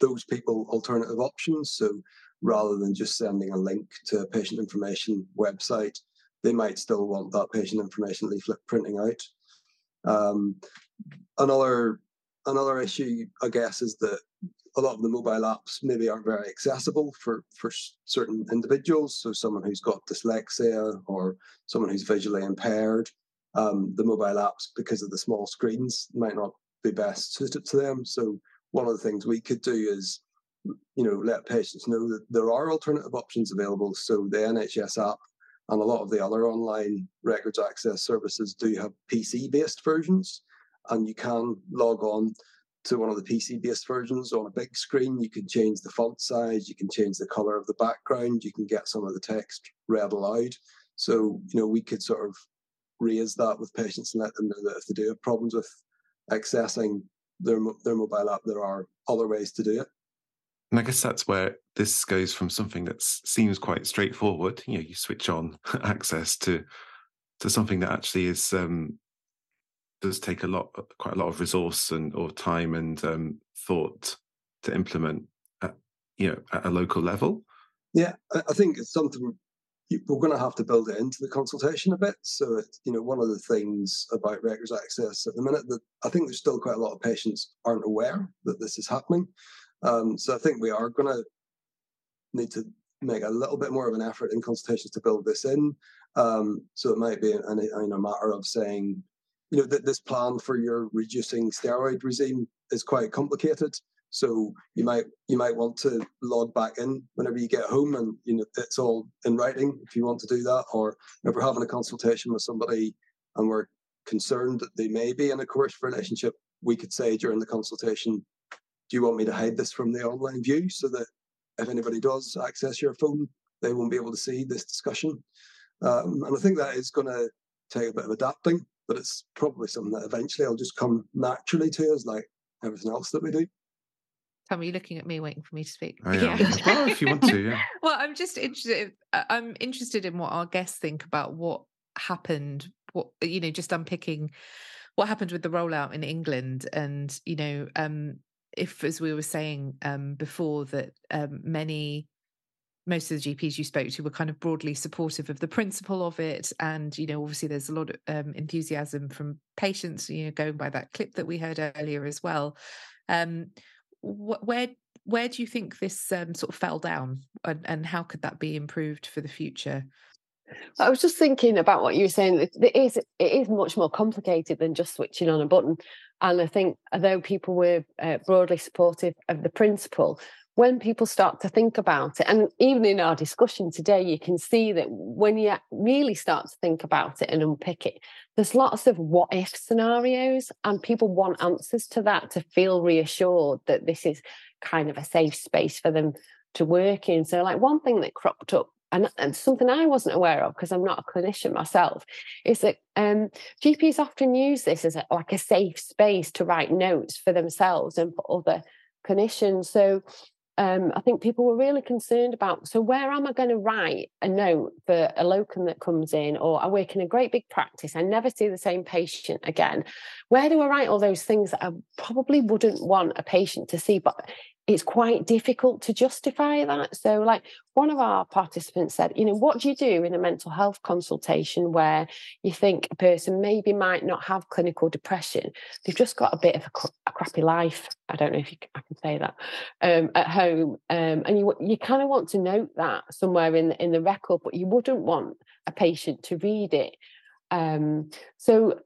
those 0.00 0.24
people 0.24 0.66
alternative 0.70 1.20
options. 1.20 1.72
So 1.72 2.02
rather 2.42 2.76
than 2.76 2.94
just 2.94 3.16
sending 3.16 3.52
a 3.52 3.56
link 3.56 3.86
to 4.06 4.20
a 4.20 4.26
patient 4.26 4.60
information 4.60 5.26
website, 5.38 5.98
they 6.42 6.52
might 6.52 6.78
still 6.78 7.06
want 7.06 7.32
that 7.32 7.48
patient 7.52 7.80
information 7.80 8.28
leaflet 8.28 8.58
printing 8.66 8.98
out. 8.98 10.10
Um, 10.10 10.56
another 11.38 12.00
another 12.46 12.80
issue, 12.80 13.26
I 13.42 13.48
guess, 13.48 13.82
is 13.82 13.96
that 13.98 14.20
a 14.76 14.80
lot 14.80 14.94
of 14.94 15.02
the 15.02 15.08
mobile 15.08 15.40
apps 15.40 15.78
maybe 15.82 16.08
aren't 16.08 16.26
very 16.26 16.48
accessible 16.48 17.12
for 17.20 17.42
for 17.54 17.70
certain 18.04 18.44
individuals. 18.52 19.18
So 19.20 19.32
someone 19.32 19.62
who's 19.64 19.80
got 19.80 20.06
dyslexia 20.06 21.00
or 21.06 21.36
someone 21.66 21.90
who's 21.90 22.02
visually 22.02 22.44
impaired, 22.44 23.10
um, 23.56 23.92
the 23.96 24.04
mobile 24.04 24.36
apps 24.36 24.68
because 24.76 25.02
of 25.02 25.10
the 25.10 25.18
small 25.18 25.46
screens 25.46 26.08
might 26.14 26.36
not 26.36 26.52
be 26.84 26.90
best 26.90 27.34
suited 27.34 27.64
to 27.66 27.76
them. 27.78 28.04
So 28.04 28.38
one 28.70 28.86
of 28.86 28.92
the 28.92 29.02
things 29.02 29.26
we 29.26 29.40
could 29.40 29.62
do 29.62 29.72
is, 29.72 30.20
you 30.64 31.04
know, 31.04 31.14
let 31.24 31.46
patients 31.46 31.88
know 31.88 32.08
that 32.08 32.26
there 32.28 32.52
are 32.52 32.70
alternative 32.70 33.14
options 33.14 33.52
available. 33.52 33.94
So 33.94 34.28
the 34.30 34.38
NHS 34.38 34.98
app 35.10 35.18
and 35.70 35.80
a 35.80 35.84
lot 35.84 36.02
of 36.02 36.10
the 36.10 36.24
other 36.24 36.46
online 36.46 37.08
records 37.24 37.58
access 37.58 38.02
services 38.02 38.54
do 38.54 38.74
have 38.76 38.92
PC-based 39.12 39.82
versions, 39.82 40.42
and 40.90 41.08
you 41.08 41.14
can 41.14 41.56
log 41.72 42.04
on 42.04 42.34
to 42.84 42.98
one 42.98 43.08
of 43.08 43.16
the 43.16 43.22
PC-based 43.22 43.86
versions 43.88 44.32
on 44.32 44.46
a 44.46 44.50
big 44.50 44.76
screen. 44.76 45.20
You 45.20 45.30
can 45.30 45.48
change 45.48 45.80
the 45.80 45.90
font 45.90 46.20
size, 46.20 46.68
you 46.68 46.76
can 46.76 46.88
change 46.88 47.18
the 47.18 47.26
color 47.26 47.56
of 47.56 47.66
the 47.66 47.74
background, 47.74 48.44
you 48.44 48.52
can 48.52 48.66
get 48.66 48.86
some 48.86 49.04
of 49.04 49.14
the 49.14 49.20
text 49.20 49.72
read 49.88 50.12
aloud. 50.12 50.54
So 50.94 51.40
you 51.48 51.60
know 51.60 51.66
we 51.66 51.82
could 51.82 52.02
sort 52.02 52.28
of 52.28 52.36
raise 53.00 53.34
that 53.34 53.58
with 53.58 53.72
patients 53.74 54.14
and 54.14 54.22
let 54.22 54.34
them 54.34 54.48
know 54.48 54.62
that 54.64 54.76
if 54.78 54.86
they 54.86 54.94
do 54.94 55.08
have 55.08 55.22
problems 55.22 55.54
with 55.54 55.68
accessing 56.30 57.02
their 57.40 57.58
their 57.84 57.96
mobile 57.96 58.30
app, 58.30 58.42
there 58.44 58.64
are 58.64 58.86
other 59.08 59.26
ways 59.26 59.52
to 59.52 59.62
do 59.62 59.80
it. 59.80 59.88
And 60.70 60.80
I 60.80 60.82
guess 60.82 61.00
that's 61.00 61.28
where 61.28 61.56
this 61.76 62.04
goes 62.04 62.34
from 62.34 62.50
something 62.50 62.84
that 62.86 63.00
seems 63.02 63.58
quite 63.58 63.86
straightforward. 63.86 64.62
You 64.66 64.78
know, 64.78 64.84
you 64.84 64.94
switch 64.94 65.28
on 65.28 65.58
access 65.84 66.36
to 66.38 66.64
to 67.40 67.50
something 67.50 67.80
that 67.80 67.92
actually 67.92 68.26
is 68.26 68.52
um, 68.52 68.98
does 70.00 70.18
take 70.18 70.42
a 70.42 70.46
lot, 70.48 70.70
quite 70.98 71.14
a 71.14 71.18
lot 71.18 71.28
of 71.28 71.40
resource 71.40 71.90
and 71.90 72.14
or 72.14 72.30
time 72.30 72.74
and 72.74 73.02
um, 73.04 73.38
thought 73.66 74.16
to 74.62 74.74
implement. 74.74 75.24
At, 75.62 75.74
you 76.16 76.28
know, 76.28 76.38
at 76.52 76.66
a 76.66 76.70
local 76.70 77.02
level. 77.02 77.44
Yeah, 77.94 78.14
I 78.34 78.52
think 78.52 78.78
it's 78.78 78.92
something 78.92 79.34
we're 80.06 80.18
going 80.18 80.32
to 80.32 80.38
have 80.38 80.54
to 80.56 80.64
build 80.64 80.88
it 80.88 80.98
into 80.98 81.18
the 81.20 81.28
consultation 81.28 81.92
a 81.92 81.98
bit. 81.98 82.16
So, 82.22 82.60
you 82.84 82.92
know, 82.92 83.02
one 83.02 83.20
of 83.20 83.28
the 83.28 83.38
things 83.38 84.06
about 84.12 84.42
records 84.42 84.72
access 84.72 85.26
at 85.26 85.34
the 85.34 85.42
minute 85.42 85.68
that 85.68 85.80
I 86.04 86.08
think 86.08 86.26
there's 86.26 86.38
still 86.38 86.58
quite 86.58 86.76
a 86.76 86.80
lot 86.80 86.92
of 86.92 87.00
patients 87.00 87.52
aren't 87.64 87.84
aware 87.84 88.28
that 88.44 88.58
this 88.58 88.78
is 88.78 88.88
happening. 88.88 89.28
Um, 89.82 90.18
so, 90.18 90.34
I 90.34 90.38
think 90.38 90.60
we 90.60 90.70
are 90.70 90.88
going 90.88 91.14
to 91.14 91.24
need 92.32 92.50
to 92.52 92.64
make 93.02 93.22
a 93.22 93.30
little 93.30 93.56
bit 93.56 93.72
more 93.72 93.88
of 93.88 93.94
an 93.94 94.02
effort 94.02 94.32
in 94.32 94.40
consultations 94.40 94.90
to 94.92 95.00
build 95.00 95.24
this 95.24 95.44
in. 95.44 95.74
Um, 96.16 96.62
so 96.74 96.90
it 96.90 96.98
might 96.98 97.20
be 97.20 97.32
a, 97.32 97.40
a, 97.40 97.84
a 97.84 97.98
matter 97.98 98.32
of 98.32 98.46
saying, 98.46 99.02
you 99.50 99.58
know, 99.58 99.66
that 99.66 99.84
this 99.84 100.00
plan 100.00 100.38
for 100.38 100.56
your 100.56 100.88
reducing 100.92 101.50
steroid 101.50 102.02
regime 102.02 102.48
is 102.70 102.82
quite 102.82 103.12
complicated. 103.12 103.74
So 104.10 104.54
you 104.74 104.84
might 104.84 105.04
you 105.28 105.36
might 105.36 105.56
want 105.56 105.76
to 105.78 106.04
log 106.22 106.54
back 106.54 106.78
in 106.78 107.02
whenever 107.14 107.38
you 107.38 107.48
get 107.48 107.64
home, 107.64 107.94
and 107.94 108.16
you 108.24 108.36
know 108.36 108.44
it's 108.56 108.78
all 108.78 109.08
in 109.24 109.36
writing 109.36 109.78
if 109.82 109.96
you 109.96 110.04
want 110.04 110.20
to 110.20 110.26
do 110.26 110.42
that. 110.44 110.64
Or 110.72 110.96
if 111.24 111.34
we're 111.34 111.42
having 111.42 111.62
a 111.62 111.66
consultation 111.66 112.32
with 112.32 112.42
somebody 112.42 112.94
and 113.36 113.48
we're 113.48 113.66
concerned 114.06 114.60
that 114.60 114.74
they 114.76 114.88
may 114.88 115.12
be 115.12 115.30
in 115.30 115.40
a 115.40 115.46
coercive 115.46 115.82
relationship, 115.82 116.34
we 116.62 116.76
could 116.76 116.92
say 116.92 117.16
during 117.16 117.38
the 117.38 117.46
consultation, 117.46 118.24
"Do 118.88 118.96
you 118.96 119.02
want 119.02 119.16
me 119.16 119.24
to 119.24 119.32
hide 119.32 119.56
this 119.56 119.72
from 119.72 119.92
the 119.92 120.04
online 120.04 120.42
view 120.42 120.70
so 120.70 120.88
that 120.88 121.06
if 121.58 121.68
anybody 121.68 122.00
does 122.00 122.36
access 122.36 122.80
your 122.80 122.94
phone, 122.94 123.28
they 123.60 123.72
won't 123.72 123.90
be 123.90 123.96
able 123.96 124.12
to 124.12 124.16
see 124.16 124.44
this 124.44 124.64
discussion?" 124.64 125.22
Um, 125.82 126.22
and 126.22 126.36
I 126.36 126.40
think 126.40 126.56
that 126.56 126.76
is 126.76 126.90
going 126.90 127.08
to 127.08 127.28
take 127.70 127.90
a 127.90 127.94
bit 127.94 128.04
of 128.04 128.10
adapting, 128.10 128.64
but 128.88 128.96
it's 128.96 129.24
probably 129.34 129.68
something 129.68 129.92
that 129.92 130.06
eventually 130.06 130.48
will 130.48 130.56
just 130.56 130.76
come 130.76 131.06
naturally 131.12 131.70
to 131.70 131.92
us, 131.92 132.06
like 132.06 132.24
everything 132.64 132.92
else 132.92 133.10
that 133.10 133.22
we 133.22 133.30
do. 133.30 133.46
Tom, 134.48 134.60
are 134.60 134.64
you 134.64 134.72
looking 134.72 134.98
at 134.98 135.06
me 135.06 135.20
waiting 135.20 135.42
for 135.42 135.54
me 135.54 135.64
to 135.64 135.70
speak? 135.70 135.98
I 136.04 136.16
am. 136.16 136.38
Yeah. 136.38 136.56
well, 136.64 136.88
if 136.88 137.00
you 137.00 137.08
want 137.08 137.22
to, 137.28 137.40
yeah. 137.40 137.60
well, 137.82 137.96
I'm 137.98 138.14
just 138.14 138.38
interested. 138.38 138.92
I'm 139.12 139.56
interested 139.60 140.04
in 140.04 140.18
what 140.18 140.32
our 140.32 140.46
guests 140.46 140.78
think 140.78 141.04
about 141.04 141.34
what 141.34 141.62
happened. 141.98 142.68
What 142.92 143.08
you 143.22 143.40
know, 143.40 143.50
just 143.50 143.72
unpicking 143.72 144.30
what 144.94 145.08
happened 145.08 145.32
with 145.32 145.42
the 145.42 145.50
rollout 145.50 145.92
in 145.92 146.04
England, 146.04 146.68
and 146.72 147.18
you 147.24 147.36
know, 147.36 147.68
um, 147.76 148.16
if 148.56 148.84
as 148.84 149.00
we 149.00 149.12
were 149.12 149.22
saying 149.22 149.74
um, 149.82 150.14
before 150.14 150.64
that 150.66 150.92
um, 151.10 151.40
many 151.42 152.06
most 152.86 153.10
of 153.10 153.20
the 153.20 153.34
GPs 153.34 153.58
you 153.58 153.64
spoke 153.64 153.88
to 153.88 154.02
were 154.02 154.10
kind 154.10 154.30
of 154.30 154.38
broadly 154.38 154.72
supportive 154.72 155.28
of 155.28 155.40
the 155.40 155.48
principle 155.48 156.06
of 156.06 156.20
it. 156.20 156.52
And, 156.60 156.96
you 156.96 157.06
know, 157.06 157.20
obviously 157.20 157.48
there's 157.48 157.68
a 157.68 157.74
lot 157.74 157.90
of 157.90 157.96
um, 158.06 158.32
enthusiasm 158.34 159.08
from 159.08 159.40
patients, 159.56 160.08
you 160.08 160.26
know, 160.26 160.30
going 160.30 160.56
by 160.56 160.70
that 160.70 160.92
clip 160.92 161.14
that 161.14 161.26
we 161.26 161.36
heard 161.36 161.58
earlier 161.76 162.04
as 162.04 162.22
well. 162.22 162.56
Um, 163.08 163.48
wh- 164.00 164.42
where 164.42 164.68
where 165.04 165.28
do 165.28 165.40
you 165.40 165.46
think 165.46 165.78
this 165.78 166.10
um, 166.10 166.34
sort 166.34 166.50
of 166.50 166.56
fell 166.56 166.80
down 166.80 167.22
and, 167.44 167.60
and 167.64 167.86
how 167.86 168.02
could 168.02 168.22
that 168.22 168.40
be 168.40 168.56
improved 168.56 169.06
for 169.06 169.20
the 169.20 169.28
future? 169.28 169.84
I 170.78 170.90
was 170.90 171.00
just 171.00 171.16
thinking 171.16 171.58
about 171.58 171.82
what 171.82 171.94
you 171.94 172.02
were 172.02 172.08
saying. 172.08 172.40
It 172.40 172.76
is 172.76 172.96
it 172.96 173.32
is 173.32 173.48
much 173.48 173.76
more 173.76 173.90
complicated 173.90 174.58
than 174.58 174.74
just 174.74 174.94
switching 174.94 175.28
on 175.28 175.40
a 175.40 175.46
button. 175.46 175.76
And 176.20 176.40
I 176.40 176.46
think 176.46 176.76
although 176.92 177.20
people 177.20 177.54
were 177.54 177.84
uh, 178.00 178.18
broadly 178.26 178.56
supportive 178.56 179.14
of 179.28 179.42
the 179.42 179.48
principle, 179.48 180.20
when 180.56 180.78
people 180.78 181.06
start 181.06 181.38
to 181.42 181.50
think 181.50 181.76
about 181.76 182.18
it, 182.18 182.26
and 182.28 182.48
even 182.58 182.86
in 182.86 182.98
our 182.98 183.14
discussion 183.14 183.70
today, 183.70 184.00
you 184.00 184.18
can 184.18 184.38
see 184.38 184.72
that 184.72 184.86
when 184.88 185.36
you 185.36 185.54
really 185.70 186.14
start 186.14 186.48
to 186.48 186.56
think 186.62 186.82
about 186.82 187.20
it 187.20 187.30
and 187.30 187.42
unpick 187.42 187.84
it, 187.84 188.00
there's 188.36 188.54
lots 188.54 188.86
of 188.86 188.98
what 188.98 189.28
if 189.32 189.54
scenarios, 189.54 190.50
and 190.64 190.82
people 190.82 191.14
want 191.14 191.42
answers 191.42 191.86
to 191.88 192.02
that 192.02 192.30
to 192.30 192.40
feel 192.40 192.80
reassured 192.80 193.60
that 193.66 193.84
this 193.84 194.06
is 194.06 194.22
kind 194.62 194.88
of 194.88 194.96
a 194.96 195.04
safe 195.04 195.34
space 195.34 195.78
for 195.78 195.90
them 195.90 196.14
to 196.54 196.64
work 196.64 197.10
in. 197.10 197.26
So, 197.26 197.42
like 197.42 197.60
one 197.60 197.80
thing 197.80 198.00
that 198.00 198.14
cropped 198.14 198.54
up 198.54 198.70
and, 198.90 199.10
and, 199.18 199.36
something 199.36 199.68
I 199.68 199.84
wasn't 199.84 200.16
aware 200.16 200.42
of 200.42 200.54
because 200.54 200.72
I'm 200.72 200.84
not 200.84 201.00
a 201.00 201.18
clinician 201.18 201.52
myself, 201.52 202.06
is 202.46 202.60
that 202.60 202.76
um, 202.96 203.28
GPs 203.62 203.98
often 203.98 204.34
use 204.34 204.62
this 204.62 204.86
as 204.86 204.96
a, 204.96 205.04
like 205.10 205.34
a 205.34 205.38
safe 205.38 205.78
space 205.78 206.32
to 206.32 206.46
write 206.46 206.72
notes 206.72 207.18
for 207.18 207.34
themselves 207.34 207.98
and 207.98 208.14
for 208.14 208.24
other 208.38 208.62
clinicians. 209.06 209.66
So 209.66 210.02
um, 210.58 210.92
I 210.96 211.00
think 211.00 211.20
people 211.20 211.44
were 211.44 211.56
really 211.56 211.82
concerned 211.82 212.32
about 212.32 212.66
so 212.66 212.80
where 212.80 213.10
am 213.10 213.26
I 213.26 213.32
going 213.32 213.50
to 213.50 213.58
write 213.58 214.10
a 214.22 214.28
note 214.28 214.72
for 214.86 215.10
a 215.16 215.24
locum 215.24 215.66
that 215.66 215.80
comes 215.80 216.14
in, 216.14 216.36
or 216.36 216.62
I 216.62 216.66
work 216.66 216.94
in 216.94 217.02
a 217.02 217.06
great 217.06 217.30
big 217.30 217.48
practice, 217.50 217.94
I 217.94 218.02
never 218.02 218.30
see 218.30 218.48
the 218.48 218.56
same 218.56 218.82
patient 218.82 219.40
again. 219.44 219.84
Where 220.28 220.48
do 220.48 220.60
I 220.60 220.66
write 220.66 220.88
all 220.88 220.98
those 220.98 221.22
things 221.22 221.50
that 221.50 221.62
I 221.62 221.70
probably 221.98 222.40
wouldn't 222.40 222.82
want 222.82 223.12
a 223.16 223.22
patient 223.22 223.68
to 223.70 223.78
see? 223.78 223.98
But 223.98 224.30
it's 224.66 224.82
quite 224.82 225.26
difficult 225.26 225.82
to 225.82 225.92
justify 225.92 226.64
that. 226.64 226.96
So, 226.96 227.20
like 227.20 227.44
one 227.74 227.90
of 227.90 227.98
our 227.98 228.24
participants 228.24 228.94
said, 228.94 229.12
you 229.14 229.24
know, 229.24 229.34
what 229.34 229.60
do 229.60 229.68
you 229.68 229.76
do 229.76 230.02
in 230.02 230.12
a 230.12 230.18
mental 230.18 230.50
health 230.50 230.82
consultation 230.82 231.70
where 231.70 232.08
you 232.42 232.52
think 232.52 232.88
a 232.90 232.96
person 232.96 233.40
maybe 233.40 233.72
might 233.72 234.04
not 234.04 234.24
have 234.24 234.48
clinical 234.48 234.88
depression? 234.88 235.52
They've 235.84 235.94
just 235.94 236.16
got 236.16 236.34
a 236.34 236.38
bit 236.38 236.56
of 236.56 236.62
a, 236.62 236.88
a 237.06 237.12
crappy 237.12 237.42
life. 237.42 237.88
I 238.08 238.16
don't 238.16 238.32
know 238.32 238.40
if 238.40 238.50
you, 238.50 238.58
I 238.74 238.80
can 238.80 238.96
say 238.96 239.18
that 239.18 239.34
um, 239.80 240.10
at 240.16 240.26
home, 240.26 240.78
um, 240.90 241.22
and 241.26 241.38
you 241.38 241.54
you 241.60 241.78
kind 241.78 242.02
of 242.02 242.08
want 242.08 242.30
to 242.30 242.38
note 242.38 242.70
that 242.76 243.04
somewhere 243.12 243.54
in 243.54 243.68
the, 243.68 243.82
in 243.82 243.92
the 243.92 244.02
record, 244.02 244.40
but 244.42 244.54
you 244.54 244.66
wouldn't 244.66 244.98
want 244.98 245.36
a 245.68 245.72
patient 245.72 246.24
to 246.24 246.38
read 246.38 246.74
it. 246.74 246.96
Um, 247.52 248.10
so 248.36 248.80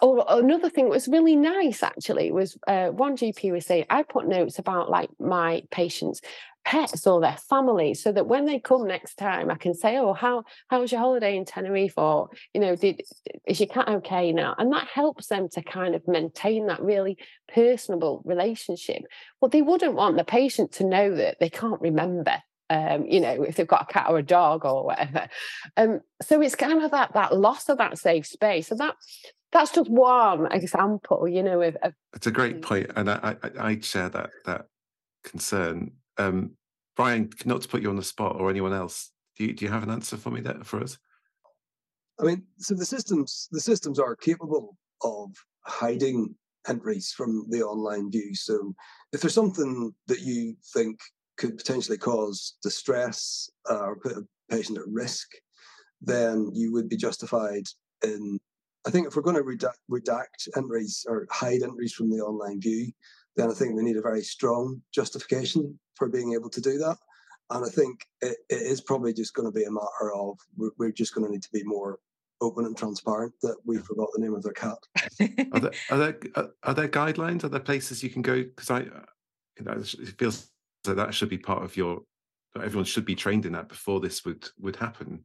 or 0.00 0.24
another 0.28 0.70
thing 0.70 0.84
that 0.84 0.90
was 0.90 1.08
really 1.08 1.36
nice 1.36 1.82
actually 1.82 2.30
was 2.32 2.56
uh, 2.66 2.88
one 2.88 3.16
GP 3.16 3.52
was 3.52 3.66
saying 3.66 3.86
I 3.90 4.02
put 4.02 4.26
notes 4.26 4.58
about 4.58 4.90
like 4.90 5.10
my 5.18 5.62
patients 5.70 6.20
pets 6.64 7.06
or 7.06 7.20
their 7.20 7.36
family 7.36 7.92
so 7.92 8.12
that 8.12 8.28
when 8.28 8.44
they 8.44 8.60
come 8.60 8.86
next 8.86 9.16
time 9.16 9.50
I 9.50 9.56
can 9.56 9.74
say 9.74 9.98
oh 9.98 10.12
how 10.12 10.44
how 10.68 10.80
was 10.80 10.92
your 10.92 11.00
holiday 11.00 11.36
in 11.36 11.44
Tenerife 11.44 11.94
or 11.96 12.30
you 12.54 12.60
know 12.60 12.76
did 12.76 13.02
is 13.46 13.58
your 13.58 13.68
cat 13.68 13.88
okay 13.88 14.32
now 14.32 14.54
and 14.58 14.72
that 14.72 14.86
helps 14.86 15.26
them 15.26 15.48
to 15.50 15.62
kind 15.62 15.94
of 15.94 16.06
maintain 16.06 16.66
that 16.66 16.80
really 16.80 17.18
personable 17.52 18.22
relationship 18.24 19.02
but 19.40 19.50
they 19.50 19.62
wouldn't 19.62 19.94
want 19.94 20.16
the 20.16 20.24
patient 20.24 20.72
to 20.72 20.84
know 20.84 21.16
that 21.16 21.38
they 21.40 21.50
can't 21.50 21.80
remember 21.80 22.40
um, 22.70 23.04
you 23.04 23.20
know, 23.20 23.42
if 23.42 23.56
they've 23.56 23.66
got 23.66 23.86
a 23.90 23.92
cat 23.92 24.06
or 24.08 24.18
a 24.18 24.22
dog 24.22 24.64
or 24.64 24.86
whatever. 24.86 25.28
Um, 25.76 26.00
so 26.22 26.40
it's 26.40 26.54
kind 26.54 26.82
of 26.82 26.90
that 26.92 27.12
that 27.12 27.36
loss 27.36 27.68
of 27.68 27.76
that 27.78 27.98
safe 27.98 28.26
space. 28.26 28.70
And 28.70 28.80
that 28.80 28.94
that's 29.52 29.70
just 29.70 29.90
one 29.90 30.50
example, 30.50 31.28
you 31.28 31.42
know. 31.42 31.60
Of, 31.62 31.76
of 31.82 31.94
it's 32.14 32.26
a 32.26 32.30
great 32.30 32.62
point, 32.62 32.90
and 32.96 33.10
I, 33.10 33.36
I, 33.42 33.50
I 33.68 33.80
share 33.80 34.08
that 34.08 34.30
that 34.46 34.66
concern. 35.24 35.92
Um, 36.18 36.52
Brian, 36.96 37.30
not 37.44 37.62
to 37.62 37.68
put 37.68 37.82
you 37.82 37.90
on 37.90 37.96
the 37.96 38.02
spot 38.02 38.36
or 38.38 38.50
anyone 38.50 38.72
else, 38.72 39.10
do 39.36 39.44
you, 39.44 39.52
do 39.54 39.64
you 39.64 39.70
have 39.70 39.82
an 39.82 39.90
answer 39.90 40.16
for 40.16 40.30
me 40.30 40.40
there 40.40 40.60
for 40.62 40.82
us? 40.82 40.98
I 42.20 42.24
mean, 42.24 42.42
so 42.58 42.74
the 42.74 42.84
systems 42.84 43.48
the 43.50 43.60
systems 43.60 43.98
are 43.98 44.16
capable 44.16 44.76
of 45.02 45.30
hiding 45.64 46.34
entries 46.68 47.12
from 47.16 47.46
the 47.48 47.62
online 47.62 48.10
view. 48.10 48.34
So 48.34 48.74
if 49.12 49.20
there's 49.20 49.34
something 49.34 49.92
that 50.06 50.20
you 50.20 50.54
think 50.74 51.00
could 51.36 51.56
potentially 51.56 51.98
cause 51.98 52.54
distress 52.62 53.50
uh, 53.68 53.80
or 53.80 53.96
put 53.96 54.12
a 54.12 54.26
patient 54.50 54.78
at 54.78 54.86
risk, 54.86 55.28
then 56.00 56.50
you 56.52 56.72
would 56.72 56.88
be 56.88 56.96
justified 56.96 57.64
in 58.04 58.38
I 58.86 58.90
think 58.90 59.06
if 59.06 59.16
we're 59.16 59.22
going 59.22 59.36
to 59.36 59.42
redact, 59.42 59.78
redact 59.90 60.48
entries 60.56 61.06
or 61.08 61.26
hide 61.30 61.62
entries 61.62 61.92
from 61.92 62.10
the 62.10 62.20
online 62.20 62.60
view, 62.60 62.90
then 63.36 63.50
I 63.50 63.54
think 63.54 63.74
we 63.74 63.82
need 63.82 63.96
a 63.96 64.02
very 64.02 64.22
strong 64.22 64.82
justification 64.92 65.78
for 65.94 66.08
being 66.08 66.32
able 66.32 66.50
to 66.50 66.60
do 66.60 66.78
that. 66.78 66.96
And 67.50 67.64
I 67.64 67.68
think 67.68 68.06
it, 68.20 68.36
it 68.48 68.62
is 68.62 68.80
probably 68.80 69.12
just 69.12 69.34
going 69.34 69.50
to 69.50 69.56
be 69.56 69.64
a 69.64 69.70
matter 69.70 70.12
of 70.14 70.38
we're, 70.56 70.70
we're 70.78 70.92
just 70.92 71.14
going 71.14 71.26
to 71.26 71.30
need 71.30 71.42
to 71.42 71.52
be 71.52 71.62
more 71.64 71.98
open 72.40 72.64
and 72.64 72.76
transparent 72.76 73.32
that 73.42 73.56
we 73.64 73.78
forgot 73.78 74.08
the 74.14 74.20
name 74.20 74.34
of 74.34 74.42
their 74.42 74.52
cat. 74.52 74.78
are, 75.52 75.60
there, 75.60 75.72
are 75.90 75.98
there 75.98 76.18
uh, 76.34 76.46
are 76.64 76.74
there 76.74 76.88
guidelines? 76.88 77.44
Are 77.44 77.48
there 77.48 77.60
places 77.60 78.02
you 78.02 78.10
can 78.10 78.22
go? 78.22 78.42
Because 78.42 78.70
I, 78.70 78.80
uh, 78.80 79.04
you 79.58 79.64
know, 79.64 79.72
it 79.72 80.18
feels 80.18 80.50
like 80.86 80.96
that 80.96 81.14
should 81.14 81.28
be 81.28 81.38
part 81.38 81.62
of 81.62 81.76
your. 81.76 82.00
Everyone 82.56 82.84
should 82.84 83.06
be 83.06 83.14
trained 83.14 83.46
in 83.46 83.52
that 83.52 83.68
before 83.68 84.00
this 84.00 84.24
would 84.24 84.48
would 84.58 84.76
happen. 84.76 85.24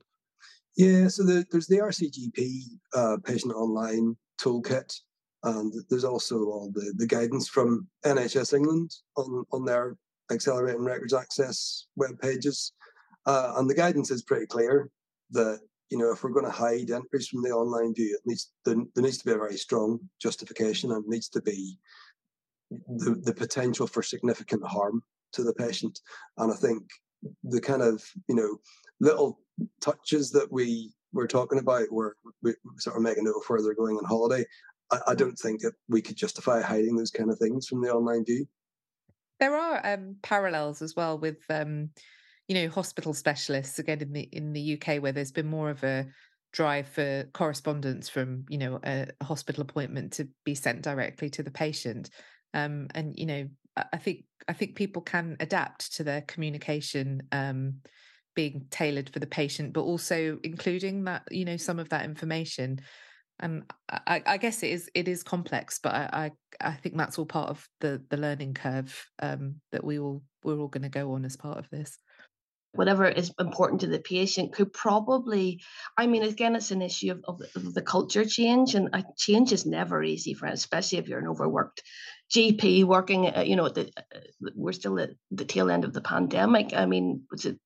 Yeah, 0.78 1.08
so 1.08 1.24
the, 1.24 1.44
there's 1.52 1.66
the 1.66 1.80
RCGP 1.80 2.62
uh, 2.94 3.18
patient 3.26 3.52
online 3.54 4.16
toolkit, 4.40 4.94
and 5.44 5.74
there's 5.90 6.04
also 6.04 6.38
all 6.46 6.72
the, 6.72 6.94
the 6.98 7.08
guidance 7.08 7.50
from 7.50 7.88
NHS 8.06 8.54
England 8.54 8.92
on, 9.16 9.44
on 9.52 9.66
their 9.66 9.98
accelerating 10.32 10.84
records 10.84 11.16
access 11.16 11.88
web 11.96 12.20
pages. 12.22 12.74
Uh, 13.26 13.54
and 13.58 13.68
the 13.68 13.74
guidance 13.74 14.12
is 14.12 14.22
pretty 14.22 14.46
clear 14.46 14.90
that 15.32 15.60
you 15.90 15.98
know 15.98 16.12
if 16.12 16.24
we're 16.24 16.30
going 16.30 16.46
to 16.46 16.52
hide 16.52 16.92
entries 16.92 17.28
from 17.28 17.42
the 17.42 17.50
online 17.50 17.96
view, 17.96 18.14
it 18.14 18.22
needs 18.30 18.52
there, 18.64 18.76
there 18.94 19.04
needs 19.04 19.18
to 19.18 19.26
be 19.26 19.32
a 19.32 19.38
very 19.38 19.58
strong 19.58 20.00
justification 20.22 20.92
and 20.92 21.04
needs 21.08 21.28
to 21.30 21.42
be 21.42 21.80
the, 22.70 23.20
the 23.24 23.34
potential 23.34 23.88
for 23.88 24.04
significant 24.04 24.64
harm 24.66 25.02
to 25.34 25.44
the 25.44 25.54
patient. 25.54 26.00
And 26.38 26.54
I 26.54 26.56
think 26.56 26.84
the 27.44 27.60
kind 27.60 27.82
of 27.82 28.04
you 28.30 28.36
know 28.36 28.58
little 29.00 29.40
touches 29.82 30.32
that 30.32 30.52
we 30.52 30.94
were 31.14 31.28
talking 31.28 31.60
about 31.60 31.88
where 31.90 32.16
we 32.44 32.54
sort 32.78 32.96
of 32.96 33.02
make 33.02 33.18
a 33.18 33.22
note 33.22 33.36
of 33.42 33.46
where 33.48 33.62
they're 33.62 33.74
going 33.74 33.98
on 33.98 34.06
holiday. 34.06 34.46
I, 34.92 35.00
I 35.08 35.16
don't 35.16 35.36
think 35.36 35.62
that 35.62 35.74
we 35.90 36.02
could 36.02 36.16
justify 36.16 36.62
hiding 36.62 36.96
those 36.96 37.12
kind 37.12 37.32
of 37.32 37.40
things 37.40 37.68
from 37.68 37.82
the 37.82 37.92
online 37.92 38.26
view. 38.26 38.46
There 39.40 39.56
are 39.56 39.86
um, 39.86 40.16
parallels 40.24 40.82
as 40.82 40.96
well 40.96 41.18
with, 41.18 41.40
um, 41.50 41.90
you 42.48 42.56
know, 42.56 42.70
hospital 42.70 43.14
specialists 43.14 43.78
again 43.80 44.02
in 44.02 44.14
the 44.14 44.22
in 44.22 44.54
the 44.54 44.80
UK 44.80 45.02
where 45.02 45.12
there's 45.12 45.32
been 45.32 45.48
more 45.48 45.70
of 45.70 45.84
a 45.84 46.08
drive 46.54 46.88
for 46.88 47.26
correspondence 47.34 48.10
from 48.10 48.46
you 48.50 48.58
know 48.58 48.80
a, 48.84 49.08
hospital 49.22 49.62
appointment 49.62 50.14
to 50.14 50.28
be 50.46 50.56
sent 50.56 50.82
directly 50.82 51.30
to 51.30 51.44
the 51.44 51.52
patient. 51.52 52.10
Um, 52.54 52.88
and 52.96 53.18
you 53.18 53.26
know, 53.26 53.48
I 53.94 53.98
think 53.98 54.24
I 54.48 54.54
think 54.54 54.76
people 54.76 55.02
can 55.02 55.38
adapt 55.40 55.96
to 55.98 56.04
their 56.04 56.22
communication 56.22 57.24
um, 57.32 57.76
being 58.38 58.68
tailored 58.70 59.10
for 59.10 59.18
the 59.18 59.26
patient, 59.26 59.74
but 59.74 59.82
also 59.82 60.38
including 60.44 61.06
that, 61.06 61.24
you 61.32 61.44
know, 61.44 61.58
some 61.58 61.80
of 61.80 61.90
that 61.90 62.06
information. 62.06 62.80
And 63.40 63.64
I, 63.90 64.22
I 64.26 64.38
guess 64.38 64.62
it 64.62 64.70
is 64.70 64.90
it 64.94 65.08
is 65.08 65.24
complex, 65.24 65.80
but 65.82 65.94
I, 65.94 66.32
I, 66.62 66.70
I 66.70 66.74
think 66.74 66.96
that's 66.96 67.18
all 67.18 67.26
part 67.26 67.50
of 67.50 67.68
the 67.82 68.02
the 68.10 68.18
learning 68.18 68.54
curve 68.54 68.96
um, 69.20 69.56
that 69.72 69.84
we 69.84 69.98
all 69.98 70.22
we're 70.44 70.60
all 70.60 70.68
going 70.68 70.84
to 70.84 70.90
go 70.90 71.14
on 71.14 71.26
as 71.26 71.36
part 71.36 71.58
of 71.58 71.70
this 71.72 71.98
whatever 72.74 73.08
is 73.08 73.32
important 73.40 73.82
to 73.82 73.88
the 73.88 74.00
patient 74.00 74.54
could 74.54 74.72
probably 74.72 75.60
i 75.98 76.06
mean 76.06 76.22
again 76.22 76.56
it's 76.56 76.72
an 76.72 76.82
issue 76.82 77.12
of, 77.12 77.24
of, 77.28 77.42
of 77.56 77.74
the 77.74 77.82
culture 77.82 78.26
change 78.26 78.76
and 78.76 78.90
a 78.94 79.04
change 79.18 79.52
is 79.52 79.66
never 79.66 80.04
easy 80.04 80.34
for 80.34 80.46
especially 80.46 81.00
if 81.00 81.08
you're 81.08 81.20
an 81.20 81.28
overworked 81.28 81.82
gp 82.34 82.84
working 82.84 83.28
uh, 83.28 83.42
you 83.42 83.56
know 83.56 83.70
the, 83.70 83.90
uh, 83.98 84.20
we're 84.56 84.74
still 84.74 85.00
at 85.00 85.10
the 85.32 85.46
tail 85.46 85.72
end 85.72 85.86
of 85.86 85.94
the 85.94 86.02
pandemic 86.02 86.74
i 86.74 86.86
mean 86.86 87.24
it 87.32 87.58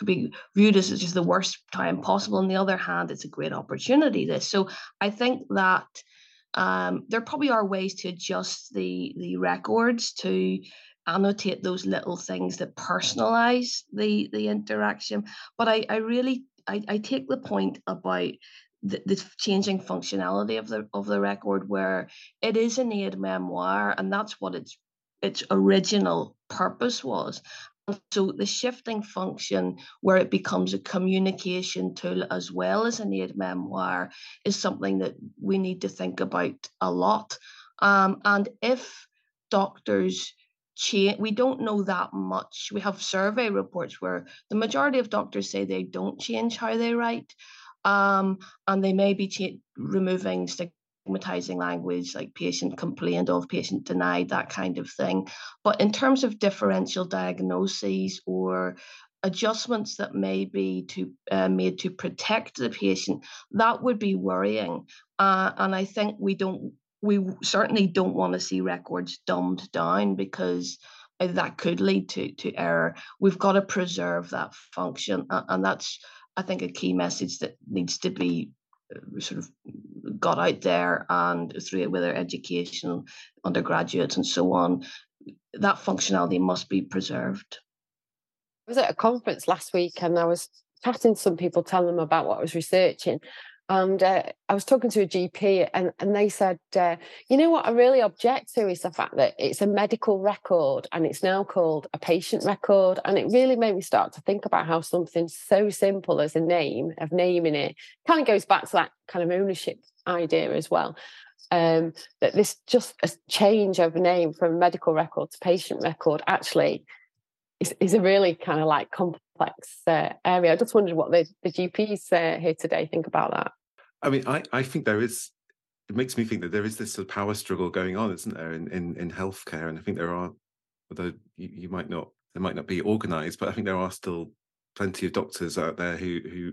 could 0.00 0.06
be 0.06 0.32
viewed 0.56 0.76
as 0.76 0.88
just 0.98 1.14
the 1.14 1.22
worst 1.22 1.58
time 1.72 2.00
possible. 2.00 2.38
On 2.38 2.48
the 2.48 2.56
other 2.56 2.76
hand 2.76 3.10
it's 3.10 3.26
a 3.26 3.28
great 3.28 3.52
opportunity 3.52 4.26
this 4.26 4.48
so 4.48 4.68
i 5.00 5.10
think 5.10 5.46
that 5.50 5.86
um, 6.54 7.04
there 7.08 7.20
probably 7.20 7.50
are 7.50 7.64
ways 7.64 7.94
to 7.96 8.08
adjust 8.08 8.74
the 8.74 9.14
the 9.16 9.36
records 9.36 10.12
to 10.14 10.58
annotate 11.06 11.62
those 11.62 11.86
little 11.86 12.16
things 12.16 12.56
that 12.56 12.76
personalize 12.76 13.82
the 13.92 14.28
the 14.32 14.48
interaction. 14.48 15.24
But 15.56 15.68
i 15.68 15.84
i 15.88 15.96
really 15.96 16.44
i, 16.66 16.82
I 16.88 16.98
take 16.98 17.28
the 17.28 17.36
point 17.36 17.78
about 17.86 18.32
the, 18.82 19.02
the, 19.04 19.22
changing 19.38 19.80
functionality 19.80 20.58
of 20.58 20.68
the 20.68 20.88
of 20.94 21.06
the 21.06 21.20
record 21.20 21.68
where 21.68 22.08
it 22.40 22.56
is 22.56 22.78
an 22.78 22.92
aide 22.92 23.18
memoire 23.18 23.94
and 23.96 24.12
that's 24.12 24.40
what 24.40 24.54
its 24.54 24.78
its 25.22 25.42
original 25.50 26.34
purpose 26.48 27.04
was 27.04 27.42
so 28.12 28.32
the 28.32 28.46
shifting 28.46 29.02
function 29.02 29.78
where 30.00 30.16
it 30.16 30.30
becomes 30.30 30.74
a 30.74 30.78
communication 30.78 31.94
tool 31.94 32.24
as 32.30 32.52
well 32.52 32.86
as 32.86 33.00
an 33.00 33.12
aide 33.12 33.36
memoire 33.36 34.10
is 34.44 34.56
something 34.56 34.98
that 34.98 35.14
we 35.40 35.58
need 35.58 35.82
to 35.82 35.88
think 35.88 36.20
about 36.20 36.68
a 36.80 36.90
lot. 36.90 37.38
Um, 37.80 38.20
and 38.24 38.48
if 38.60 39.06
doctors 39.50 40.32
change 40.76 41.18
we 41.18 41.30
don't 41.30 41.60
know 41.60 41.82
that 41.82 42.12
much. 42.12 42.70
We 42.72 42.80
have 42.80 43.02
survey 43.02 43.50
reports 43.50 44.00
where 44.00 44.26
the 44.48 44.56
majority 44.56 44.98
of 44.98 45.10
doctors 45.10 45.50
say 45.50 45.64
they 45.64 45.82
don't 45.82 46.20
change 46.20 46.56
how 46.56 46.76
they 46.76 46.94
write 46.94 47.34
um, 47.84 48.38
and 48.66 48.82
they 48.82 48.92
may 48.92 49.14
be 49.14 49.28
cha- 49.28 49.58
removing 49.76 50.48
stigmatizing 51.02 51.58
language 51.58 52.14
like 52.14 52.34
patient 52.34 52.76
complained 52.76 53.30
of 53.30 53.48
patient 53.48 53.84
denied 53.84 54.30
that 54.30 54.48
kind 54.48 54.78
of 54.78 54.90
thing 54.90 55.26
but 55.64 55.80
in 55.80 55.92
terms 55.92 56.24
of 56.24 56.38
differential 56.38 57.04
diagnoses 57.04 58.20
or 58.26 58.76
adjustments 59.22 59.96
that 59.96 60.14
may 60.14 60.44
be 60.44 60.84
to 60.86 61.12
uh, 61.30 61.48
made 61.48 61.78
to 61.78 61.90
protect 61.90 62.56
the 62.56 62.70
patient 62.70 63.24
that 63.52 63.82
would 63.82 63.98
be 63.98 64.14
worrying 64.14 64.86
uh, 65.18 65.52
and 65.56 65.74
i 65.74 65.84
think 65.84 66.16
we 66.18 66.34
don't 66.34 66.72
we 67.02 67.18
certainly 67.42 67.86
don't 67.86 68.14
want 68.14 68.34
to 68.34 68.40
see 68.40 68.60
records 68.60 69.18
dumbed 69.26 69.70
down 69.72 70.16
because 70.16 70.78
uh, 71.18 71.28
that 71.28 71.56
could 71.56 71.80
lead 71.80 72.08
to 72.10 72.32
to 72.32 72.54
error. 72.54 72.94
We've 73.18 73.38
got 73.38 73.52
to 73.52 73.62
preserve 73.62 74.30
that 74.30 74.54
function, 74.74 75.26
and 75.30 75.64
that's 75.64 75.98
I 76.36 76.42
think 76.42 76.62
a 76.62 76.68
key 76.68 76.92
message 76.92 77.38
that 77.38 77.56
needs 77.68 77.98
to 77.98 78.10
be 78.10 78.50
sort 79.18 79.38
of 79.38 79.48
got 80.18 80.38
out 80.38 80.60
there 80.60 81.06
and 81.08 81.54
through 81.62 81.82
it, 81.82 81.90
whether 81.90 82.14
education, 82.14 83.04
undergraduates, 83.44 84.16
and 84.16 84.26
so 84.26 84.52
on. 84.52 84.84
That 85.54 85.76
functionality 85.76 86.40
must 86.40 86.68
be 86.68 86.82
preserved. 86.82 87.58
I 88.68 88.70
was 88.70 88.78
at 88.78 88.90
a 88.90 88.94
conference 88.94 89.48
last 89.48 89.72
week 89.72 90.02
and 90.02 90.18
I 90.18 90.24
was 90.24 90.48
chatting 90.84 91.14
to 91.14 91.20
some 91.20 91.36
people, 91.36 91.62
telling 91.62 91.96
them 91.96 91.98
about 91.98 92.26
what 92.26 92.38
I 92.38 92.42
was 92.42 92.54
researching. 92.54 93.20
And 93.70 94.02
uh, 94.02 94.24
I 94.48 94.54
was 94.54 94.64
talking 94.64 94.90
to 94.90 95.02
a 95.02 95.06
GP, 95.06 95.70
and, 95.72 95.92
and 96.00 96.12
they 96.12 96.28
said, 96.28 96.58
uh, 96.74 96.96
you 97.28 97.36
know 97.36 97.50
what 97.50 97.66
I 97.66 97.70
really 97.70 98.02
object 98.02 98.52
to 98.54 98.68
is 98.68 98.80
the 98.80 98.90
fact 98.90 99.16
that 99.16 99.34
it's 99.38 99.62
a 99.62 99.66
medical 99.68 100.18
record 100.18 100.88
and 100.90 101.06
it's 101.06 101.22
now 101.22 101.44
called 101.44 101.86
a 101.94 101.98
patient 102.00 102.44
record. 102.44 102.98
And 103.04 103.16
it 103.16 103.28
really 103.30 103.54
made 103.54 103.76
me 103.76 103.80
start 103.80 104.12
to 104.14 104.22
think 104.22 104.44
about 104.44 104.66
how 104.66 104.80
something 104.80 105.28
so 105.28 105.70
simple 105.70 106.20
as 106.20 106.34
a 106.34 106.40
name, 106.40 106.94
of 106.98 107.12
naming 107.12 107.54
it, 107.54 107.76
kind 108.08 108.20
of 108.20 108.26
goes 108.26 108.44
back 108.44 108.64
to 108.64 108.72
that 108.72 108.90
kind 109.06 109.22
of 109.22 109.40
ownership 109.40 109.78
idea 110.04 110.52
as 110.52 110.68
well. 110.68 110.96
Um, 111.52 111.92
that 112.20 112.34
this 112.34 112.56
just 112.66 112.94
a 113.04 113.10
change 113.28 113.78
of 113.78 113.94
name 113.94 114.32
from 114.32 114.58
medical 114.58 114.94
record 114.94 115.30
to 115.30 115.38
patient 115.38 115.82
record 115.84 116.22
actually 116.26 116.84
is, 117.60 117.72
is 117.78 117.94
a 117.94 118.00
really 118.00 118.34
kind 118.34 118.58
of 118.58 118.66
like 118.66 118.90
complex 118.90 119.78
uh, 119.86 120.08
area. 120.24 120.52
I 120.52 120.56
just 120.56 120.74
wondered 120.74 120.96
what 120.96 121.12
the, 121.12 121.24
the 121.44 121.52
GPs 121.52 122.12
uh, 122.12 122.40
here 122.40 122.54
today 122.54 122.88
think 122.90 123.06
about 123.06 123.30
that. 123.30 123.52
I 124.02 124.10
mean, 124.10 124.24
I, 124.26 124.42
I 124.52 124.62
think 124.62 124.84
there 124.84 125.00
is. 125.00 125.30
It 125.88 125.96
makes 125.96 126.16
me 126.16 126.24
think 126.24 126.42
that 126.42 126.52
there 126.52 126.64
is 126.64 126.76
this 126.76 126.92
sort 126.92 127.08
of 127.08 127.14
power 127.14 127.34
struggle 127.34 127.68
going 127.68 127.96
on, 127.96 128.12
isn't 128.12 128.34
there, 128.34 128.52
in 128.52 128.68
in, 128.68 128.96
in 128.96 129.10
healthcare? 129.10 129.68
And 129.68 129.78
I 129.78 129.82
think 129.82 129.96
there 129.96 130.14
are, 130.14 130.30
although 130.90 131.12
you, 131.36 131.48
you 131.52 131.68
might 131.68 131.90
not, 131.90 132.10
they 132.34 132.40
might 132.40 132.54
not 132.54 132.66
be 132.66 132.80
organised, 132.82 133.40
but 133.40 133.48
I 133.48 133.52
think 133.52 133.66
there 133.66 133.76
are 133.76 133.90
still 133.90 134.30
plenty 134.76 135.06
of 135.06 135.12
doctors 135.12 135.58
out 135.58 135.76
there 135.76 135.96
who 135.96 136.20
who 136.30 136.52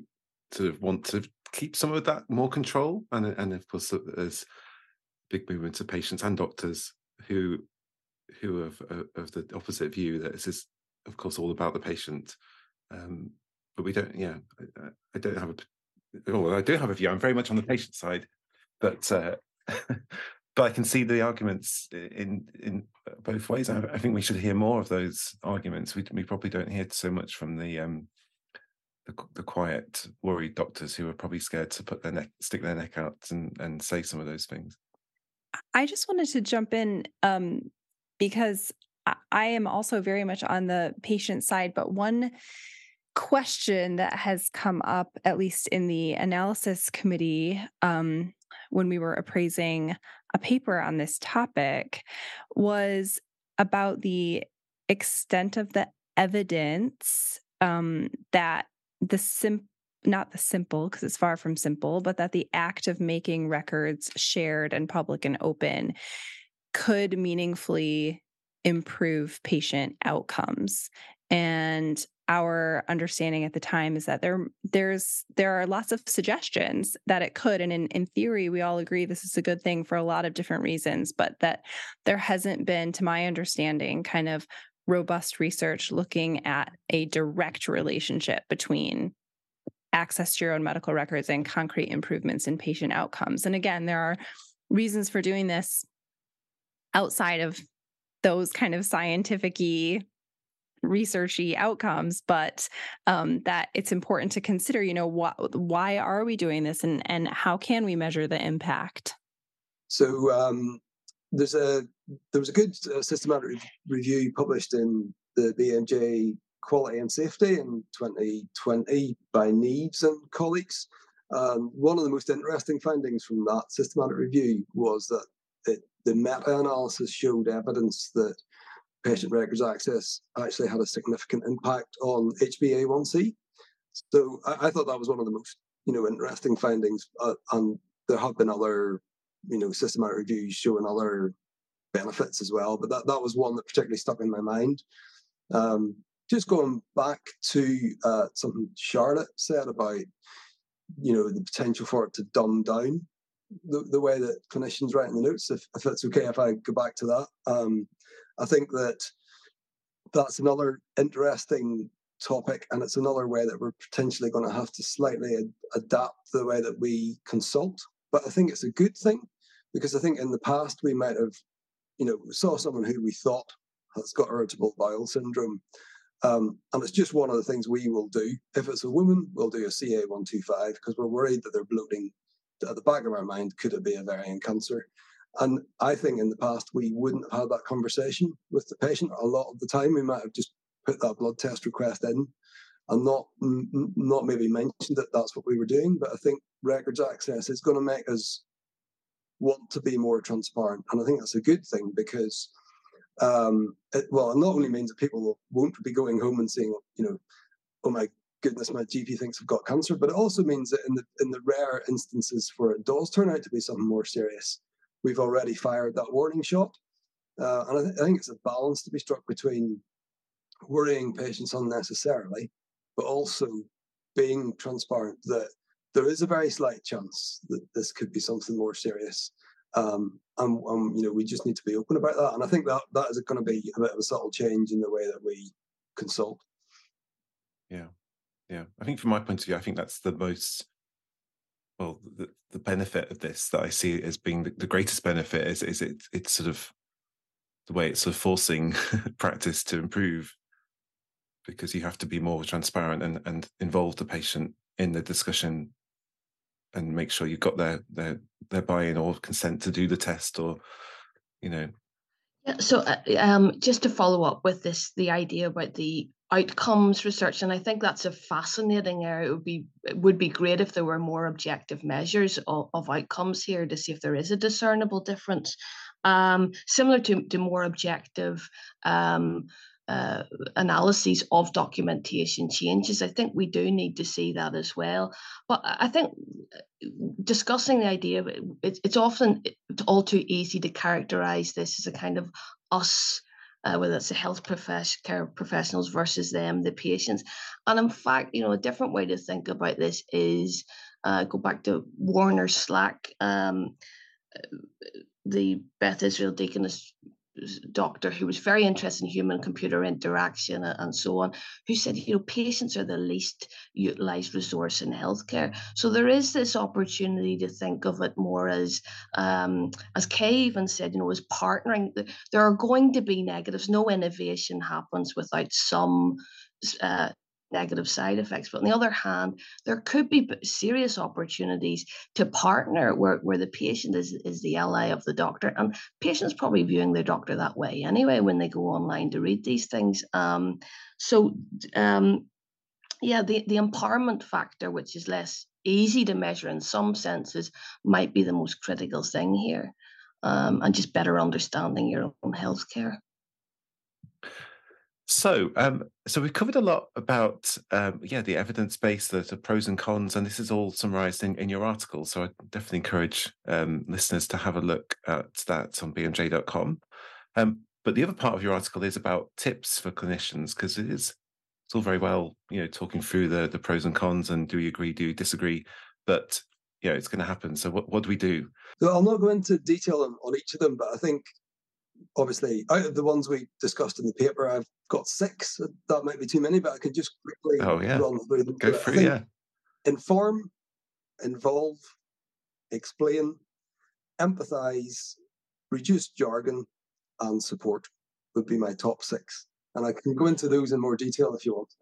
sort 0.51 0.69
of 0.69 0.81
want 0.81 1.05
to 1.05 1.23
keep 1.51 1.75
some 1.75 1.93
of 1.93 2.03
that 2.05 2.23
more 2.29 2.49
control. 2.49 3.03
And 3.11 3.25
and 3.27 3.53
of 3.53 3.67
course, 3.67 3.93
there's 4.15 4.45
big 5.29 5.49
movements 5.49 5.79
of 5.79 5.87
patients 5.87 6.23
and 6.23 6.37
doctors 6.37 6.93
who 7.27 7.59
who 8.41 8.63
have 8.63 8.81
of 9.15 9.31
the 9.31 9.45
opposite 9.53 9.93
view 9.93 10.19
that 10.19 10.33
this 10.33 10.47
is, 10.47 10.65
of 11.05 11.15
course, 11.15 11.39
all 11.39 11.51
about 11.51 11.73
the 11.73 11.79
patient. 11.79 12.35
Um, 12.91 13.31
but 13.75 13.83
we 13.83 13.93
don't. 13.93 14.15
Yeah, 14.15 14.37
I, 14.59 14.89
I 15.15 15.19
don't 15.19 15.37
have 15.37 15.51
a 15.51 15.55
oh, 16.27 16.55
I 16.55 16.61
do 16.61 16.77
have 16.77 16.89
a 16.89 16.93
view. 16.93 17.09
I'm 17.09 17.19
very 17.19 17.33
much 17.33 17.49
on 17.49 17.55
the 17.55 17.63
patient 17.63 17.95
side, 17.95 18.27
but 18.79 19.11
uh, 19.11 19.35
but 20.55 20.63
I 20.63 20.69
can 20.69 20.83
see 20.83 21.03
the 21.03 21.21
arguments 21.21 21.87
in 21.91 22.47
in 22.59 22.83
both 23.23 23.49
ways. 23.49 23.69
I, 23.69 23.79
I, 23.79 23.97
think 23.97 24.15
we 24.15 24.21
should 24.21 24.37
hear 24.37 24.53
more 24.53 24.79
of 24.79 24.89
those 24.89 25.35
arguments. 25.43 25.95
We 25.95 26.05
we 26.11 26.23
probably 26.23 26.49
don't 26.49 26.71
hear 26.71 26.87
so 26.91 27.11
much 27.11 27.35
from 27.35 27.57
the 27.57 27.79
um 27.79 28.07
the, 29.05 29.13
the 29.35 29.43
quiet, 29.43 30.05
worried 30.21 30.55
doctors 30.55 30.95
who 30.95 31.07
are 31.09 31.13
probably 31.13 31.39
scared 31.39 31.71
to 31.71 31.83
put 31.83 32.03
their 32.03 32.11
neck, 32.11 32.29
stick 32.41 32.61
their 32.61 32.75
neck 32.75 32.97
out, 32.97 33.17
and 33.31 33.55
and 33.59 33.81
say 33.81 34.01
some 34.01 34.19
of 34.19 34.25
those 34.25 34.45
things. 34.45 34.77
I 35.73 35.85
just 35.85 36.07
wanted 36.07 36.27
to 36.29 36.41
jump 36.41 36.73
in 36.73 37.05
um, 37.23 37.71
because 38.19 38.71
I 39.31 39.45
am 39.45 39.67
also 39.67 40.01
very 40.01 40.23
much 40.23 40.43
on 40.43 40.67
the 40.67 40.93
patient 41.01 41.43
side, 41.43 41.73
but 41.73 41.91
one 41.91 42.31
question 43.17 43.95
that 43.95 44.13
has 44.13 44.47
come 44.53 44.79
up, 44.85 45.17
at 45.25 45.39
least 45.39 45.67
in 45.69 45.87
the 45.87 46.13
analysis 46.13 46.91
committee, 46.91 47.59
um, 47.81 48.31
when 48.69 48.87
we 48.89 48.99
were 48.99 49.15
appraising 49.15 49.95
a 50.35 50.37
paper 50.37 50.79
on 50.79 50.97
this 50.97 51.17
topic, 51.19 52.03
was 52.55 53.19
about 53.57 54.01
the 54.01 54.43
extent 54.87 55.57
of 55.57 55.73
the 55.73 55.87
evidence 56.15 57.39
um, 57.59 58.09
that 58.33 58.67
the 59.01 59.17
sim 59.17 59.67
not 60.05 60.31
the 60.31 60.37
simple 60.37 60.87
because 60.87 61.03
it's 61.03 61.17
far 61.17 61.35
from 61.35 61.57
simple 61.57 61.99
but 61.99 62.17
that 62.17 62.31
the 62.31 62.47
act 62.53 62.87
of 62.87 63.01
making 63.01 63.49
records 63.49 64.09
shared 64.15 64.71
and 64.71 64.87
public 64.87 65.25
and 65.25 65.37
open 65.41 65.91
could 66.73 67.17
meaningfully 67.17 68.23
improve 68.63 69.41
patient 69.43 69.95
outcomes. 70.05 70.89
And 71.29 72.01
our 72.29 72.83
understanding 72.89 73.43
at 73.43 73.53
the 73.53 73.59
time 73.59 73.95
is 73.95 74.05
that 74.05 74.21
there 74.21 74.47
there's 74.63 75.23
there 75.37 75.59
are 75.59 75.65
lots 75.65 75.91
of 75.91 76.01
suggestions 76.05 76.97
that 77.05 77.21
it 77.21 77.33
could 77.33 77.61
and 77.61 77.71
in, 77.71 77.87
in 77.87 78.05
theory 78.05 78.49
we 78.49 78.61
all 78.61 78.79
agree 78.79 79.05
this 79.05 79.23
is 79.23 79.37
a 79.37 79.41
good 79.41 79.61
thing 79.61 79.83
for 79.83 79.95
a 79.95 80.03
lot 80.03 80.25
of 80.25 80.33
different 80.33 80.63
reasons 80.63 81.13
but 81.13 81.39
that 81.39 81.63
there 82.05 82.17
hasn't 82.17 82.65
been 82.65 82.91
to 82.91 83.03
my 83.03 83.27
understanding 83.27 84.03
kind 84.03 84.27
of 84.27 84.45
robust 84.87 85.39
research 85.39 85.91
looking 85.91 86.45
at 86.45 86.71
a 86.89 87.05
direct 87.05 87.67
relationship 87.67 88.43
between 88.49 89.13
access 89.93 90.35
to 90.35 90.45
your 90.45 90.53
own 90.53 90.63
medical 90.63 90.93
records 90.93 91.29
and 91.29 91.45
concrete 91.45 91.89
improvements 91.89 92.47
in 92.47 92.57
patient 92.57 92.93
outcomes. 92.93 93.45
And 93.45 93.55
again 93.55 93.85
there 93.85 93.99
are 93.99 94.17
reasons 94.69 95.09
for 95.09 95.21
doing 95.21 95.47
this 95.47 95.85
outside 96.93 97.41
of 97.41 97.59
those 98.23 98.51
kind 98.51 98.75
of 98.75 98.85
scientific 98.85 99.59
researchy 100.85 101.55
outcomes 101.55 102.21
but 102.27 102.69
um, 103.07 103.41
that 103.41 103.69
it's 103.73 103.91
important 103.91 104.31
to 104.31 104.41
consider 104.41 104.81
you 104.81 104.93
know 104.93 105.07
what 105.07 105.55
why 105.55 105.97
are 105.97 106.23
we 106.23 106.35
doing 106.35 106.63
this 106.63 106.83
and 106.83 107.01
and 107.09 107.27
how 107.27 107.57
can 107.57 107.85
we 107.85 107.95
measure 107.95 108.27
the 108.27 108.43
impact? 108.43 109.15
So 109.87 110.31
um, 110.31 110.79
there's 111.31 111.55
a 111.55 111.83
there 112.31 112.39
was 112.39 112.49
a 112.49 112.53
good 112.53 112.75
uh, 112.95 113.01
systematic 113.01 113.57
review 113.87 114.31
published 114.35 114.73
in 114.73 115.13
the 115.35 115.53
BMJ 115.53 116.37
quality 116.61 116.99
and 116.99 117.11
safety 117.11 117.59
in 117.59 117.83
2020 117.97 119.17
by 119.31 119.51
Neves 119.51 120.03
and 120.03 120.19
colleagues. 120.31 120.87
Um, 121.35 121.71
one 121.73 121.97
of 121.97 122.03
the 122.03 122.09
most 122.09 122.29
interesting 122.29 122.79
findings 122.79 123.23
from 123.23 123.43
that 123.45 123.65
systematic 123.69 124.17
review 124.17 124.65
was 124.73 125.07
that 125.07 125.25
it, 125.65 125.79
the 126.05 126.15
meta-analysis 126.15 127.11
showed 127.11 127.47
evidence 127.49 128.11
that 128.15 128.35
patient 129.07 129.31
records 129.31 129.61
access 129.61 130.21
actually 130.37 130.67
had 130.67 130.79
a 130.79 130.85
significant 130.85 131.43
impact 131.45 131.97
on 132.01 132.31
HbA1c. 132.41 133.33
So 134.11 134.39
I, 134.45 134.67
I, 134.67 134.69
thought 134.69 134.87
that 134.87 134.99
was 134.99 135.09
one 135.09 135.19
of 135.19 135.25
the 135.25 135.31
most 135.31 135.57
you 135.85 135.93
know 135.93 136.07
interesting 136.07 136.55
findings, 136.55 137.07
uh, 137.19 137.33
and 137.51 137.79
there 138.07 138.17
have 138.17 138.37
been 138.37 138.49
other 138.49 139.01
you 139.47 139.57
know 139.57 139.71
systematic 139.71 140.17
reviews 140.17 140.53
showing 140.53 140.85
other 140.85 141.33
benefits 141.93 142.41
as 142.41 142.51
well, 142.51 142.77
but 142.77 142.89
that 142.89 143.07
that 143.07 143.21
was 143.21 143.35
one 143.35 143.55
that 143.55 143.67
particularly 143.67 143.97
stuck 143.97 144.21
in 144.21 144.29
my 144.29 144.41
mind. 144.41 144.83
Um, 145.53 145.95
just 146.29 146.47
going 146.47 146.81
back 146.95 147.21
to 147.51 147.91
uh, 148.03 148.27
something 148.35 148.69
Charlotte 148.75 149.29
said 149.35 149.67
about 149.67 150.01
you 151.01 151.13
know 151.13 151.31
the 151.31 151.41
potential 151.41 151.85
for 151.85 152.05
it 152.05 152.13
to 152.13 152.23
dumb 152.33 152.63
down 152.63 153.01
the, 153.65 153.83
the 153.91 153.99
way 153.99 154.19
that 154.19 154.39
clinicians 154.51 154.93
write 154.93 155.09
in 155.09 155.15
the 155.15 155.21
notes 155.21 155.49
if, 155.51 155.65
if 155.75 155.85
it's 155.85 156.05
okay 156.05 156.25
if 156.25 156.39
i 156.39 156.53
go 156.53 156.73
back 156.73 156.95
to 156.95 157.05
that 157.05 157.27
um, 157.45 157.87
i 158.39 158.45
think 158.45 158.69
that 158.71 158.99
that's 160.13 160.39
another 160.39 160.79
interesting 160.97 161.89
topic 162.21 162.65
and 162.71 162.81
it's 162.81 162.97
another 162.97 163.27
way 163.27 163.45
that 163.45 163.59
we're 163.59 163.73
potentially 163.73 164.31
going 164.31 164.47
to 164.47 164.53
have 164.53 164.71
to 164.71 164.81
slightly 164.81 165.35
ad- 165.35 165.53
adapt 165.75 166.31
the 166.33 166.45
way 166.45 166.61
that 166.61 166.79
we 166.79 167.17
consult 167.27 167.79
but 168.11 168.21
i 168.25 168.29
think 168.29 168.49
it's 168.49 168.63
a 168.63 168.71
good 168.71 168.97
thing 168.97 169.21
because 169.73 169.95
i 169.95 169.99
think 169.99 170.19
in 170.19 170.31
the 170.31 170.39
past 170.39 170.79
we 170.83 170.93
might 170.93 171.15
have 171.17 171.33
you 171.97 172.05
know 172.05 172.17
saw 172.31 172.57
someone 172.57 172.83
who 172.83 173.03
we 173.03 173.11
thought 173.11 173.49
has 173.95 174.13
got 174.13 174.29
irritable 174.29 174.73
bowel 174.77 175.05
syndrome 175.05 175.61
um, 176.23 176.57
and 176.73 176.81
it's 176.81 176.91
just 176.91 177.13
one 177.13 177.29
of 177.29 177.35
the 177.35 177.43
things 177.43 177.67
we 177.67 177.87
will 177.87 178.07
do. 178.07 178.35
If 178.55 178.67
it's 178.67 178.83
a 178.83 178.89
woman, 178.89 179.29
we'll 179.33 179.49
do 179.49 179.65
a 179.65 179.69
CA125 179.69 180.73
because 180.73 180.95
we're 180.97 181.07
worried 181.07 181.43
that 181.43 181.51
they're 181.53 181.63
bloating. 181.63 182.11
At 182.67 182.75
the 182.75 182.81
back 182.81 183.05
of 183.05 183.13
our 183.13 183.23
mind, 183.23 183.55
could 183.57 183.73
it 183.73 183.83
be 183.83 183.93
a 183.93 184.01
ovarian 184.01 184.39
cancer? 184.39 184.87
And 185.39 185.59
I 185.79 185.95
think 185.95 186.19
in 186.19 186.29
the 186.29 186.37
past 186.37 186.71
we 186.73 186.91
wouldn't 186.93 187.25
have 187.31 187.41
had 187.41 187.49
that 187.49 187.63
conversation 187.65 188.33
with 188.51 188.67
the 188.67 188.75
patient. 188.87 189.11
A 189.19 189.25
lot 189.25 189.49
of 189.51 189.59
the 189.59 189.67
time, 189.67 189.93
we 189.93 190.01
might 190.01 190.23
have 190.23 190.33
just 190.33 190.53
put 190.85 190.99
that 191.01 191.17
blood 191.19 191.37
test 191.37 191.65
request 191.65 192.03
in 192.03 192.27
and 192.89 193.03
not 193.03 193.27
not 193.41 194.25
maybe 194.25 194.47
mentioned 194.47 194.95
that 194.95 195.11
that's 195.13 195.35
what 195.35 195.45
we 195.45 195.57
were 195.57 195.65
doing. 195.65 195.97
But 195.99 196.11
I 196.13 196.17
think 196.17 196.41
records 196.63 196.99
access 196.99 197.49
is 197.49 197.61
going 197.61 197.77
to 197.77 197.81
make 197.81 198.09
us 198.09 198.43
want 199.39 199.69
to 199.71 199.81
be 199.81 199.97
more 199.97 200.21
transparent, 200.21 200.85
and 200.91 201.01
I 201.01 201.05
think 201.05 201.19
that's 201.19 201.35
a 201.35 201.41
good 201.41 201.65
thing 201.65 201.91
because 201.95 202.49
um, 203.21 203.75
it, 203.93 204.05
well, 204.11 204.31
it 204.31 204.37
not 204.37 204.55
only 204.55 204.69
means 204.69 204.89
that 204.89 204.97
people 204.97 205.37
won't 205.51 205.75
be 205.83 205.93
going 205.93 206.19
home 206.19 206.39
and 206.39 206.49
saying, 206.49 206.73
you 206.97 207.05
know, 207.05 207.17
oh 207.83 207.89
my 207.89 208.07
goodness, 208.41 208.71
my 208.71 208.83
GP 208.83 209.17
thinks 209.17 209.39
I've 209.41 209.47
got 209.47 209.65
cancer, 209.65 209.95
but 209.95 210.09
it 210.09 210.15
also 210.15 210.43
means 210.43 210.69
that 210.69 210.81
in 210.87 210.95
the 210.95 211.03
in 211.19 211.31
the 211.31 211.41
rare 211.43 211.83
instances 211.87 212.51
where 212.57 212.71
it 212.71 212.85
does 212.85 213.09
turn 213.09 213.29
out 213.29 213.43
to 213.43 213.49
be 213.49 213.59
something 213.59 213.87
more 213.87 214.05
serious, 214.05 214.61
we've 215.03 215.19
already 215.19 215.53
fired 215.53 215.95
that 215.95 216.11
warning 216.11 216.41
shot. 216.41 216.75
Uh, 217.39 217.65
and 217.69 217.79
I, 217.79 217.81
th- 217.83 217.95
I 218.01 218.05
think 218.05 218.17
it's 218.17 218.29
a 218.29 218.35
balance 218.43 218.81
to 218.83 218.91
be 218.91 218.99
struck 218.99 219.25
between 219.27 219.79
worrying 220.67 221.13
patients 221.13 221.53
unnecessarily, 221.53 222.51
but 222.95 223.05
also 223.05 223.47
being 224.15 224.53
transparent 224.57 225.19
that 225.25 225.49
there 225.93 226.09
is 226.09 226.21
a 226.21 226.27
very 226.27 226.49
slight 226.49 226.83
chance 226.83 227.41
that 227.49 227.61
this 227.75 227.91
could 227.91 228.11
be 228.11 228.19
something 228.19 228.57
more 228.57 228.73
serious. 228.73 229.31
Um, 229.75 230.19
and, 230.37 230.63
and, 230.65 230.95
you 230.95 231.03
know 231.03 231.11
we 231.11 231.23
just 231.23 231.45
need 231.45 231.55
to 231.57 231.63
be 231.65 231.75
open 231.75 231.97
about 231.97 232.15
that. 232.15 232.33
And 232.33 232.43
I 232.43 232.47
think 232.47 232.65
that 232.65 232.81
that 232.93 233.07
is 233.09 233.19
going 233.19 233.43
to 233.43 233.51
be 233.51 233.71
a 233.75 233.79
bit 233.79 233.91
of 233.91 233.99
a 233.99 234.03
subtle 234.03 234.31
change 234.31 234.71
in 234.71 234.79
the 234.79 234.89
way 234.89 235.05
that 235.05 235.23
we 235.23 235.51
consult. 235.95 236.39
Yeah, 237.69 237.87
yeah. 238.49 238.63
I 238.79 238.85
think 238.85 238.99
from 238.99 239.11
my 239.11 239.19
point 239.19 239.41
of 239.41 239.45
view, 239.45 239.55
I 239.55 239.59
think 239.59 239.77
that's 239.77 239.99
the 239.99 240.13
most 240.13 240.65
well 241.79 241.99
the, 242.17 242.29
the 242.51 242.59
benefit 242.59 243.11
of 243.11 243.19
this 243.19 243.49
that 243.49 243.61
I 243.61 243.69
see 243.69 244.01
as 244.01 244.17
being 244.17 244.43
the, 244.43 244.53
the 244.57 244.67
greatest 244.67 245.03
benefit 245.03 245.47
is 245.47 245.63
is 245.63 245.81
it 245.81 246.03
it's 246.13 246.31
sort 246.31 246.49
of 246.49 246.71
the 247.67 247.73
way 247.73 247.89
it's 247.89 248.01
sort 248.01 248.15
of 248.15 248.21
forcing 248.21 248.73
practice 249.17 249.63
to 249.65 249.77
improve 249.77 250.33
because 251.45 251.73
you 251.73 251.81
have 251.81 251.97
to 251.97 252.05
be 252.05 252.19
more 252.19 252.43
transparent 252.43 253.01
and, 253.01 253.19
and 253.25 253.47
involve 253.59 253.95
the 253.95 254.05
patient 254.05 254.53
in 254.77 254.91
the 254.91 255.01
discussion 255.01 255.69
and 256.73 256.93
make 256.93 257.09
sure 257.09 257.27
you've 257.27 257.39
got 257.39 257.57
their 257.57 257.83
their 257.89 258.19
their 258.49 258.61
buy-in 258.61 258.97
or 258.97 259.15
consent 259.15 259.61
to 259.61 259.71
do 259.71 259.87
the 259.87 259.97
test 259.97 260.39
or 260.39 260.57
you 261.41 261.49
know. 261.49 261.69
Yeah, 262.45 262.57
so 262.59 262.79
uh, 262.79 262.97
um, 263.17 263.53
just 263.59 263.83
to 263.83 263.89
follow 263.89 264.23
up 264.23 264.41
with 264.43 264.63
this 264.63 264.91
the 264.95 265.11
idea 265.11 265.47
about 265.47 265.73
the 265.73 266.09
outcomes 266.31 267.05
research 267.05 267.41
and 267.41 267.53
i 267.53 267.57
think 267.57 267.81
that's 267.81 268.05
a 268.05 268.11
fascinating 268.11 269.05
area 269.05 269.29
it 269.29 269.31
would 269.31 269.45
be 269.45 269.65
it 269.85 269.97
would 269.97 270.17
be 270.17 270.27
great 270.27 270.59
if 270.59 270.73
there 270.73 270.83
were 270.83 270.99
more 270.99 271.25
objective 271.25 271.83
measures 271.83 272.37
of, 272.47 272.69
of 272.73 272.89
outcomes 272.89 273.43
here 273.43 273.65
to 273.65 273.77
see 273.77 273.93
if 273.93 274.01
there 274.01 274.15
is 274.15 274.31
a 274.31 274.35
discernible 274.35 274.99
difference 274.99 275.55
um, 276.03 276.51
similar 276.65 276.99
to, 276.99 277.23
to 277.23 277.37
more 277.37 277.63
objective 277.63 278.49
um, 278.85 279.47
uh, 279.87 280.23
analyses 280.55 281.23
of 281.31 281.53
documentation 281.53 282.49
changes. 282.49 283.01
I 283.01 283.07
think 283.07 283.31
we 283.33 283.45
do 283.47 283.71
need 283.71 283.97
to 283.97 284.05
see 284.05 284.33
that 284.33 284.53
as 284.53 284.75
well. 284.75 285.13
But 285.47 285.61
I 285.63 285.87
think 285.87 286.11
uh, 286.53 286.87
discussing 287.23 287.79
the 287.79 287.87
idea, 287.87 288.25
it's, 288.61 288.81
it's 288.83 288.97
often 288.97 289.43
all 289.87 290.03
too 290.03 290.23
easy 290.27 290.59
to 290.59 290.69
characterize 290.69 291.53
this 291.53 291.79
as 291.79 291.87
a 291.87 291.97
kind 291.97 292.17
of 292.17 292.29
us. 292.69 293.21
Uh, 293.63 293.77
whether 293.77 293.95
it's 293.95 294.09
the 294.09 294.15
health 294.15 294.43
care 295.03 295.25
professionals 295.25 295.89
versus 295.89 296.31
them, 296.31 296.63
the 296.63 296.71
patients, 296.71 297.23
and 297.65 297.79
in 297.79 297.89
fact, 297.89 298.29
you 298.33 298.41
know, 298.41 298.51
a 298.51 298.57
different 298.57 298.93
way 298.93 299.05
to 299.05 299.17
think 299.17 299.47
about 299.49 299.77
this 299.77 300.03
is 300.13 300.63
uh, 301.03 301.23
go 301.25 301.37
back 301.37 301.63
to 301.63 301.85
Warner 301.97 302.47
Slack, 302.47 303.09
um, 303.19 303.75
uh, 304.35 304.57
the 305.25 305.61
Beth 305.79 306.03
Israel 306.03 306.31
Deaconess 306.31 306.93
doctor 307.71 308.09
who 308.09 308.25
was 308.25 308.37
very 308.37 308.63
interested 308.63 309.03
in 309.03 309.09
human 309.09 309.41
computer 309.41 309.83
interaction 309.83 310.63
and 310.63 310.95
so 310.95 311.19
on, 311.19 311.33
who 311.67 311.75
said, 311.75 311.95
you 311.95 312.15
know, 312.15 312.19
patients 312.19 312.77
are 312.77 312.85
the 312.85 312.97
least 312.97 313.53
utilized 313.73 314.35
resource 314.35 314.81
in 314.81 314.91
healthcare. 314.91 315.55
So 315.75 315.89
there 315.89 316.07
is 316.07 316.33
this 316.33 316.55
opportunity 316.55 317.37
to 317.37 317.47
think 317.47 317.85
of 317.85 318.01
it 318.01 318.13
more 318.17 318.47
as, 318.47 318.81
um, 319.15 319.71
as 319.95 320.05
Kay 320.05 320.33
even 320.33 320.67
said, 320.67 320.93
you 320.93 320.99
know, 320.99 321.11
as 321.11 321.21
partnering. 321.31 321.91
There 322.31 322.41
are 322.41 322.53
going 322.53 322.93
to 322.93 323.01
be 323.01 323.23
negatives. 323.23 323.69
No 323.69 323.89
innovation 323.89 324.61
happens 324.61 325.15
without 325.15 325.51
some 325.51 326.17
uh, 326.81 327.09
negative 327.51 327.87
side 327.87 328.19
effects. 328.19 328.49
But 328.49 328.59
on 328.59 328.65
the 328.65 328.75
other 328.75 328.89
hand, 328.89 329.39
there 329.65 329.81
could 329.81 330.09
be 330.09 330.29
serious 330.43 330.97
opportunities 330.97 331.85
to 332.15 332.25
partner 332.25 332.95
where, 332.95 333.17
where 333.17 333.37
the 333.37 333.47
patient 333.47 333.95
is, 333.95 334.13
is 334.13 334.41
the 334.41 334.57
ally 334.57 334.87
of 334.87 335.03
the 335.03 335.13
doctor. 335.13 335.53
And 335.55 335.75
patients 336.01 336.33
probably 336.33 336.63
viewing 336.63 336.93
their 336.93 337.03
doctor 337.03 337.35
that 337.37 337.57
way 337.57 337.83
anyway 337.83 338.19
when 338.19 338.37
they 338.37 338.49
go 338.49 338.67
online 338.67 339.11
to 339.11 339.21
read 339.21 339.43
these 339.43 339.67
things. 339.67 340.03
Um, 340.13 340.59
so, 340.97 341.35
um, 341.75 342.25
yeah, 343.01 343.21
the, 343.21 343.43
the 343.47 343.57
empowerment 343.57 344.23
factor, 344.23 344.71
which 344.71 344.95
is 344.95 345.07
less 345.07 345.45
easy 345.63 346.05
to 346.05 346.15
measure 346.15 346.49
in 346.49 346.61
some 346.61 346.95
senses, 346.95 347.51
might 347.83 348.13
be 348.13 348.23
the 348.23 348.33
most 348.33 348.61
critical 348.61 349.03
thing 349.03 349.33
here. 349.35 349.73
Um, 350.23 350.63
and 350.63 350.73
just 350.73 350.93
better 350.93 351.19
understanding 351.19 351.89
your 351.89 352.11
own 352.23 352.33
healthcare. 352.33 352.97
So, 355.09 355.51
um, 355.55 355.83
so 356.05 356.19
we've 356.19 356.33
covered 356.33 356.57
a 356.57 356.61
lot 356.61 356.87
about, 356.97 357.57
um, 357.71 358.01
yeah, 358.03 358.21
the 358.21 358.35
evidence 358.35 358.75
base, 358.75 359.07
the, 359.07 359.21
the, 359.21 359.37
pros 359.37 359.69
and 359.69 359.77
cons, 359.77 360.17
and 360.17 360.25
this 360.25 360.37
is 360.37 360.51
all 360.51 360.69
summarised 360.69 361.23
in, 361.23 361.35
in 361.35 361.47
your 361.47 361.63
article. 361.63 362.03
So 362.03 362.23
I 362.23 362.29
definitely 362.49 362.79
encourage 362.79 363.31
um, 363.47 363.85
listeners 363.87 364.27
to 364.27 364.37
have 364.37 364.57
a 364.57 364.61
look 364.61 364.95
at 365.07 365.33
that 365.47 365.81
on 365.81 365.93
bmj.com. 365.93 366.81
Um, 367.37 367.59
but 367.85 367.95
the 367.95 368.03
other 368.03 368.13
part 368.13 368.35
of 368.35 368.43
your 368.43 368.53
article 368.53 368.83
is 368.83 368.97
about 368.97 369.29
tips 369.37 369.79
for 369.79 369.91
clinicians 369.91 370.53
because 370.53 370.77
it 370.77 370.91
is 370.91 371.15
it's 371.67 371.75
all 371.75 371.81
very 371.81 371.97
well, 371.97 372.35
you 372.49 372.61
know, 372.61 372.67
talking 372.67 373.01
through 373.01 373.29
the 373.29 373.47
the 373.47 373.59
pros 373.59 373.85
and 373.85 373.95
cons 373.95 374.29
and 374.29 374.47
do 374.47 374.59
you 374.59 374.67
agree, 374.67 374.91
do 374.91 375.05
you 375.05 375.13
disagree, 375.13 375.65
but 376.05 376.41
yeah, 376.81 376.91
it's 376.91 377.07
going 377.07 377.19
to 377.19 377.25
happen. 377.25 377.55
So 377.55 377.69
what 377.69 377.89
what 377.89 378.03
do 378.03 378.09
we 378.09 378.17
do? 378.17 378.49
So 378.81 378.89
I'll 378.89 379.01
not 379.01 379.21
go 379.21 379.29
into 379.29 379.57
detail 379.57 380.01
on, 380.01 380.15
on 380.21 380.35
each 380.35 380.53
of 380.53 380.59
them, 380.59 380.75
but 380.75 380.89
I 380.93 380.97
think 380.97 381.23
obviously 382.17 382.65
out 382.71 382.85
of 382.85 382.95
the 382.95 383.03
ones 383.03 383.29
we 383.29 383.47
discussed 383.61 383.99
in 383.99 384.05
the 384.05 384.13
paper, 384.13 384.49
I've 384.49 384.67
got 384.89 385.07
six. 385.07 385.59
That 385.89 386.03
might 386.03 386.19
be 386.19 386.25
too 386.25 386.41
many, 386.41 386.59
but 386.59 386.73
I 386.73 386.77
can 386.77 386.93
just 386.93 387.11
quickly 387.23 387.65
oh, 387.65 387.81
yeah. 387.81 387.97
run 387.97 388.19
through 388.27 388.43
them. 388.43 388.57
Go 388.59 388.73
through, 388.73 389.01
yeah. 389.01 389.21
Inform, 389.85 390.51
involve, 391.23 391.77
explain, 392.71 393.35
empathize, 394.19 395.13
reduce 395.71 396.09
jargon, 396.09 396.65
and 397.19 397.41
support 397.41 397.87
would 398.35 398.45
be 398.45 398.57
my 398.57 398.73
top 398.73 399.03
six. 399.03 399.47
And 399.75 399.85
I 399.85 399.93
can 399.93 400.15
go 400.15 400.27
into 400.27 400.47
those 400.47 400.71
in 400.71 400.79
more 400.79 400.95
detail 400.95 401.35
if 401.35 401.45
you 401.45 401.53
want. 401.53 401.73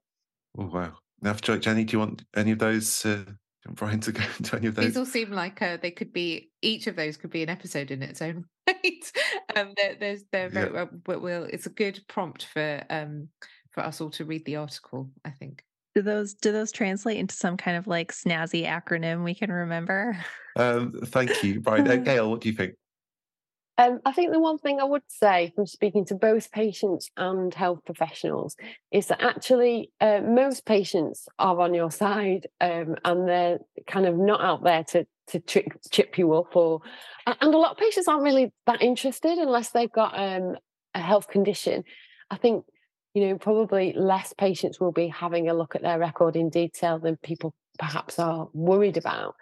Oh 0.57 0.65
wow! 0.65 0.93
Now, 1.21 1.33
Jenny, 1.33 1.83
do 1.83 1.93
you 1.93 1.99
want 1.99 2.23
any 2.35 2.51
of 2.51 2.59
those? 2.59 3.05
Uh, 3.05 3.23
Brian 3.71 3.99
to 4.01 4.11
go 4.11 4.23
into 4.37 4.55
any 4.55 4.67
of 4.67 4.75
those? 4.75 4.85
These 4.85 4.97
all 4.97 5.05
seem 5.05 5.31
like 5.31 5.61
uh, 5.61 5.77
they 5.81 5.91
could 5.91 6.13
be. 6.13 6.51
Each 6.61 6.87
of 6.87 6.95
those 6.95 7.17
could 7.17 7.31
be 7.31 7.43
an 7.43 7.49
episode 7.49 7.91
in 7.91 8.01
its 8.01 8.21
own 8.21 8.45
right. 8.67 9.11
Um, 9.55 9.73
there, 9.75 9.95
there's 9.99 10.23
they're 10.31 10.49
very 10.49 10.73
yeah. 10.73 10.85
well, 11.05 11.19
well. 11.19 11.43
It's 11.43 11.65
a 11.65 11.71
good 11.71 11.99
prompt 12.07 12.45
for 12.45 12.83
um 12.89 13.29
for 13.71 13.81
us 13.81 14.01
all 14.01 14.11
to 14.11 14.25
read 14.25 14.45
the 14.45 14.57
article. 14.57 15.09
I 15.23 15.31
think. 15.31 15.63
Do 15.93 16.01
those 16.01 16.33
do 16.33 16.51
those 16.51 16.71
translate 16.71 17.17
into 17.17 17.35
some 17.35 17.57
kind 17.57 17.77
of 17.77 17.87
like 17.87 18.11
snazzy 18.11 18.65
acronym 18.65 19.23
we 19.23 19.33
can 19.33 19.51
remember? 19.51 20.17
Um, 20.57 20.93
thank 21.05 21.43
you, 21.43 21.61
Brian. 21.61 21.87
Uh, 21.87 21.95
Gail, 22.03 22.29
what 22.29 22.41
do 22.41 22.49
you 22.49 22.55
think? 22.55 22.73
Um, 23.77 23.99
I 24.05 24.13
think 24.13 24.31
the 24.31 24.39
one 24.39 24.57
thing 24.57 24.79
I 24.79 24.85
would 24.85 25.03
say 25.07 25.51
from 25.53 25.65
speaking 25.65 26.05
to 26.05 26.15
both 26.15 26.51
patients 26.51 27.09
and 27.17 27.53
health 27.53 27.79
professionals 27.85 28.55
is 28.91 29.07
that 29.07 29.21
actually 29.21 29.91
uh, 29.99 30.21
most 30.21 30.65
patients 30.65 31.27
are 31.39 31.59
on 31.59 31.73
your 31.73 31.91
side 31.91 32.47
um, 32.61 32.95
and 33.03 33.27
they're 33.27 33.59
kind 33.85 34.05
of 34.05 34.17
not 34.17 34.41
out 34.41 34.63
there 34.63 34.83
to 34.85 35.05
to 35.27 35.39
trick, 35.39 35.75
chip 35.91 36.19
you 36.19 36.33
up 36.33 36.55
or 36.55 36.81
and 37.25 37.53
a 37.53 37.57
lot 37.57 37.71
of 37.71 37.77
patients 37.77 38.07
aren't 38.07 38.23
really 38.23 38.53
that 38.67 38.81
interested 38.81 39.39
unless 39.39 39.71
they've 39.71 39.91
got 39.91 40.17
um, 40.17 40.55
a 40.93 41.01
health 41.01 41.27
condition. 41.27 41.83
I 42.29 42.37
think 42.37 42.63
you 43.13 43.27
know 43.27 43.37
probably 43.37 43.93
less 43.93 44.33
patients 44.33 44.79
will 44.79 44.91
be 44.91 45.07
having 45.07 45.49
a 45.49 45.53
look 45.53 45.75
at 45.75 45.81
their 45.81 45.99
record 45.99 46.35
in 46.35 46.49
detail 46.49 46.99
than 46.99 47.17
people 47.17 47.53
perhaps 47.77 48.19
are 48.19 48.47
worried 48.53 48.97
about. 48.97 49.35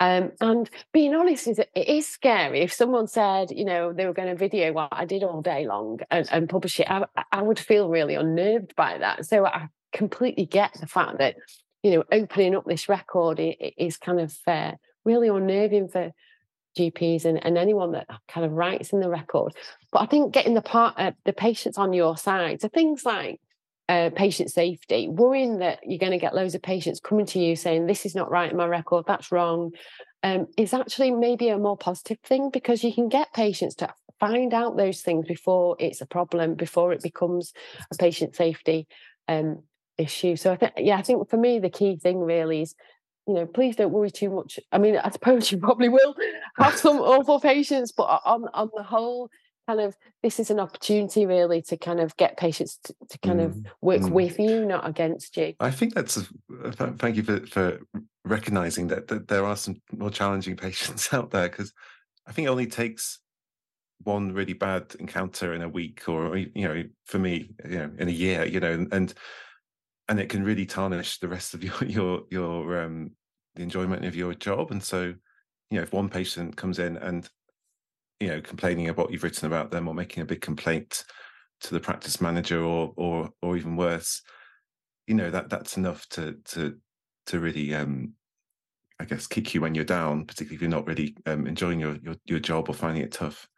Um, 0.00 0.32
and 0.40 0.68
being 0.92 1.14
honest, 1.14 1.46
is 1.46 1.58
it 1.58 1.70
is 1.74 2.08
scary. 2.08 2.62
If 2.62 2.72
someone 2.72 3.06
said, 3.06 3.50
you 3.50 3.66
know, 3.66 3.92
they 3.92 4.06
were 4.06 4.14
going 4.14 4.28
to 4.28 4.34
video 4.34 4.72
what 4.72 4.88
I 4.90 5.04
did 5.04 5.22
all 5.22 5.42
day 5.42 5.66
long 5.66 6.00
and, 6.10 6.26
and 6.32 6.48
publish 6.48 6.80
it, 6.80 6.90
I, 6.90 7.04
I 7.30 7.42
would 7.42 7.58
feel 7.58 7.90
really 7.90 8.14
unnerved 8.14 8.74
by 8.76 8.96
that. 8.96 9.26
So 9.26 9.44
I 9.44 9.68
completely 9.92 10.46
get 10.46 10.72
the 10.80 10.86
fact 10.86 11.18
that, 11.18 11.36
you 11.82 11.90
know, 11.90 12.04
opening 12.10 12.56
up 12.56 12.64
this 12.64 12.88
record 12.88 13.38
is 13.38 13.98
kind 13.98 14.20
of 14.20 14.34
uh, 14.46 14.72
really 15.04 15.28
unnerving 15.28 15.88
for 15.88 16.12
GPs 16.78 17.26
and, 17.26 17.44
and 17.44 17.58
anyone 17.58 17.92
that 17.92 18.06
kind 18.26 18.46
of 18.46 18.52
writes 18.52 18.94
in 18.94 19.00
the 19.00 19.10
record. 19.10 19.52
But 19.92 20.02
I 20.02 20.06
think 20.06 20.32
getting 20.32 20.54
the 20.54 20.62
part 20.62 20.94
uh, 20.96 21.12
the 21.26 21.34
patients 21.34 21.76
on 21.76 21.92
your 21.92 22.16
side, 22.16 22.62
so 22.62 22.68
things 22.68 23.04
like 23.04 23.40
uh, 23.90 24.08
patient 24.10 24.52
safety, 24.52 25.08
worrying 25.08 25.58
that 25.58 25.80
you're 25.84 25.98
going 25.98 26.12
to 26.12 26.18
get 26.18 26.32
loads 26.32 26.54
of 26.54 26.62
patients 26.62 27.00
coming 27.00 27.26
to 27.26 27.40
you 27.40 27.56
saying, 27.56 27.86
This 27.86 28.06
is 28.06 28.14
not 28.14 28.30
right 28.30 28.48
in 28.48 28.56
my 28.56 28.66
record, 28.66 29.04
that's 29.04 29.32
wrong, 29.32 29.72
um, 30.22 30.46
is 30.56 30.72
actually 30.72 31.10
maybe 31.10 31.48
a 31.48 31.58
more 31.58 31.76
positive 31.76 32.20
thing 32.20 32.50
because 32.50 32.84
you 32.84 32.94
can 32.94 33.08
get 33.08 33.32
patients 33.32 33.74
to 33.76 33.92
find 34.20 34.54
out 34.54 34.76
those 34.76 35.00
things 35.00 35.26
before 35.26 35.74
it's 35.80 36.00
a 36.00 36.06
problem, 36.06 36.54
before 36.54 36.92
it 36.92 37.02
becomes 37.02 37.52
a 37.92 37.96
patient 37.96 38.36
safety 38.36 38.86
um, 39.26 39.64
issue. 39.98 40.36
So 40.36 40.52
I 40.52 40.56
think, 40.56 40.72
yeah, 40.76 40.96
I 40.96 41.02
think 41.02 41.28
for 41.28 41.36
me, 41.36 41.58
the 41.58 41.68
key 41.68 41.96
thing 41.96 42.20
really 42.20 42.62
is 42.62 42.76
you 43.26 43.34
know, 43.34 43.46
please 43.46 43.74
don't 43.74 43.92
worry 43.92 44.10
too 44.10 44.30
much. 44.30 44.60
I 44.70 44.78
mean, 44.78 44.96
I 44.96 45.10
suppose 45.10 45.50
you 45.52 45.58
probably 45.58 45.88
will 45.88 46.14
have 46.58 46.76
some 46.76 46.98
awful 46.98 47.40
patients, 47.40 47.90
but 47.90 48.20
on 48.24 48.44
on 48.54 48.70
the 48.76 48.84
whole, 48.84 49.30
kind 49.68 49.80
of 49.80 49.96
this 50.22 50.40
is 50.40 50.50
an 50.50 50.60
opportunity 50.60 51.26
really 51.26 51.62
to 51.62 51.76
kind 51.76 52.00
of 52.00 52.16
get 52.16 52.36
patients 52.36 52.78
to, 52.84 52.94
to 53.08 53.18
kind 53.18 53.40
mm, 53.40 53.46
of 53.46 53.66
work 53.80 54.00
mm. 54.00 54.10
with 54.10 54.38
you 54.38 54.64
not 54.64 54.86
against 54.86 55.36
you 55.36 55.54
i 55.60 55.70
think 55.70 55.94
that's 55.94 56.16
a, 56.16 56.26
thank 56.94 57.16
you 57.16 57.22
for, 57.22 57.46
for 57.46 57.80
recognizing 58.24 58.88
that, 58.88 59.08
that 59.08 59.28
there 59.28 59.44
are 59.44 59.56
some 59.56 59.76
more 59.92 60.10
challenging 60.10 60.56
patients 60.56 61.12
out 61.12 61.30
there 61.30 61.48
because 61.48 61.72
i 62.26 62.32
think 62.32 62.46
it 62.46 62.50
only 62.50 62.66
takes 62.66 63.20
one 64.02 64.32
really 64.32 64.54
bad 64.54 64.94
encounter 64.98 65.52
in 65.52 65.62
a 65.62 65.68
week 65.68 66.08
or 66.08 66.36
you 66.36 66.50
know 66.66 66.82
for 67.04 67.18
me 67.18 67.50
you 67.68 67.78
know 67.78 67.90
in 67.98 68.08
a 68.08 68.12
year 68.12 68.44
you 68.44 68.60
know 68.60 68.86
and 68.92 69.14
and 70.08 70.18
it 70.18 70.28
can 70.28 70.42
really 70.42 70.66
tarnish 70.66 71.18
the 71.18 71.28
rest 71.28 71.54
of 71.54 71.62
your 71.64 71.84
your 71.86 72.22
your 72.30 72.82
um 72.82 73.10
the 73.54 73.62
enjoyment 73.62 74.04
of 74.04 74.16
your 74.16 74.34
job 74.34 74.70
and 74.70 74.82
so 74.82 75.14
you 75.70 75.76
know 75.76 75.82
if 75.82 75.92
one 75.92 76.08
patient 76.08 76.56
comes 76.56 76.78
in 76.78 76.96
and 76.98 77.28
you 78.20 78.28
know 78.28 78.40
complaining 78.40 78.88
about 78.88 79.06
what 79.06 79.12
you've 79.12 79.22
written 79.22 79.46
about 79.46 79.70
them 79.70 79.88
or 79.88 79.94
making 79.94 80.22
a 80.22 80.26
big 80.26 80.40
complaint 80.40 81.04
to 81.62 81.74
the 81.74 81.80
practice 81.80 82.20
manager 82.20 82.62
or 82.62 82.92
or 82.96 83.30
or 83.42 83.56
even 83.56 83.76
worse 83.76 84.22
you 85.06 85.14
know 85.14 85.30
that 85.30 85.48
that's 85.48 85.76
enough 85.76 86.06
to 86.10 86.36
to 86.44 86.76
to 87.26 87.40
really 87.40 87.74
um 87.74 88.12
i 89.00 89.04
guess 89.04 89.26
kick 89.26 89.54
you 89.54 89.60
when 89.60 89.74
you're 89.74 89.84
down 89.84 90.24
particularly 90.24 90.56
if 90.56 90.62
you're 90.62 90.70
not 90.70 90.86
really 90.86 91.16
um, 91.26 91.46
enjoying 91.46 91.80
your, 91.80 91.96
your 92.02 92.14
your 92.26 92.38
job 92.38 92.68
or 92.68 92.74
finding 92.74 93.02
it 93.02 93.12
tough. 93.12 93.48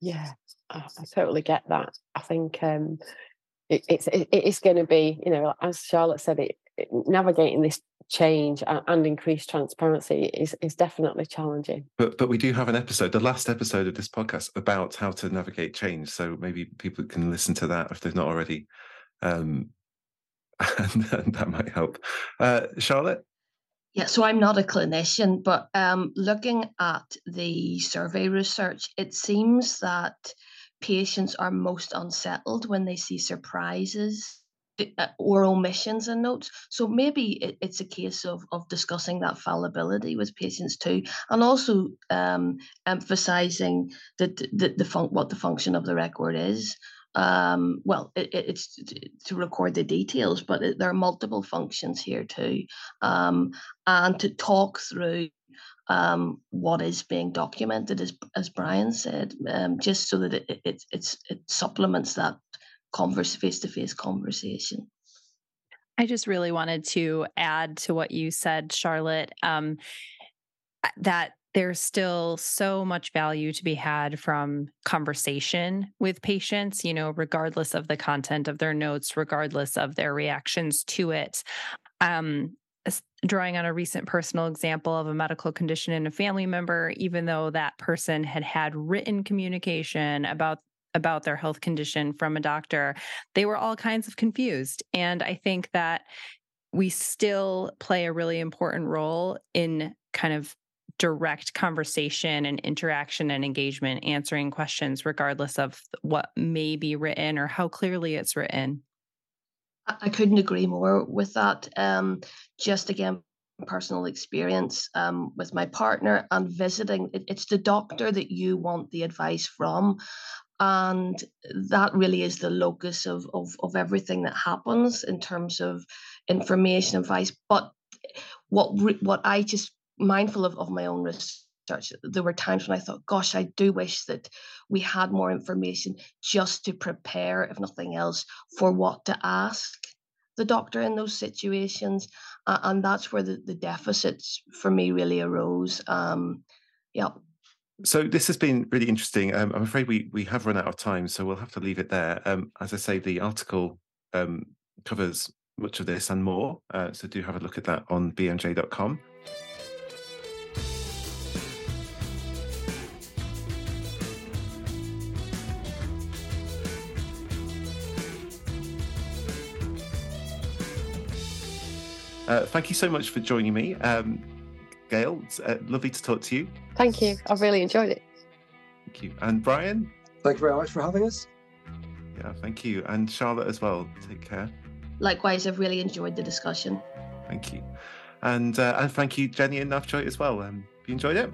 Yeah 0.00 0.32
I, 0.70 0.78
I 0.78 1.04
totally 1.14 1.42
get 1.42 1.62
that. 1.68 1.90
I 2.14 2.20
think 2.20 2.62
um 2.62 2.98
it, 3.68 3.84
it's 3.88 4.06
it, 4.08 4.28
it's 4.32 4.60
going 4.60 4.76
to 4.76 4.84
be 4.84 5.20
you 5.24 5.30
know 5.30 5.54
as 5.60 5.80
charlotte 5.80 6.20
said 6.20 6.38
it, 6.38 6.56
it 6.76 6.88
navigating 6.90 7.62
this 7.62 7.80
change 8.08 8.62
and 8.66 9.06
increase 9.06 9.46
transparency 9.46 10.24
is 10.26 10.54
is 10.60 10.74
definitely 10.74 11.26
challenging. 11.26 11.86
But 11.98 12.18
but 12.18 12.28
we 12.28 12.38
do 12.38 12.52
have 12.52 12.68
an 12.68 12.76
episode, 12.76 13.12
the 13.12 13.20
last 13.20 13.48
episode 13.48 13.86
of 13.86 13.94
this 13.94 14.08
podcast, 14.08 14.50
about 14.56 14.94
how 14.94 15.10
to 15.12 15.28
navigate 15.28 15.74
change. 15.74 16.10
So 16.10 16.36
maybe 16.38 16.66
people 16.66 17.04
can 17.04 17.30
listen 17.30 17.54
to 17.56 17.66
that 17.68 17.90
if 17.90 18.00
they've 18.00 18.14
not 18.14 18.28
already, 18.28 18.66
um, 19.22 19.70
and, 20.78 21.12
and 21.12 21.34
that 21.34 21.48
might 21.48 21.68
help. 21.68 21.98
Uh, 22.38 22.68
Charlotte. 22.78 23.24
Yeah, 23.94 24.06
so 24.06 24.24
I'm 24.24 24.40
not 24.40 24.58
a 24.58 24.62
clinician, 24.62 25.42
but 25.42 25.68
um, 25.72 26.12
looking 26.16 26.68
at 26.78 27.16
the 27.24 27.78
survey 27.78 28.28
research, 28.28 28.90
it 28.98 29.14
seems 29.14 29.78
that 29.78 30.34
patients 30.82 31.34
are 31.34 31.50
most 31.50 31.94
unsettled 31.94 32.68
when 32.68 32.84
they 32.84 32.96
see 32.96 33.16
surprises 33.16 34.42
uh, 34.98 35.06
or 35.18 35.44
omissions 35.44 36.08
in 36.08 36.22
notes. 36.22 36.50
So 36.70 36.86
maybe 36.86 37.42
it, 37.42 37.58
it's 37.60 37.80
a 37.80 37.84
case 37.84 38.24
of 38.24 38.44
of 38.52 38.68
discussing 38.68 39.20
that 39.20 39.38
fallibility 39.38 40.16
with 40.16 40.36
patients 40.36 40.76
too, 40.76 41.02
and 41.30 41.42
also 41.42 41.88
um, 42.10 42.58
emphasizing 42.86 43.90
that 44.18 44.36
the, 44.36 44.74
the 44.76 44.84
fun- 44.84 45.08
what 45.08 45.28
the 45.28 45.36
function 45.36 45.74
of 45.74 45.84
the 45.84 45.94
record 45.94 46.36
is. 46.36 46.76
Um, 47.14 47.80
well, 47.84 48.12
it, 48.14 48.28
it's 48.34 48.78
to 49.24 49.36
record 49.36 49.74
the 49.74 49.84
details, 49.84 50.42
but 50.42 50.62
it, 50.62 50.78
there 50.78 50.90
are 50.90 50.94
multiple 50.94 51.42
functions 51.42 52.02
here 52.02 52.24
too, 52.24 52.64
um, 53.00 53.52
and 53.86 54.20
to 54.20 54.34
talk 54.34 54.78
through 54.78 55.30
um, 55.88 56.40
what 56.50 56.82
is 56.82 57.02
being 57.04 57.32
documented, 57.32 58.00
as 58.00 58.12
as 58.34 58.48
Brian 58.50 58.92
said, 58.92 59.34
um, 59.48 59.78
just 59.78 60.08
so 60.08 60.18
that 60.18 60.34
it, 60.34 60.60
it, 60.64 60.82
it's 60.90 61.16
it 61.30 61.40
supplements 61.46 62.14
that 62.14 62.36
converse 62.92 63.34
face 63.34 63.60
to 63.60 63.68
face 63.68 63.94
conversation. 63.94 64.86
I 65.98 66.06
just 66.06 66.26
really 66.26 66.52
wanted 66.52 66.84
to 66.88 67.26
add 67.36 67.78
to 67.78 67.94
what 67.94 68.10
you 68.10 68.30
said, 68.30 68.72
Charlotte, 68.72 69.32
um, 69.42 69.78
that 70.98 71.32
there's 71.54 71.80
still 71.80 72.36
so 72.36 72.84
much 72.84 73.14
value 73.14 73.50
to 73.50 73.64
be 73.64 73.74
had 73.74 74.20
from 74.20 74.68
conversation 74.84 75.90
with 75.98 76.20
patients, 76.20 76.84
you 76.84 76.92
know, 76.92 77.10
regardless 77.10 77.72
of 77.72 77.88
the 77.88 77.96
content 77.96 78.46
of 78.46 78.58
their 78.58 78.74
notes, 78.74 79.16
regardless 79.16 79.78
of 79.78 79.94
their 79.94 80.12
reactions 80.12 80.84
to 80.84 81.12
it. 81.12 81.42
Um, 82.02 82.56
drawing 83.26 83.56
on 83.56 83.64
a 83.64 83.72
recent 83.72 84.06
personal 84.06 84.46
example 84.46 84.94
of 84.94 85.06
a 85.06 85.14
medical 85.14 85.50
condition 85.50 85.94
in 85.94 86.06
a 86.06 86.10
family 86.10 86.46
member, 86.46 86.92
even 86.96 87.24
though 87.24 87.50
that 87.50 87.76
person 87.78 88.22
had 88.22 88.42
had 88.44 88.76
written 88.76 89.24
communication 89.24 90.26
about 90.26 90.58
about 90.96 91.22
their 91.22 91.36
health 91.36 91.60
condition 91.60 92.12
from 92.14 92.36
a 92.36 92.40
doctor, 92.40 92.96
they 93.34 93.46
were 93.46 93.56
all 93.56 93.76
kinds 93.76 94.08
of 94.08 94.16
confused. 94.16 94.82
And 94.92 95.22
I 95.22 95.34
think 95.34 95.70
that 95.72 96.02
we 96.72 96.88
still 96.88 97.70
play 97.78 98.06
a 98.06 98.12
really 98.12 98.40
important 98.40 98.86
role 98.86 99.38
in 99.54 99.94
kind 100.12 100.34
of 100.34 100.54
direct 100.98 101.52
conversation 101.52 102.46
and 102.46 102.58
interaction 102.60 103.30
and 103.30 103.44
engagement, 103.44 104.04
answering 104.04 104.50
questions, 104.50 105.04
regardless 105.04 105.58
of 105.58 105.80
what 106.02 106.30
may 106.36 106.76
be 106.76 106.96
written 106.96 107.38
or 107.38 107.46
how 107.46 107.68
clearly 107.68 108.14
it's 108.14 108.34
written. 108.34 108.82
I 109.86 110.08
couldn't 110.08 110.38
agree 110.38 110.66
more 110.66 111.04
with 111.04 111.34
that. 111.34 111.68
Um, 111.76 112.22
just 112.58 112.90
again, 112.90 113.22
personal 113.66 114.06
experience 114.06 114.90
um, 114.94 115.32
with 115.36 115.54
my 115.54 115.66
partner 115.66 116.26
and 116.30 116.48
visiting, 116.48 117.10
it, 117.12 117.24
it's 117.28 117.46
the 117.46 117.58
doctor 117.58 118.10
that 118.10 118.30
you 118.30 118.56
want 118.56 118.90
the 118.90 119.02
advice 119.02 119.46
from 119.46 119.98
and 120.58 121.22
that 121.68 121.94
really 121.94 122.22
is 122.22 122.38
the 122.38 122.50
locus 122.50 123.06
of, 123.06 123.26
of, 123.34 123.48
of 123.60 123.76
everything 123.76 124.22
that 124.22 124.36
happens 124.36 125.04
in 125.04 125.20
terms 125.20 125.60
of 125.60 125.84
information 126.28 126.98
advice. 126.98 127.32
But 127.48 127.72
what 128.48 128.70
what 129.02 129.20
i 129.24 129.42
just 129.42 129.72
mindful 129.98 130.44
of, 130.44 130.56
of 130.58 130.70
my 130.70 130.86
own 130.86 131.02
research 131.02 131.92
there 132.02 132.22
were 132.22 132.32
times 132.32 132.68
when 132.68 132.78
i 132.78 132.80
thought 132.80 133.04
gosh 133.06 133.34
i 133.34 133.42
do 133.56 133.72
wish 133.72 134.04
that 134.04 134.28
we 134.68 134.80
had 134.80 135.10
more 135.10 135.32
information 135.32 135.96
just 136.22 136.64
to 136.64 136.72
prepare 136.72 137.44
if 137.44 137.58
nothing 137.58 137.96
else 137.96 138.24
for 138.58 138.70
what 138.70 139.04
to 139.04 139.18
ask 139.22 139.72
the 140.36 140.44
doctor 140.44 140.82
in 140.82 140.94
those 140.94 141.16
situations. 141.16 142.08
Uh, 142.46 142.58
and 142.64 142.84
that's 142.84 143.10
where 143.10 143.22
the, 143.22 143.40
the 143.46 143.54
deficits 143.54 144.42
for 144.52 144.70
me 144.70 144.92
really 144.92 145.22
arose. 145.22 145.80
Um 145.86 146.42
yeah 146.92 147.08
so 147.84 148.02
this 148.02 148.26
has 148.26 148.36
been 148.36 148.66
really 148.70 148.88
interesting. 148.88 149.34
Um, 149.34 149.52
I'm 149.54 149.62
afraid 149.62 149.86
we 149.86 150.08
we 150.12 150.24
have 150.24 150.46
run 150.46 150.56
out 150.56 150.66
of 150.66 150.76
time, 150.76 151.08
so 151.08 151.24
we'll 151.24 151.36
have 151.36 151.52
to 151.52 151.60
leave 151.60 151.78
it 151.78 151.90
there. 151.90 152.22
Um, 152.24 152.52
as 152.60 152.72
I 152.72 152.76
say, 152.76 152.98
the 152.98 153.20
article 153.20 153.78
um, 154.12 154.46
covers 154.84 155.30
much 155.58 155.80
of 155.80 155.86
this 155.86 156.10
and 156.10 156.22
more, 156.22 156.60
uh, 156.74 156.92
so 156.92 157.08
do 157.08 157.22
have 157.22 157.36
a 157.36 157.40
look 157.40 157.58
at 157.58 157.64
that 157.64 157.84
on 157.88 158.12
bmj.com. 158.12 159.00
Uh, 172.28 172.44
thank 172.46 172.68
you 172.68 172.74
so 172.74 172.90
much 172.90 173.10
for 173.10 173.20
joining 173.20 173.54
me. 173.54 173.74
Um, 173.76 174.20
Gail, 174.88 175.20
it's 175.24 175.40
uh, 175.40 175.58
lovely 175.66 175.90
to 175.90 176.02
talk 176.02 176.20
to 176.22 176.36
you. 176.36 176.48
Thank 176.76 177.02
you. 177.02 177.16
I've 177.28 177.40
really 177.40 177.62
enjoyed 177.62 177.90
it. 177.90 178.02
Thank 178.86 179.02
you. 179.02 179.12
And 179.20 179.42
Brian? 179.42 179.90
Thank 180.22 180.36
you 180.36 180.40
very 180.40 180.54
much 180.54 180.70
for 180.70 180.82
having 180.82 181.04
us. 181.04 181.26
Yeah, 182.18 182.32
thank 182.40 182.64
you. 182.64 182.84
And 182.86 183.10
Charlotte 183.10 183.48
as 183.48 183.60
well. 183.60 183.88
Take 184.08 184.26
care. 184.26 184.50
Likewise, 185.00 185.46
I've 185.46 185.58
really 185.58 185.80
enjoyed 185.80 186.16
the 186.16 186.22
discussion. 186.22 186.80
Thank 187.28 187.52
you. 187.52 187.62
And 188.22 188.58
uh, 188.58 188.76
and 188.78 188.90
thank 188.90 189.18
you, 189.18 189.28
Jenny 189.28 189.58
and 189.58 189.70
Navjoyt 189.70 190.06
as 190.06 190.18
well. 190.18 190.40
Um, 190.40 190.64
you 190.86 190.92
enjoyed 190.92 191.16
it? 191.16 191.30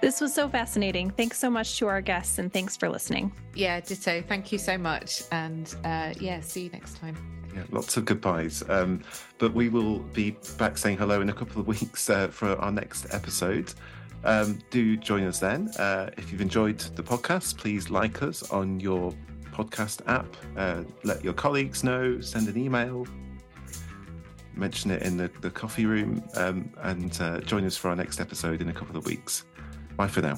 This 0.00 0.20
was 0.20 0.34
so 0.34 0.48
fascinating. 0.48 1.10
Thanks 1.10 1.38
so 1.38 1.48
much 1.48 1.78
to 1.78 1.86
our 1.88 2.02
guests 2.02 2.38
and 2.38 2.52
thanks 2.52 2.76
for 2.76 2.88
listening. 2.88 3.32
Yeah, 3.54 3.80
ditto. 3.80 4.22
Thank 4.22 4.52
you 4.52 4.58
so 4.58 4.76
much. 4.76 5.22
And 5.32 5.74
uh, 5.84 6.12
yeah, 6.20 6.40
see 6.40 6.64
you 6.64 6.70
next 6.70 6.98
time. 6.98 7.35
Yeah, 7.56 7.62
lots 7.70 7.96
of 7.96 8.04
goodbyes. 8.04 8.62
Um, 8.68 9.02
but 9.38 9.54
we 9.54 9.70
will 9.70 10.00
be 10.00 10.36
back 10.58 10.76
saying 10.76 10.98
hello 10.98 11.22
in 11.22 11.30
a 11.30 11.32
couple 11.32 11.60
of 11.60 11.66
weeks 11.80 12.10
uh, 12.10 12.28
for 12.28 12.54
our 12.56 12.70
next 12.70 13.06
episode. 13.14 13.72
Um, 14.24 14.58
do 14.70 14.96
join 14.96 15.24
us 15.24 15.38
then. 15.38 15.68
Uh, 15.78 16.10
if 16.18 16.30
you've 16.30 16.40
enjoyed 16.42 16.78
the 16.78 17.02
podcast, 17.02 17.56
please 17.56 17.88
like 17.88 18.22
us 18.22 18.50
on 18.50 18.78
your 18.80 19.14
podcast 19.52 20.02
app. 20.06 20.36
Uh, 20.56 20.82
let 21.02 21.24
your 21.24 21.32
colleagues 21.32 21.82
know, 21.82 22.20
send 22.20 22.48
an 22.48 22.58
email, 22.58 23.06
mention 24.54 24.90
it 24.90 25.02
in 25.02 25.16
the, 25.16 25.30
the 25.40 25.50
coffee 25.50 25.86
room, 25.86 26.22
um, 26.34 26.70
and 26.82 27.18
uh, 27.22 27.40
join 27.40 27.64
us 27.64 27.76
for 27.76 27.88
our 27.88 27.96
next 27.96 28.20
episode 28.20 28.60
in 28.60 28.68
a 28.68 28.72
couple 28.72 28.96
of 28.96 29.06
weeks. 29.06 29.44
Bye 29.96 30.08
for 30.08 30.20
now. 30.20 30.36